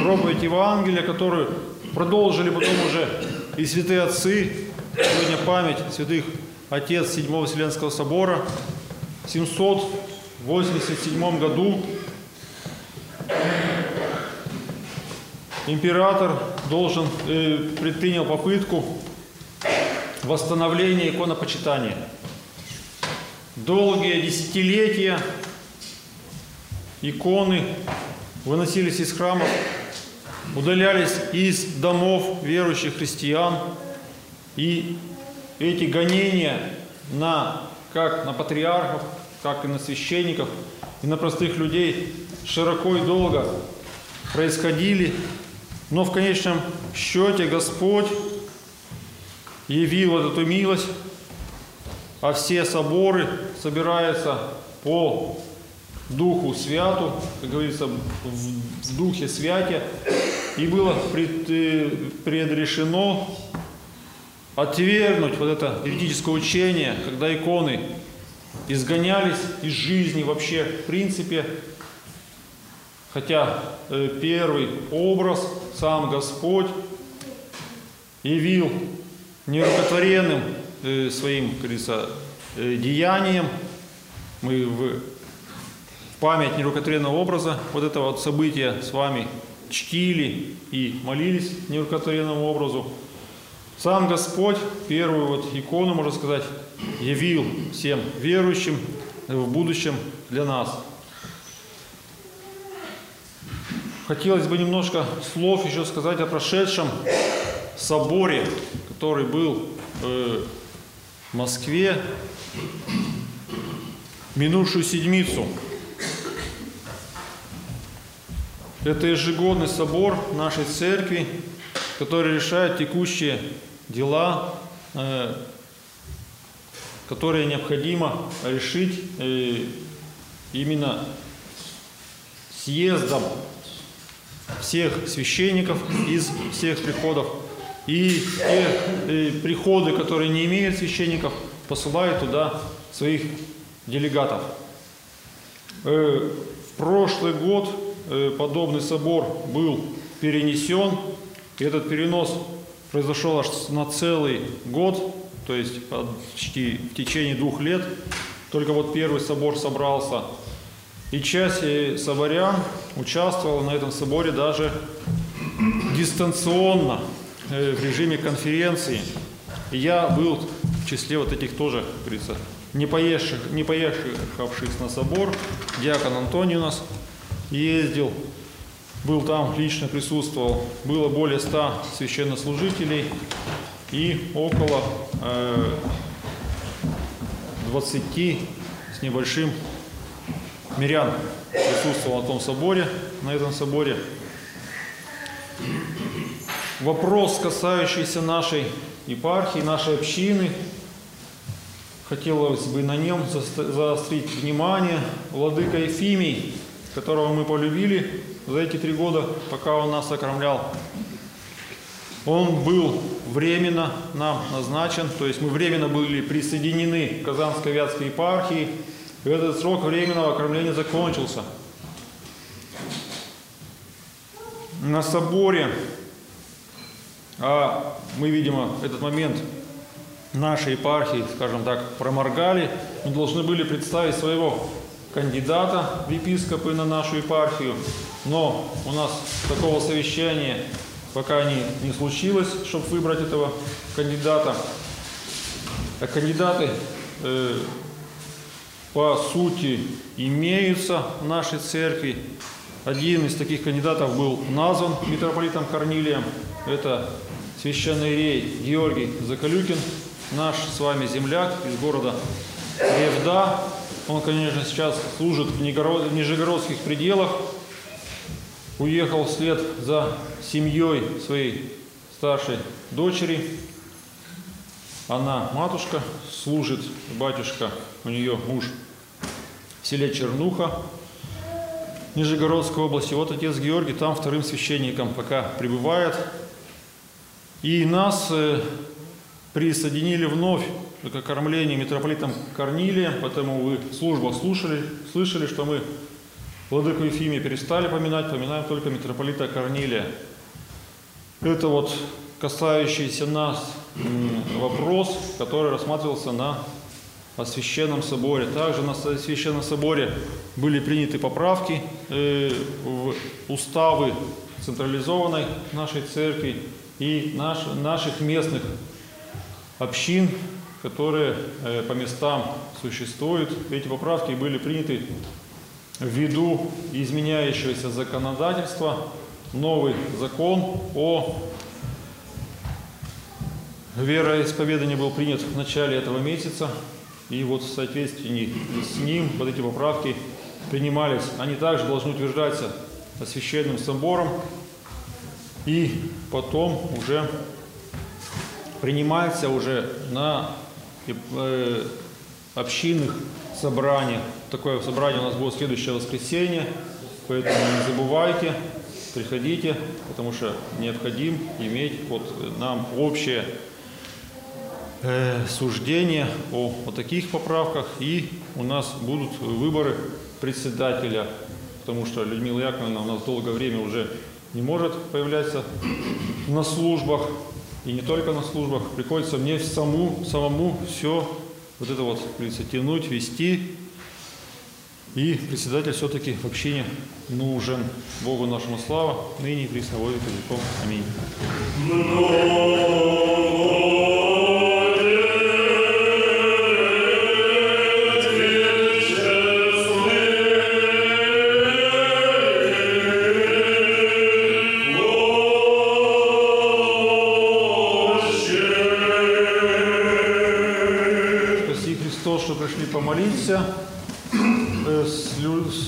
Проповедь 0.00 0.42
Евангелия, 0.42 1.02
которую 1.02 1.54
продолжили 1.94 2.50
потом 2.50 2.74
уже 2.86 3.08
и 3.56 3.64
святые 3.64 4.02
отцы, 4.02 4.68
сегодня 4.94 5.38
память 5.44 5.78
святых 5.92 6.24
отец 6.70 7.14
Седьмого 7.14 7.46
Вселенского 7.46 7.90
Собора, 7.90 8.42
700 9.26 10.13
87 10.44 11.38
году 11.38 11.80
император 15.66 16.38
должен, 16.68 17.08
э, 17.26 17.70
предпринял 17.80 18.26
попытку 18.26 18.84
восстановления 20.22 21.08
иконопочитания. 21.08 21.96
Долгие 23.56 24.20
десятилетия 24.20 25.18
иконы 27.00 27.64
выносились 28.44 29.00
из 29.00 29.12
храмов, 29.12 29.48
удалялись 30.54 31.14
из 31.32 31.64
домов 31.76 32.42
верующих 32.42 32.98
христиан, 32.98 33.58
и 34.56 34.98
эти 35.58 35.84
гонения 35.84 36.58
на, 37.12 37.62
как 37.94 38.26
на 38.26 38.34
патриархов, 38.34 39.02
так 39.44 39.62
и 39.66 39.68
на 39.68 39.78
священников, 39.78 40.48
и 41.02 41.06
на 41.06 41.18
простых 41.18 41.58
людей 41.58 42.14
широко 42.46 42.96
и 42.96 43.02
долго 43.02 43.46
происходили, 44.32 45.12
но 45.90 46.04
в 46.04 46.12
конечном 46.12 46.62
счете 46.96 47.44
Господь 47.44 48.06
явил 49.68 50.12
вот 50.12 50.32
эту 50.32 50.46
милость, 50.46 50.86
а 52.22 52.32
все 52.32 52.64
соборы 52.64 53.28
собираются 53.62 54.38
по 54.82 55.38
Духу 56.08 56.54
Святу, 56.54 57.12
как 57.42 57.50
говорится, 57.50 57.86
в, 57.86 58.96
Духе 58.96 59.28
Святе, 59.28 59.82
и 60.56 60.66
было 60.66 60.96
э, 61.12 61.90
предрешено 62.24 63.28
отвергнуть 64.56 65.36
вот 65.36 65.48
это 65.50 65.82
еретическое 65.84 66.30
учение, 66.30 66.94
когда 67.04 67.34
иконы 67.34 67.80
изгонялись 68.68 69.38
из 69.62 69.72
жизни 69.72 70.22
вообще 70.22 70.64
в 70.64 70.84
принципе, 70.86 71.44
хотя 73.12 73.62
э, 73.90 74.18
первый 74.20 74.68
образ, 74.90 75.46
сам 75.74 76.10
Господь, 76.10 76.66
явил 78.22 78.70
нерукотворенным 79.46 80.42
э, 80.82 81.10
своим, 81.10 81.56
говорится, 81.58 82.08
э, 82.56 82.76
деянием, 82.76 83.46
мы 84.40 84.66
в 84.66 85.00
память 86.20 86.56
нерукотворенного 86.56 87.14
образа 87.14 87.58
вот 87.72 87.84
этого 87.84 88.12
вот 88.12 88.20
события 88.20 88.80
с 88.82 88.92
вами 88.92 89.28
чтили 89.68 90.56
и 90.70 91.00
молились 91.04 91.52
нерукотворенному 91.68 92.44
образу. 92.44 92.90
Сам 93.76 94.08
Господь 94.08 94.56
первую 94.88 95.26
вот 95.26 95.54
икону, 95.54 95.94
можно 95.94 96.12
сказать, 96.12 96.44
явил 97.00 97.46
всем 97.72 98.00
верующим 98.20 98.78
в 99.28 99.48
будущем 99.48 99.94
для 100.30 100.44
нас. 100.44 100.84
Хотелось 104.06 104.46
бы 104.46 104.58
немножко 104.58 105.06
слов 105.32 105.64
еще 105.64 105.84
сказать 105.84 106.20
о 106.20 106.26
прошедшем 106.26 106.88
соборе, 107.76 108.46
который 108.88 109.24
был 109.24 109.68
э, 110.02 110.44
в 111.32 111.36
Москве 111.36 112.02
минувшую 114.34 114.84
седмицу. 114.84 115.46
Это 118.84 119.06
ежегодный 119.06 119.68
собор 119.68 120.18
нашей 120.34 120.64
церкви, 120.64 121.26
который 121.98 122.34
решает 122.34 122.76
текущие 122.76 123.40
дела, 123.88 124.54
э, 124.92 125.34
которые 127.08 127.46
необходимо 127.46 128.30
решить 128.44 129.00
э, 129.18 129.64
именно 130.52 131.04
съездом 132.56 133.22
всех 134.60 135.08
священников 135.08 135.78
из 136.08 136.30
всех 136.52 136.82
приходов. 136.82 137.26
И 137.86 138.22
те 138.38 138.66
э, 139.06 139.30
приходы, 139.42 139.92
которые 139.92 140.30
не 140.30 140.46
имеют 140.46 140.78
священников, 140.78 141.32
посылают 141.68 142.20
туда 142.20 142.62
своих 142.92 143.22
делегатов. 143.86 144.42
Э, 145.84 146.30
в 146.70 146.76
прошлый 146.76 147.34
год 147.34 147.68
подобный 148.36 148.80
собор 148.80 149.24
был 149.48 149.84
перенесен. 150.20 150.98
И 151.58 151.64
этот 151.64 151.88
перенос 151.88 152.34
произошел 152.90 153.38
аж 153.38 153.46
на 153.68 153.86
целый 153.86 154.42
год, 154.64 155.14
то 155.46 155.54
есть 155.54 155.86
почти 155.88 156.78
в 156.92 156.94
течение 156.94 157.34
двух 157.34 157.60
лет. 157.60 157.82
Только 158.50 158.72
вот 158.72 158.92
первый 158.92 159.20
собор 159.20 159.58
собрался. 159.58 160.22
И 161.10 161.20
часть 161.20 161.62
э, 161.62 161.98
соборян 161.98 162.56
участвовала 162.96 163.62
на 163.62 163.74
этом 163.74 163.92
соборе 163.92 164.32
даже 164.32 164.72
дистанционно, 165.96 167.00
в 167.48 167.84
режиме 167.84 168.16
конференции. 168.16 169.00
Я 169.70 170.08
был 170.08 170.40
в 170.62 170.88
числе 170.88 171.18
вот 171.18 171.32
этих 171.32 171.56
тоже, 171.56 171.84
говорится, 172.04 172.36
не, 172.72 172.86
поехавших, 172.86 173.50
не 173.50 173.64
поехавших 173.64 174.80
на 174.80 174.88
собор. 174.88 175.32
Диакон 175.80 176.14
Антоний 176.14 176.56
у 176.56 176.60
нас 176.60 176.82
ездил, 177.50 178.12
был 179.04 179.20
там, 179.22 179.54
лично 179.58 179.88
присутствовал. 179.88 180.64
Было 180.84 181.08
более 181.08 181.38
ста 181.38 181.82
священнослужителей 181.96 183.06
и 183.94 184.32
около 184.34 184.82
э, 185.22 185.76
20 187.68 188.02
с 188.98 189.02
небольшим 189.02 189.52
мирян 190.76 191.12
присутствовал 191.52 192.22
на 192.22 192.26
том 192.26 192.40
соборе, 192.40 192.88
на 193.22 193.32
этом 193.32 193.52
соборе. 193.52 193.96
Вопрос, 196.80 197.38
касающийся 197.40 198.20
нашей 198.20 198.66
епархии, 199.06 199.60
нашей 199.60 199.94
общины, 199.94 200.50
хотелось 202.08 202.64
бы 202.64 202.82
на 202.82 202.96
нем 202.96 203.22
заострить 203.56 204.28
внимание. 204.42 204.98
Владыка 205.30 205.78
Ефимий, 205.78 206.56
которого 206.96 207.32
мы 207.32 207.44
полюбили 207.44 208.24
за 208.48 208.58
эти 208.58 208.76
три 208.76 208.92
года, 208.92 209.22
пока 209.50 209.74
он 209.74 209.92
нас 209.92 210.10
окормлял, 210.10 210.72
он 212.26 212.64
был 212.64 213.00
временно 213.34 213.92
нам 214.14 214.40
назначен, 214.52 215.08
то 215.18 215.26
есть 215.26 215.42
мы 215.42 215.48
временно 215.48 215.88
были 215.88 216.20
присоединены 216.20 217.20
к 217.20 217.24
Казанской 217.24 217.72
Вятской 217.72 218.06
епархии, 218.06 218.68
и 219.24 219.28
этот 219.28 219.58
срок 219.58 219.82
временного 219.82 220.34
окормления 220.34 220.72
закончился. 220.72 221.42
На 224.82 225.02
соборе, 225.02 225.68
а 227.40 227.98
мы, 228.18 228.30
видимо, 228.30 228.76
этот 228.84 229.00
момент 229.00 229.36
нашей 230.32 230.72
епархии, 230.72 231.24
скажем 231.34 231.64
так, 231.64 231.96
проморгали, 231.96 232.70
мы 233.04 233.12
должны 233.12 233.42
были 233.42 233.64
представить 233.64 234.14
своего 234.14 234.68
кандидата 235.12 236.04
в 236.06 236.10
епископы 236.10 236.72
на 236.72 236.84
нашу 236.84 237.16
епархию, 237.16 237.74
но 238.26 238.72
у 238.86 238.92
нас 238.92 239.10
такого 239.48 239.80
совещания 239.80 240.58
пока 241.14 241.44
не, 241.44 241.62
не 241.82 241.92
случилось, 241.92 242.48
чтобы 242.66 242.86
выбрать 242.88 243.20
этого 243.20 243.52
кандидата. 243.94 244.54
А 246.00 246.06
кандидаты 246.08 246.70
э, 247.22 247.56
по 248.92 249.16
сути 249.32 249.80
имеются 250.16 251.02
в 251.20 251.26
нашей 251.26 251.60
церкви. 251.60 252.18
Один 252.84 253.24
из 253.24 253.36
таких 253.36 253.62
кандидатов 253.62 254.16
был 254.16 254.44
назван 254.50 254.96
митрополитом 255.06 255.64
Корнилием. 255.64 256.24
Это 256.66 257.08
священный 257.62 258.14
рей 258.14 258.58
Георгий 258.62 259.10
Закалюкин, 259.26 259.78
наш 260.32 260.56
с 260.56 260.80
вами 260.80 261.06
земляк 261.06 261.54
из 261.66 261.78
города 261.78 262.14
Ревда. 262.78 263.60
Он, 264.08 264.20
конечно, 264.20 264.62
сейчас 264.64 264.96
служит 265.16 265.46
в 265.46 265.62
Нижегородских 265.62 266.78
пределах. 266.78 267.30
Уехал 268.80 269.24
вслед 269.24 269.60
за 269.82 270.18
семьей 270.42 271.04
своей 271.24 271.72
старшей 272.16 272.58
дочери. 272.90 273.60
Она 275.06 275.50
матушка, 275.54 276.02
служит 276.28 276.80
батюшка, 277.16 277.70
у 278.04 278.08
нее 278.08 278.36
муж 278.48 278.64
в 279.80 279.86
селе 279.86 280.12
Чернуха, 280.12 280.82
Нижегородской 282.16 282.82
области. 282.82 283.14
Вот 283.14 283.30
отец 283.30 283.58
Георгий 283.58 283.92
там 283.92 284.16
вторым 284.16 284.42
священником 284.42 285.14
пока 285.14 285.42
пребывает. 285.42 286.16
И 287.62 287.84
нас 287.84 288.28
э, 288.30 288.60
присоединили 289.52 290.24
вновь 290.24 290.64
к 291.02 291.22
кормлению 291.22 291.78
митрополитом 291.78 292.32
Корнилием, 292.56 293.14
поэтому 293.20 293.62
вы 293.62 293.76
в 293.76 293.94
службах 293.94 294.34
слушали, 294.34 294.82
слышали, 295.12 295.46
что 295.46 295.64
мы 295.64 295.80
Владыку 296.70 297.04
Ефимия 297.04 297.40
перестали 297.40 297.88
поминать, 297.88 298.30
поминаем 298.30 298.64
только 298.64 298.88
митрополита 298.88 299.46
Корнилия. 299.48 300.06
Это 301.42 301.68
вот 301.68 301.94
касающийся 302.40 303.26
нас 303.26 303.74
вопрос, 304.56 305.14
который 305.36 305.70
рассматривался 305.70 306.32
на 306.32 306.58
Священном 307.44 308.02
Соборе. 308.02 308.46
Также 308.46 308.80
на 308.80 308.94
Священном 308.94 309.62
Соборе 309.62 310.14
были 310.56 310.80
приняты 310.80 311.18
поправки 311.18 311.82
э, 312.08 312.52
в 312.82 313.14
уставы 313.48 314.14
централизованной 314.64 315.44
нашей 315.72 316.00
церкви 316.00 316.62
и 316.98 317.34
наш, 317.36 317.58
наших 317.82 318.20
местных 318.20 318.62
общин, 319.78 320.30
которые 320.80 321.36
э, 321.62 321.82
по 321.82 321.92
местам 321.92 322.56
существуют. 322.80 323.52
Эти 323.70 323.86
поправки 323.86 324.32
были 324.32 324.56
приняты 324.56 325.02
ввиду 326.04 326.70
изменяющегося 326.92 327.90
законодательства. 327.90 329.08
Новый 329.52 329.94
закон 330.18 330.80
о 330.94 331.36
вероисповедании 333.96 334.96
был 334.96 335.10
принят 335.10 335.40
в 335.40 335.56
начале 335.56 335.96
этого 335.96 336.18
месяца. 336.18 336.68
И 337.30 337.42
вот 337.42 337.62
в 337.62 337.72
соответствии 337.72 338.52
с 338.82 338.96
ним 338.96 339.30
вот 339.38 339.48
эти 339.48 339.60
поправки 339.60 340.14
принимались. 340.70 341.22
Они 341.38 341.54
также 341.54 341.84
должны 341.84 342.12
утверждаться 342.12 342.74
священным 343.24 343.78
собором 343.78 344.28
и 345.66 346.10
потом 346.30 346.90
уже 346.98 347.30
принимается 348.82 349.48
уже 349.48 349.90
на 350.10 350.50
э, 351.06 351.86
общинных 352.54 353.16
собраниях. 353.64 354.20
Такое 354.50 354.78
собрание 354.82 355.22
у 355.22 355.24
нас 355.24 355.36
будет 355.36 355.54
следующее 355.54 355.94
воскресенье, 355.94 356.66
поэтому 357.28 357.54
не 357.54 357.94
забывайте, 357.94 358.52
приходите, 359.14 359.74
потому 360.08 360.34
что 360.34 360.54
необходимо 360.78 361.38
иметь 361.58 361.94
вот 362.10 362.22
нам 362.58 362.86
общее 362.98 363.46
э, 365.00 365.46
суждение 365.48 366.26
о, 366.52 366.74
о 366.86 366.92
таких 366.92 367.30
поправках, 367.30 367.86
и 368.00 368.28
у 368.54 368.62
нас 368.62 368.92
будут 369.00 369.38
выборы 369.38 369.96
председателя, 370.42 371.26
потому 371.80 372.04
что 372.04 372.22
Людмила 372.22 372.60
Яковлевна 372.60 373.00
у 373.00 373.06
нас 373.06 373.22
долгое 373.22 373.52
время 373.52 373.80
уже 373.80 374.10
не 374.52 374.60
может 374.60 374.92
появляться 375.04 375.64
на 376.48 376.62
службах, 376.62 377.30
и 377.86 377.92
не 377.92 378.02
только 378.02 378.32
на 378.32 378.42
службах, 378.42 378.82
приходится 378.94 379.38
мне 379.38 379.58
саму, 379.58 380.22
самому 380.26 380.76
все 380.86 381.26
вот 381.78 381.90
это 381.90 382.02
вот, 382.02 382.20
как 382.20 382.36
говорится, 382.36 382.64
тянуть, 382.64 383.08
вести. 383.08 383.76
И 385.14 385.34
председатель 385.34 385.92
все-таки 385.92 386.32
в 386.32 386.44
общине 386.44 386.84
нужен. 387.28 387.84
Богу 388.22 388.46
нашему 388.46 388.78
слава, 388.78 389.24
ныне 389.40 389.64
и 389.64 389.68
присно, 389.68 389.98
во. 389.98 390.10
Аминь. 390.84 391.04
Помолиться. 413.44 413.66
Э, 414.86 415.06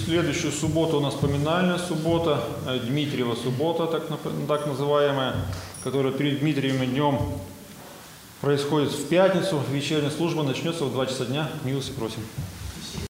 Следующую 0.04 0.52
субботу 0.52 0.98
у 0.98 1.00
нас 1.00 1.14
поминальная 1.14 1.78
суббота, 1.78 2.44
э, 2.66 2.78
Дмитриева 2.78 3.34
суббота, 3.34 3.86
так 3.86 4.66
называемая, 4.66 5.34
которая 5.84 6.12
перед 6.12 6.40
Дмитриевым 6.40 6.88
днем 6.88 7.18
происходит 8.40 8.90
в 8.90 9.08
пятницу. 9.08 9.60
Вечерняя 9.70 10.10
служба 10.10 10.42
начнется 10.42 10.84
в 10.84 10.92
2 10.92 11.06
часа 11.06 11.24
дня. 11.24 11.48
Милости 11.64 11.92
просим. 11.92 12.20